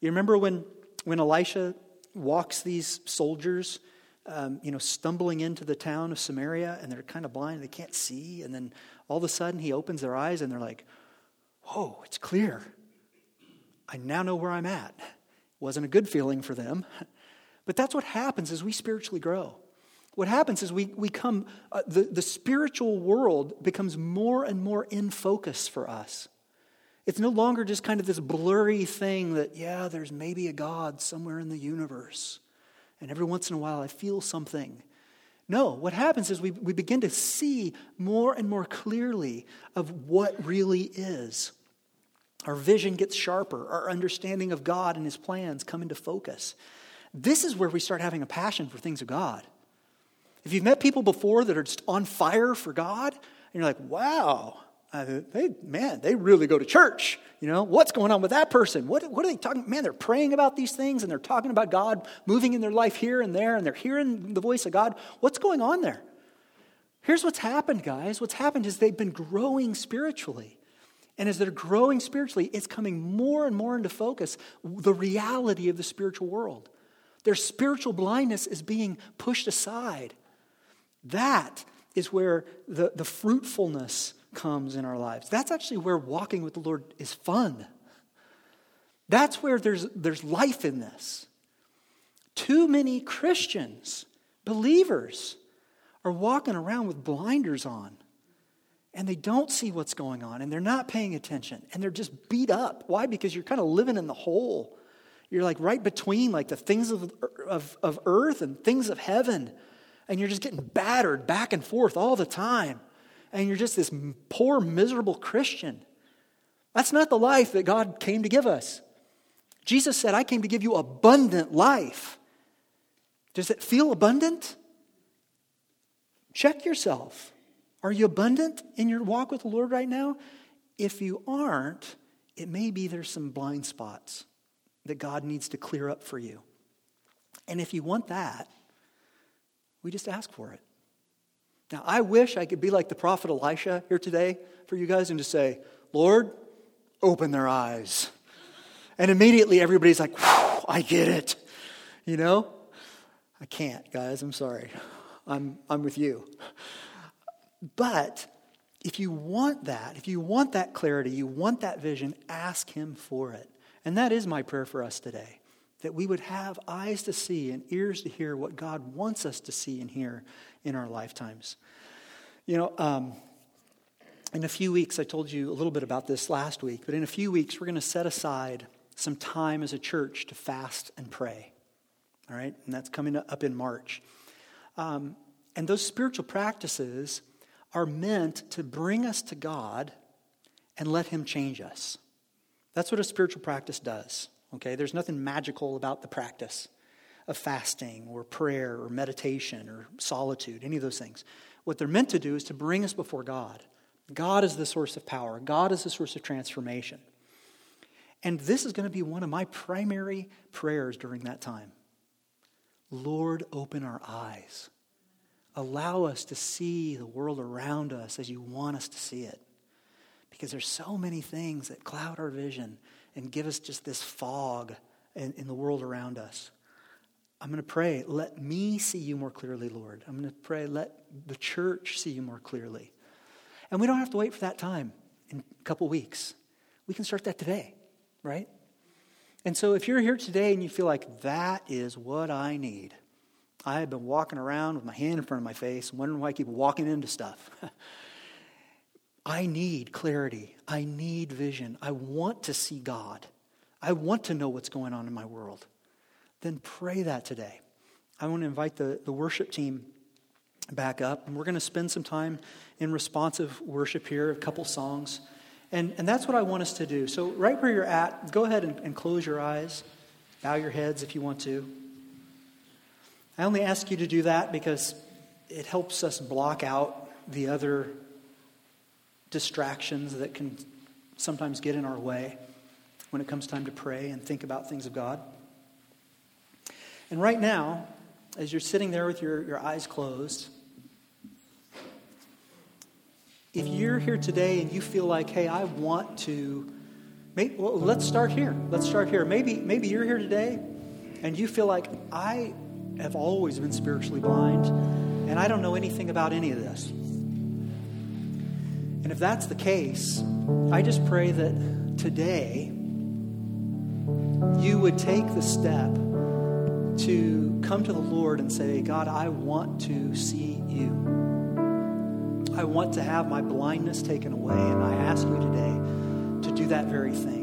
You 0.00 0.08
remember 0.08 0.38
when, 0.38 0.64
when 1.04 1.20
Elisha 1.20 1.74
walks 2.14 2.62
these 2.62 3.00
soldiers, 3.04 3.80
um, 4.26 4.60
you 4.62 4.70
know, 4.70 4.78
stumbling 4.78 5.40
into 5.40 5.64
the 5.64 5.74
town 5.74 6.12
of 6.12 6.18
Samaria, 6.18 6.78
and 6.80 6.90
they're 6.90 7.02
kind 7.02 7.24
of 7.24 7.32
blind, 7.32 7.62
they 7.62 7.68
can't 7.68 7.94
see, 7.94 8.42
and 8.42 8.54
then 8.54 8.72
all 9.08 9.18
of 9.18 9.24
a 9.24 9.28
sudden 9.28 9.60
he 9.60 9.72
opens 9.72 10.00
their 10.00 10.16
eyes, 10.16 10.40
and 10.40 10.50
they're 10.50 10.60
like, 10.60 10.84
"Whoa, 11.62 12.02
it's 12.04 12.18
clear! 12.18 12.62
I 13.88 13.98
now 13.98 14.22
know 14.22 14.36
where 14.36 14.50
I'm 14.50 14.66
at." 14.66 14.94
Wasn't 15.60 15.84
a 15.84 15.88
good 15.88 16.08
feeling 16.08 16.42
for 16.42 16.54
them, 16.54 16.84
but 17.66 17.76
that's 17.76 17.94
what 17.94 18.04
happens 18.04 18.50
as 18.50 18.64
we 18.64 18.72
spiritually 18.72 19.20
grow. 19.20 19.56
What 20.14 20.28
happens 20.28 20.62
is 20.62 20.72
we, 20.72 20.86
we 20.96 21.08
come, 21.08 21.46
uh, 21.72 21.82
the, 21.86 22.02
the 22.02 22.22
spiritual 22.22 23.00
world 23.00 23.62
becomes 23.62 23.96
more 23.98 24.44
and 24.44 24.62
more 24.62 24.84
in 24.84 25.10
focus 25.10 25.66
for 25.66 25.90
us. 25.90 26.28
It's 27.06 27.18
no 27.18 27.28
longer 27.28 27.64
just 27.64 27.82
kind 27.82 28.00
of 28.00 28.06
this 28.06 28.20
blurry 28.20 28.84
thing 28.84 29.34
that, 29.34 29.56
yeah, 29.56 29.88
there's 29.88 30.10
maybe 30.10 30.48
a 30.48 30.52
God 30.52 31.00
somewhere 31.00 31.38
in 31.38 31.48
the 31.48 31.58
universe. 31.58 32.40
And 33.00 33.10
every 33.10 33.24
once 33.24 33.50
in 33.50 33.56
a 33.56 33.58
while 33.58 33.80
I 33.80 33.88
feel 33.88 34.20
something. 34.20 34.82
No, 35.46 35.74
what 35.74 35.92
happens 35.92 36.30
is 36.30 36.40
we, 36.40 36.52
we 36.52 36.72
begin 36.72 37.02
to 37.02 37.10
see 37.10 37.74
more 37.98 38.32
and 38.32 38.48
more 38.48 38.64
clearly 38.64 39.46
of 39.76 40.08
what 40.08 40.46
really 40.46 40.82
is. 40.82 41.52
Our 42.46 42.54
vision 42.54 42.94
gets 42.94 43.14
sharper. 43.14 43.68
Our 43.68 43.90
understanding 43.90 44.52
of 44.52 44.64
God 44.64 44.96
and 44.96 45.04
His 45.04 45.18
plans 45.18 45.64
come 45.64 45.82
into 45.82 45.94
focus. 45.94 46.54
This 47.12 47.44
is 47.44 47.56
where 47.56 47.68
we 47.68 47.80
start 47.80 48.00
having 48.00 48.22
a 48.22 48.26
passion 48.26 48.68
for 48.68 48.78
things 48.78 49.02
of 49.02 49.06
God. 49.06 49.42
If 50.44 50.52
you've 50.52 50.64
met 50.64 50.80
people 50.80 51.02
before 51.02 51.44
that 51.44 51.56
are 51.56 51.62
just 51.62 51.82
on 51.86 52.04
fire 52.04 52.54
for 52.54 52.72
God, 52.72 53.12
and 53.12 53.20
you're 53.52 53.64
like, 53.64 53.80
wow, 53.80 54.58
they, 55.02 55.50
man, 55.62 56.00
they 56.00 56.14
really 56.14 56.46
go 56.46 56.58
to 56.58 56.64
church. 56.64 57.18
You 57.40 57.48
know, 57.48 57.64
what's 57.64 57.90
going 57.90 58.12
on 58.12 58.22
with 58.22 58.30
that 58.30 58.48
person? 58.50 58.86
What, 58.86 59.10
what 59.10 59.26
are 59.26 59.28
they 59.28 59.36
talking? 59.36 59.68
Man, 59.68 59.82
they're 59.82 59.92
praying 59.92 60.32
about 60.32 60.56
these 60.56 60.72
things 60.72 61.02
and 61.02 61.10
they're 61.10 61.18
talking 61.18 61.50
about 61.50 61.70
God 61.70 62.06
moving 62.26 62.52
in 62.52 62.60
their 62.60 62.70
life 62.70 62.96
here 62.96 63.20
and 63.20 63.34
there 63.34 63.56
and 63.56 63.66
they're 63.66 63.72
hearing 63.72 64.34
the 64.34 64.40
voice 64.40 64.66
of 64.66 64.72
God. 64.72 64.94
What's 65.20 65.38
going 65.38 65.60
on 65.60 65.80
there? 65.80 66.00
Here's 67.02 67.24
what's 67.24 67.38
happened, 67.38 67.82
guys. 67.82 68.20
What's 68.20 68.34
happened 68.34 68.66
is 68.66 68.78
they've 68.78 68.96
been 68.96 69.10
growing 69.10 69.74
spiritually. 69.74 70.56
And 71.18 71.28
as 71.28 71.38
they're 71.38 71.50
growing 71.50 72.00
spiritually, 72.00 72.48
it's 72.52 72.66
coming 72.66 73.00
more 73.00 73.46
and 73.46 73.54
more 73.54 73.76
into 73.76 73.88
focus 73.88 74.38
the 74.62 74.94
reality 74.94 75.68
of 75.68 75.76
the 75.76 75.82
spiritual 75.82 76.28
world. 76.28 76.70
Their 77.24 77.34
spiritual 77.34 77.92
blindness 77.92 78.46
is 78.46 78.62
being 78.62 78.96
pushed 79.18 79.48
aside. 79.48 80.14
That 81.04 81.64
is 81.94 82.12
where 82.12 82.44
the, 82.68 82.92
the 82.94 83.04
fruitfulness 83.04 84.14
comes 84.34 84.76
in 84.76 84.84
our 84.84 84.98
lives. 84.98 85.28
That's 85.28 85.50
actually 85.50 85.78
where 85.78 85.98
walking 85.98 86.42
with 86.42 86.54
the 86.54 86.60
Lord 86.60 86.84
is 86.98 87.12
fun. 87.12 87.66
That's 89.08 89.42
where 89.42 89.58
there's, 89.58 89.86
there's 89.94 90.24
life 90.24 90.64
in 90.64 90.80
this. 90.80 91.26
Too 92.34 92.66
many 92.66 93.00
Christians, 93.00 94.06
believers, 94.44 95.36
are 96.04 96.12
walking 96.12 96.54
around 96.56 96.86
with 96.86 97.02
blinders 97.02 97.64
on 97.64 97.96
and 98.92 99.08
they 99.08 99.14
don't 99.14 99.50
see 99.50 99.70
what's 99.70 99.94
going 99.94 100.22
on 100.22 100.42
and 100.42 100.52
they're 100.52 100.60
not 100.60 100.88
paying 100.88 101.14
attention 101.14 101.62
and 101.72 101.82
they're 101.82 101.90
just 101.90 102.28
beat 102.28 102.50
up. 102.50 102.84
Why? 102.86 103.06
Because 103.06 103.34
you're 103.34 103.44
kind 103.44 103.60
of 103.60 103.66
living 103.66 103.96
in 103.96 104.06
the 104.06 104.14
hole. 104.14 104.76
You're 105.30 105.42
like 105.42 105.58
right 105.60 105.82
between 105.82 106.32
like 106.32 106.48
the 106.48 106.56
things 106.56 106.90
of, 106.90 107.12
of, 107.46 107.76
of 107.82 107.98
earth 108.06 108.42
and 108.42 108.62
things 108.62 108.88
of 108.88 108.98
heaven 108.98 109.52
and 110.08 110.18
you're 110.18 110.28
just 110.28 110.42
getting 110.42 110.60
battered 110.60 111.26
back 111.26 111.52
and 111.52 111.64
forth 111.64 111.96
all 111.96 112.16
the 112.16 112.26
time 112.26 112.80
and 113.34 113.48
you're 113.48 113.56
just 113.56 113.76
this 113.76 113.90
poor, 114.28 114.60
miserable 114.60 115.16
Christian. 115.16 115.84
That's 116.72 116.92
not 116.92 117.10
the 117.10 117.18
life 117.18 117.52
that 117.52 117.64
God 117.64 117.98
came 118.00 118.22
to 118.22 118.28
give 118.28 118.46
us. 118.46 118.80
Jesus 119.64 119.96
said, 119.96 120.14
I 120.14 120.24
came 120.24 120.42
to 120.42 120.48
give 120.48 120.62
you 120.62 120.74
abundant 120.74 121.52
life. 121.52 122.18
Does 123.34 123.50
it 123.50 123.62
feel 123.62 123.92
abundant? 123.92 124.56
Check 126.32 126.64
yourself. 126.64 127.32
Are 127.82 127.92
you 127.92 128.06
abundant 128.06 128.62
in 128.76 128.88
your 128.88 129.02
walk 129.02 129.30
with 129.30 129.42
the 129.42 129.48
Lord 129.48 129.70
right 129.70 129.88
now? 129.88 130.16
If 130.78 131.02
you 131.02 131.22
aren't, 131.26 131.96
it 132.36 132.48
may 132.48 132.70
be 132.70 132.86
there's 132.86 133.10
some 133.10 133.30
blind 133.30 133.66
spots 133.66 134.24
that 134.86 134.96
God 134.96 135.24
needs 135.24 135.48
to 135.50 135.56
clear 135.56 135.88
up 135.88 136.02
for 136.02 136.18
you. 136.18 136.42
And 137.48 137.60
if 137.60 137.74
you 137.74 137.82
want 137.82 138.08
that, 138.08 138.48
we 139.82 139.90
just 139.90 140.08
ask 140.08 140.30
for 140.32 140.52
it. 140.52 140.60
Now, 141.72 141.82
I 141.84 142.02
wish 142.02 142.36
I 142.36 142.44
could 142.46 142.60
be 142.60 142.70
like 142.70 142.88
the 142.88 142.94
prophet 142.94 143.30
Elisha 143.30 143.82
here 143.88 143.98
today 143.98 144.38
for 144.66 144.76
you 144.76 144.86
guys 144.86 145.10
and 145.10 145.18
just 145.18 145.30
say, 145.30 145.60
Lord, 145.92 146.30
open 147.02 147.30
their 147.30 147.48
eyes. 147.48 148.10
And 148.98 149.10
immediately 149.10 149.60
everybody's 149.60 150.00
like, 150.00 150.12
I 150.18 150.84
get 150.86 151.08
it. 151.08 151.36
You 152.04 152.16
know? 152.16 152.52
I 153.40 153.46
can't, 153.46 153.90
guys. 153.90 154.22
I'm 154.22 154.32
sorry. 154.32 154.70
I'm, 155.26 155.58
I'm 155.68 155.82
with 155.82 155.98
you. 155.98 156.26
But 157.76 158.26
if 158.84 159.00
you 159.00 159.10
want 159.10 159.64
that, 159.64 159.96
if 159.96 160.06
you 160.06 160.20
want 160.20 160.52
that 160.52 160.74
clarity, 160.74 161.10
you 161.10 161.26
want 161.26 161.62
that 161.62 161.80
vision, 161.80 162.14
ask 162.28 162.70
Him 162.70 162.94
for 162.94 163.32
it. 163.32 163.50
And 163.84 163.96
that 163.96 164.12
is 164.12 164.26
my 164.26 164.42
prayer 164.42 164.66
for 164.66 164.82
us 164.82 165.00
today 165.00 165.40
that 165.84 165.94
we 165.94 166.06
would 166.06 166.20
have 166.20 166.58
eyes 166.66 167.02
to 167.02 167.12
see 167.12 167.50
and 167.50 167.62
ears 167.68 168.00
to 168.00 168.08
hear 168.08 168.34
what 168.34 168.56
God 168.56 168.94
wants 168.94 169.26
us 169.26 169.38
to 169.40 169.52
see 169.52 169.82
and 169.82 169.90
hear 169.90 170.24
in 170.64 170.74
our 170.74 170.88
lifetimes. 170.88 171.56
You 172.46 172.56
know, 172.56 172.72
um, 172.78 173.12
in 174.32 174.44
a 174.44 174.48
few 174.48 174.72
weeks, 174.72 174.98
I 174.98 175.04
told 175.04 175.30
you 175.30 175.50
a 175.50 175.52
little 175.52 175.70
bit 175.70 175.82
about 175.82 176.06
this 176.06 176.30
last 176.30 176.62
week, 176.62 176.84
but 176.86 176.94
in 176.94 177.02
a 177.02 177.06
few 177.06 177.30
weeks, 177.30 177.60
we're 177.60 177.66
going 177.66 177.74
to 177.74 177.82
set 177.82 178.06
aside 178.06 178.66
some 178.96 179.14
time 179.14 179.62
as 179.62 179.74
a 179.74 179.78
church 179.78 180.24
to 180.28 180.34
fast 180.34 180.90
and 180.96 181.10
pray. 181.10 181.52
All 182.30 182.36
right? 182.36 182.54
And 182.64 182.74
that's 182.74 182.88
coming 182.88 183.14
up 183.14 183.44
in 183.44 183.54
March. 183.54 184.00
Um, 184.78 185.16
and 185.54 185.68
those 185.68 185.86
spiritual 185.86 186.24
practices 186.24 187.20
are 187.74 187.84
meant 187.84 188.50
to 188.52 188.64
bring 188.64 189.04
us 189.04 189.20
to 189.20 189.34
God 189.34 189.92
and 190.78 190.90
let 190.90 191.08
Him 191.08 191.26
change 191.26 191.60
us. 191.60 191.98
That's 192.72 192.90
what 192.90 193.00
a 193.00 193.04
spiritual 193.04 193.42
practice 193.42 193.78
does. 193.78 194.30
Okay? 194.54 194.74
There's 194.74 194.94
nothing 194.94 195.22
magical 195.22 195.76
about 195.76 196.02
the 196.02 196.08
practice 196.08 196.68
of 197.26 197.36
fasting 197.36 198.06
or 198.08 198.24
prayer 198.24 198.80
or 198.80 198.88
meditation 198.88 199.68
or 199.68 199.88
solitude, 199.98 200.62
any 200.62 200.76
of 200.76 200.82
those 200.82 200.98
things. 200.98 201.24
What 201.64 201.78
they're 201.78 201.88
meant 201.88 202.10
to 202.10 202.18
do 202.18 202.36
is 202.36 202.44
to 202.44 202.54
bring 202.54 202.84
us 202.84 202.92
before 202.92 203.22
God. 203.22 203.62
God 204.12 204.44
is 204.44 204.56
the 204.56 204.66
source 204.66 204.96
of 204.96 205.06
power, 205.06 205.40
God 205.40 205.72
is 205.72 205.84
the 205.84 205.90
source 205.90 206.14
of 206.16 206.22
transformation. 206.22 207.00
And 208.22 208.40
this 208.40 208.64
is 208.64 208.72
going 208.72 208.84
to 208.84 208.90
be 208.90 209.02
one 209.02 209.22
of 209.22 209.28
my 209.28 209.44
primary 209.46 210.30
prayers 210.50 210.96
during 210.96 211.24
that 211.24 211.42
time. 211.42 211.72
Lord, 212.90 213.44
open 213.52 213.84
our 213.84 214.00
eyes. 214.06 214.70
Allow 215.56 216.04
us 216.04 216.24
to 216.26 216.34
see 216.34 216.96
the 216.96 217.06
world 217.06 217.38
around 217.38 217.92
us 217.92 218.18
as 218.18 218.30
you 218.30 218.40
want 218.40 218.76
us 218.76 218.88
to 218.88 218.98
see 218.98 219.24
it. 219.24 219.40
Because 220.30 220.50
there's 220.50 220.66
so 220.66 220.96
many 220.96 221.20
things 221.20 221.68
that 221.68 221.84
cloud 221.84 222.18
our 222.18 222.30
vision 222.30 222.78
and 223.16 223.30
give 223.30 223.46
us 223.46 223.58
just 223.58 223.84
this 223.84 224.02
fog 224.02 224.74
in, 225.14 225.32
in 225.36 225.46
the 225.46 225.54
world 225.54 225.82
around 225.82 226.18
us. 226.18 226.50
I'm 227.40 227.48
going 227.48 227.58
to 227.58 227.62
pray, 227.62 228.04
let 228.06 228.40
me 228.40 228.78
see 228.78 228.98
you 228.98 229.16
more 229.16 229.30
clearly, 229.30 229.68
Lord. 229.68 230.02
I'm 230.06 230.18
going 230.18 230.28
to 230.28 230.34
pray, 230.34 230.66
let 230.66 230.92
the 231.26 231.36
church 231.36 232.00
see 232.00 232.10
you 232.10 232.22
more 232.22 232.38
clearly. 232.38 232.92
And 233.70 233.80
we 233.80 233.86
don't 233.86 233.98
have 233.98 234.10
to 234.10 234.16
wait 234.16 234.32
for 234.32 234.40
that 234.40 234.56
time 234.56 234.92
in 235.30 235.40
a 235.40 235.64
couple 235.64 235.88
weeks. 235.88 236.34
We 236.86 236.94
can 236.94 237.04
start 237.04 237.24
that 237.24 237.38
today, 237.38 237.74
right? 238.22 238.48
And 239.44 239.56
so 239.56 239.74
if 239.74 239.88
you're 239.88 240.00
here 240.00 240.16
today 240.16 240.54
and 240.54 240.62
you 240.62 240.68
feel 240.68 240.86
like 240.86 241.20
that 241.20 241.62
is 241.68 241.98
what 241.98 242.30
I 242.30 242.56
need, 242.56 242.94
I 243.66 243.80
have 243.80 243.90
been 243.90 244.04
walking 244.04 244.38
around 244.38 244.76
with 244.76 244.84
my 244.84 244.94
hand 244.94 245.18
in 245.18 245.24
front 245.24 245.40
of 245.40 245.44
my 245.44 245.52
face, 245.52 245.92
wondering 245.92 246.20
why 246.20 246.28
I 246.28 246.32
keep 246.32 246.46
walking 246.46 246.86
into 246.86 247.08
stuff. 247.08 247.50
I 249.26 249.46
need 249.46 249.92
clarity. 249.92 250.54
I 250.68 250.84
need 250.84 251.32
vision. 251.32 251.78
I 251.80 251.92
want 251.92 252.44
to 252.44 252.54
see 252.54 252.78
God. 252.78 253.26
I 253.80 253.92
want 253.92 254.24
to 254.24 254.34
know 254.34 254.48
what's 254.48 254.68
going 254.68 254.92
on 254.92 255.06
in 255.06 255.14
my 255.14 255.24
world. 255.24 255.66
Then 256.40 256.60
pray 256.62 257.02
that 257.02 257.24
today. 257.24 257.60
I 258.20 258.26
want 258.26 258.42
to 258.42 258.46
invite 258.46 258.76
the, 258.76 259.00
the 259.04 259.12
worship 259.12 259.50
team 259.50 259.86
back 260.72 261.00
up, 261.00 261.26
and 261.26 261.36
we're 261.36 261.44
going 261.44 261.54
to 261.54 261.60
spend 261.60 261.90
some 261.90 262.02
time 262.02 262.38
in 262.78 262.92
responsive 262.92 263.60
worship 263.62 264.06
here, 264.06 264.30
a 264.30 264.36
couple 264.36 264.64
songs. 264.64 265.20
And, 265.72 265.94
and 265.98 266.06
that's 266.06 266.26
what 266.26 266.36
I 266.36 266.42
want 266.42 266.62
us 266.62 266.74
to 266.74 266.86
do. 266.86 267.06
So, 267.06 267.28
right 267.30 267.60
where 267.60 267.72
you're 267.72 267.84
at, 267.84 268.30
go 268.30 268.44
ahead 268.44 268.64
and, 268.64 268.78
and 268.80 268.94
close 268.94 269.26
your 269.26 269.40
eyes, 269.40 269.82
bow 270.42 270.54
your 270.54 270.70
heads 270.70 271.02
if 271.02 271.14
you 271.14 271.20
want 271.20 271.40
to. 271.40 271.68
I 273.36 273.44
only 273.44 273.62
ask 273.62 273.90
you 273.90 273.96
to 273.98 274.06
do 274.06 274.22
that 274.22 274.52
because 274.52 274.94
it 275.48 275.66
helps 275.66 276.04
us 276.04 276.20
block 276.20 276.62
out 276.62 277.10
the 277.26 277.48
other 277.48 277.88
distractions 279.34 280.14
that 280.14 280.32
can 280.32 280.56
sometimes 281.16 281.60
get 281.60 281.74
in 281.74 281.84
our 281.84 281.98
way 281.98 282.38
when 283.10 283.20
it 283.20 283.26
comes 283.26 283.48
time 283.48 283.64
to 283.64 283.72
pray 283.72 284.10
and 284.10 284.22
think 284.22 284.44
about 284.44 284.68
things 284.68 284.86
of 284.86 284.92
God. 284.92 285.20
And 287.10 287.20
right 287.20 287.40
now, 287.40 287.88
as 288.38 288.52
you're 288.52 288.60
sitting 288.60 288.92
there 288.92 289.06
with 289.06 289.20
your, 289.20 289.42
your 289.42 289.58
eyes 289.58 289.88
closed, 289.88 290.46
if 293.52 293.66
you're 293.66 293.98
here 293.98 294.16
today 294.16 294.60
and 294.60 294.72
you 294.72 294.80
feel 294.80 295.06
like, 295.06 295.28
hey, 295.28 295.48
I 295.48 295.64
want 295.64 296.16
to, 296.20 296.72
maybe, 297.34 297.56
well, 297.56 297.78
let's 297.78 298.04
start 298.04 298.30
here. 298.30 298.54
Let's 298.70 298.86
start 298.86 299.08
here. 299.08 299.24
Maybe, 299.24 299.56
maybe 299.56 299.88
you're 299.88 300.04
here 300.04 300.18
today 300.18 300.60
and 301.22 301.36
you 301.36 301.48
feel 301.48 301.66
like, 301.66 301.88
I 302.12 302.54
have 303.00 303.16
always 303.16 303.58
been 303.58 303.72
spiritually 303.72 304.20
blind 304.20 304.66
and 305.28 305.40
I 305.40 305.48
don't 305.48 305.60
know 305.60 305.74
anything 305.74 306.08
about 306.08 306.32
any 306.32 306.52
of 306.52 306.58
this. 306.58 306.92
And 309.04 309.12
if 309.12 309.18
that's 309.18 309.46
the 309.46 309.54
case, 309.54 310.24
I 310.72 310.80
just 310.80 311.04
pray 311.04 311.30
that 311.30 311.98
today 311.98 312.72
you 314.58 314.78
would 314.78 314.96
take 314.96 315.26
the 315.34 315.42
step 315.42 315.94
to 317.04 317.60
come 317.62 317.84
to 317.84 317.92
the 317.92 317.98
Lord 317.98 318.40
and 318.40 318.50
say, 318.50 318.80
God, 318.80 319.06
I 319.06 319.28
want 319.28 319.82
to 319.82 320.16
see 320.16 320.62
you. 320.68 320.88
I 322.56 322.64
want 322.64 322.94
to 322.94 323.02
have 323.02 323.28
my 323.28 323.42
blindness 323.42 324.00
taken 324.00 324.32
away, 324.32 324.54
and 324.54 324.82
I 324.82 324.94
ask 324.94 325.26
you 325.26 325.36
today 325.36 326.48
to 326.48 326.54
do 326.54 326.68
that 326.68 326.86
very 326.86 327.12
thing. 327.12 327.42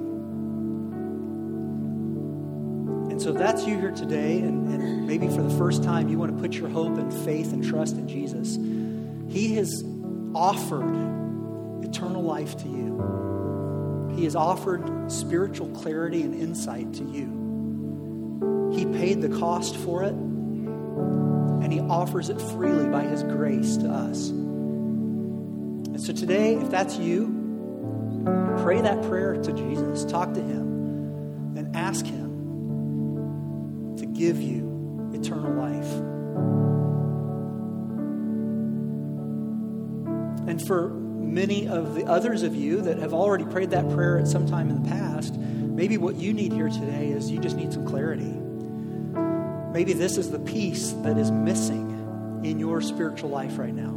And 3.12 3.22
so, 3.22 3.34
if 3.34 3.38
that's 3.38 3.68
you 3.68 3.78
here 3.78 3.92
today, 3.92 4.40
and, 4.40 4.68
and 4.68 5.06
maybe 5.06 5.28
for 5.28 5.44
the 5.44 5.56
first 5.60 5.84
time 5.84 6.10
you 6.10 6.18
want 6.18 6.36
to 6.36 6.42
put 6.42 6.56
your 6.56 6.70
hope 6.70 6.98
and 6.98 7.14
faith 7.24 7.54
and 7.54 7.64
trust 7.64 7.98
in 7.98 8.08
Jesus, 8.08 8.56
He 9.32 9.56
has 9.58 9.84
offered 10.34 11.21
eternal 11.92 12.24
life 12.24 12.56
to 12.58 12.70
you. 12.70 14.12
He 14.16 14.24
has 14.24 14.36
offered 14.36 15.12
spiritual 15.12 15.68
clarity 15.70 16.22
and 16.22 16.34
insight 16.34 16.94
to 16.94 17.04
you. 17.04 18.72
He 18.74 18.86
paid 18.86 19.22
the 19.22 19.28
cost 19.40 19.76
for 19.76 20.04
it, 20.04 20.14
and 20.14 21.74
He 21.74 21.82
offers 21.82 22.30
it 22.30 22.40
freely 22.42 22.88
by 22.88 23.02
His 23.04 23.24
grace 23.24 23.76
to 23.78 23.90
us. 23.90 24.30
And 24.30 26.02
so 26.02 26.14
today, 26.14 26.56
if 26.56 26.72
that's 26.72 26.96
you, 26.98 27.42
pray 28.64 28.80
that 28.80 29.02
prayer 29.04 29.36
to 29.36 29.52
Jesus. 29.52 30.06
Talk 30.06 30.34
to 30.36 30.42
him 30.42 31.58
and 31.58 31.76
ask 31.76 32.06
him 32.06 33.96
to 33.98 34.06
give 34.06 34.42
you 34.42 35.10
eternal 35.14 35.54
life. 35.54 35.92
And 40.48 40.66
for 40.66 41.11
many 41.32 41.68
of 41.68 41.96
the 41.96 42.06
others 42.06 42.44
of 42.44 42.54
you 42.54 42.82
that 42.82 42.98
have 42.98 43.14
already 43.14 43.46
prayed 43.46 43.72
that 43.72 43.90
prayer 43.92 44.20
at 44.20 44.28
some 44.28 44.46
time 44.46 44.70
in 44.70 44.84
the 44.84 44.90
past, 44.90 45.38
maybe 45.38 45.98
what 45.98 46.16
you 46.16 46.34
need 46.34 46.52
here 46.52 46.68
today 46.68 47.08
is 47.08 47.32
you 47.32 47.40
just 47.40 47.56
need 47.56 47.72
some 47.72 47.88
clarity. 47.88 48.34
Maybe 49.74 49.94
this 49.94 50.18
is 50.18 50.30
the 50.30 50.40
piece 50.40 50.92
that 51.04 51.18
is 51.18 51.32
missing 51.32 52.42
in 52.44 52.60
your 52.60 52.82
spiritual 52.82 53.30
life 53.30 53.58
right 53.58 53.74
now. 53.74 53.92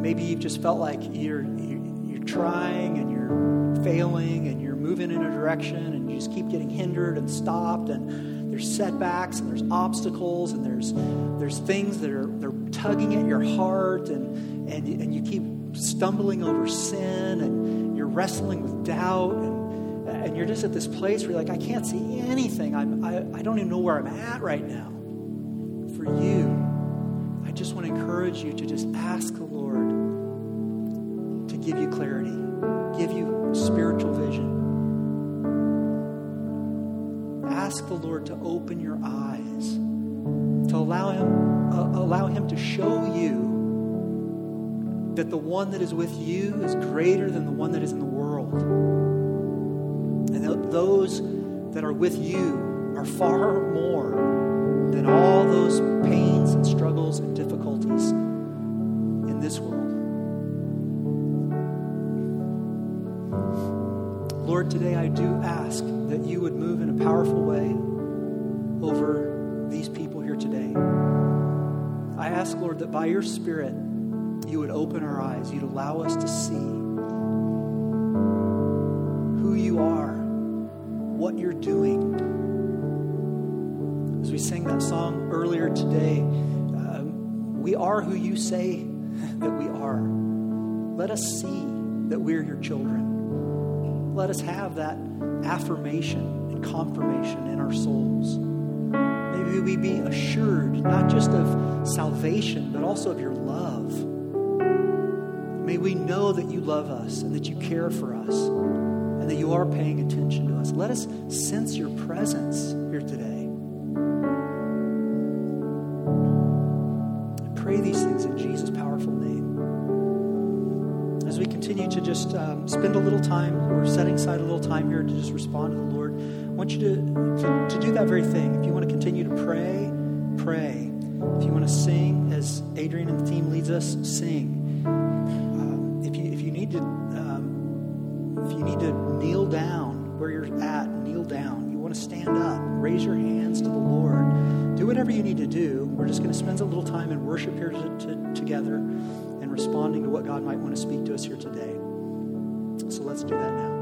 Maybe 0.00 0.22
you've 0.22 0.40
just 0.40 0.62
felt 0.62 0.80
like 0.80 1.00
you're, 1.12 1.42
you're 1.42 2.24
trying 2.24 2.96
and 2.96 3.12
you're 3.12 3.84
failing 3.84 4.48
and 4.48 4.62
you're 4.62 4.76
moving 4.76 5.10
in 5.10 5.22
a 5.22 5.30
direction 5.30 5.76
and 5.76 6.10
you 6.10 6.16
just 6.16 6.32
keep 6.32 6.48
getting 6.48 6.70
hindered 6.70 7.18
and 7.18 7.30
stopped 7.30 7.90
and 7.90 8.50
there's 8.50 8.74
setbacks 8.74 9.40
and 9.40 9.50
there's 9.50 9.70
obstacles 9.70 10.52
and 10.52 10.64
there's, 10.64 10.94
there's 11.38 11.58
things 11.58 11.98
that 11.98 12.10
are 12.10 12.26
they're 12.26 12.70
tugging 12.70 13.14
at 13.14 13.26
your 13.26 13.44
heart 13.56 14.08
and, 14.08 14.70
and, 14.70 14.88
and 15.02 15.14
you 15.14 15.20
keep 15.20 15.42
stumbling 15.72 16.42
over 16.42 16.66
sin 16.66 17.40
and 17.40 17.96
you're 17.96 18.06
wrestling 18.06 18.62
with 18.62 18.84
doubt 18.84 19.34
and, 19.34 20.08
and 20.08 20.36
you're 20.36 20.46
just 20.46 20.64
at 20.64 20.72
this 20.72 20.86
place 20.86 21.22
where 21.22 21.32
you're 21.32 21.40
like, 21.42 21.50
I 21.50 21.58
can't 21.58 21.86
see 21.86 22.20
anything. 22.20 22.74
I'm, 22.74 23.04
I, 23.04 23.18
I 23.38 23.42
don't 23.42 23.58
even 23.58 23.70
know 23.70 23.78
where 23.78 23.98
I'm 23.98 24.06
at 24.06 24.40
right 24.40 24.66
now. 24.66 24.88
For 25.96 26.04
you, 26.04 27.44
I 27.46 27.52
just 27.52 27.74
want 27.74 27.86
to 27.86 27.94
encourage 27.94 28.38
you 28.38 28.52
to 28.52 28.66
just 28.66 28.88
ask 28.94 29.34
the 29.34 29.44
Lord 29.44 29.88
to 31.48 31.56
give 31.56 31.78
you 31.78 31.88
clarity, 31.88 32.30
give 32.96 33.12
you 33.12 33.50
spiritual 33.54 34.12
vision. 34.14 34.58
Ask 37.50 37.86
the 37.88 37.94
Lord 37.94 38.26
to 38.26 38.38
open 38.42 38.80
your 38.80 38.98
eyes, 39.04 39.74
to 40.70 40.76
allow 40.76 41.10
Him, 41.10 41.72
uh, 41.72 41.98
allow 41.98 42.26
Him 42.26 42.48
to 42.48 42.56
show 42.56 43.14
you 43.14 43.49
that 45.14 45.28
the 45.28 45.36
one 45.36 45.72
that 45.72 45.82
is 45.82 45.92
with 45.92 46.12
you 46.16 46.62
is 46.62 46.74
greater 46.74 47.30
than 47.30 47.44
the 47.44 47.52
one 47.52 47.72
that 47.72 47.82
is 47.82 47.92
in 47.92 47.98
the 47.98 48.04
world. 48.04 48.52
And 50.32 50.44
that 50.44 50.70
those 50.70 51.20
that 51.74 51.84
are 51.84 51.92
with 51.92 52.16
you 52.16 52.94
are 52.96 53.04
far 53.04 53.72
more 53.72 54.10
than 54.92 55.06
all 55.06 55.44
those 55.44 55.80
pains 56.06 56.52
and 56.52 56.66
struggles 56.66 57.18
and 57.18 57.34
difficulties 57.34 58.10
in 58.10 59.40
this 59.40 59.58
world. 59.58 59.80
Lord, 64.46 64.70
today 64.70 64.96
I 64.96 65.08
do 65.08 65.40
ask 65.42 65.84
that 65.84 66.24
you 66.24 66.40
would 66.40 66.54
move 66.54 66.80
in 66.82 67.00
a 67.00 67.04
powerful 67.04 67.44
way 67.44 67.70
over 68.86 69.66
these 69.70 69.88
people 69.88 70.20
here 70.20 70.36
today. 70.36 70.74
I 72.18 72.28
ask, 72.28 72.56
Lord, 72.56 72.80
that 72.80 72.90
by 72.90 73.06
your 73.06 73.22
Spirit, 73.22 73.72
you 74.50 74.60
would 74.60 74.70
open 74.70 75.02
our 75.04 75.22
eyes, 75.22 75.52
you'd 75.52 75.62
allow 75.62 76.00
us 76.00 76.16
to 76.16 76.28
see 76.28 76.54
who 79.40 79.54
you 79.54 79.78
are, 79.78 80.14
what 80.14 81.38
you're 81.38 81.52
doing 81.52 82.30
as 84.22 84.30
we 84.30 84.38
sang 84.38 84.64
that 84.64 84.82
song 84.82 85.30
earlier 85.32 85.70
today, 85.70 86.20
um, 86.20 87.62
we 87.62 87.74
are 87.74 88.00
who 88.00 88.14
you 88.14 88.36
say 88.36 88.76
that 89.38 89.50
we 89.50 89.66
are. 89.66 90.02
Let 90.96 91.10
us 91.10 91.20
see 91.40 91.64
that 92.10 92.20
we're 92.20 92.42
your 92.42 92.58
children. 92.60 94.14
Let 94.14 94.30
us 94.30 94.40
have 94.40 94.74
that 94.76 94.98
affirmation 95.44 96.20
and 96.50 96.62
confirmation 96.62 97.46
in 97.48 97.58
our 97.58 97.72
souls. 97.72 98.38
Maybe 98.38 99.60
we 99.60 99.76
be 99.76 99.98
assured 99.98 100.80
not 100.82 101.10
just 101.10 101.30
of 101.30 101.88
salvation, 101.88 102.72
but 102.72 102.82
also 102.84 103.10
of 103.10 103.18
your 103.18 103.32
love. 103.34 104.09
We 105.80 105.94
know 105.94 106.32
that 106.32 106.50
you 106.50 106.60
love 106.60 106.90
us 106.90 107.22
and 107.22 107.34
that 107.34 107.48
you 107.48 107.56
care 107.56 107.88
for 107.88 108.14
us 108.14 108.34
and 108.34 109.30
that 109.30 109.36
you 109.36 109.54
are 109.54 109.64
paying 109.64 110.00
attention 110.00 110.48
to 110.48 110.58
us. 110.58 110.72
Let 110.72 110.90
us 110.90 111.08
sense 111.28 111.74
your 111.74 111.88
presence 112.04 112.72
here 112.90 113.00
today. 113.00 113.48
I 117.42 117.48
pray 117.58 117.80
these 117.80 118.02
things 118.04 118.26
in 118.26 118.36
Jesus' 118.36 118.68
powerful 118.68 119.10
name. 119.10 119.56
As 121.26 121.38
we 121.38 121.46
continue 121.46 121.88
to 121.88 122.02
just 122.02 122.34
um, 122.34 122.68
spend 122.68 122.94
a 122.94 122.98
little 122.98 123.20
time, 123.20 123.54
we're 123.70 123.86
setting 123.86 124.16
aside 124.16 124.40
a 124.40 124.42
little 124.42 124.60
time 124.60 124.90
here 124.90 125.02
to 125.02 125.14
just 125.14 125.32
respond 125.32 125.72
to 125.72 125.78
the 125.78 125.84
Lord. 125.84 126.12
I 126.12 126.50
want 126.52 126.72
you 126.72 126.78
to, 126.80 126.96
to, 126.96 127.68
to 127.70 127.78
do 127.80 127.90
that 127.92 128.06
very 128.06 128.22
thing. 128.24 128.54
If 128.56 128.66
you 128.66 128.74
want 128.74 128.86
to 128.86 128.90
continue 128.90 129.24
to 129.24 129.34
pray, 129.44 129.90
pray. 130.44 130.90
If 131.38 131.44
you 131.44 131.52
want 131.52 131.66
to 131.66 131.72
sing, 131.72 132.34
as 132.34 132.62
Adrian 132.76 133.08
and 133.08 133.18
the 133.18 133.30
team 133.30 133.50
leads 133.50 133.70
us, 133.70 133.96
sing. 134.02 134.59
Want 141.90 141.96
to 141.96 142.02
stand 142.02 142.38
up, 142.38 142.60
raise 142.62 143.04
your 143.04 143.16
hands 143.16 143.60
to 143.60 143.68
the 143.68 143.74
Lord 143.74 144.76
do 144.76 144.86
whatever 144.86 145.10
you 145.10 145.22
need 145.22 145.36
to 145.36 145.46
do. 145.46 145.86
We're 145.92 146.06
just 146.06 146.20
going 146.20 146.32
to 146.32 146.38
spend 146.38 146.60
a 146.60 146.64
little 146.64 146.84
time 146.84 147.10
in 147.10 147.26
worship 147.26 147.54
here 147.54 147.70
to, 147.70 147.98
to, 147.98 148.32
together 148.34 148.76
and 148.76 149.52
responding 149.52 150.04
to 150.04 150.08
what 150.08 150.24
God 150.24 150.42
might 150.42 150.56
want 150.56 150.74
to 150.74 150.80
speak 150.80 151.04
to 151.06 151.14
us 151.14 151.24
here 151.24 151.36
today. 151.36 151.74
So 152.88 153.02
let's 153.02 153.22
do 153.22 153.36
that. 153.36 153.79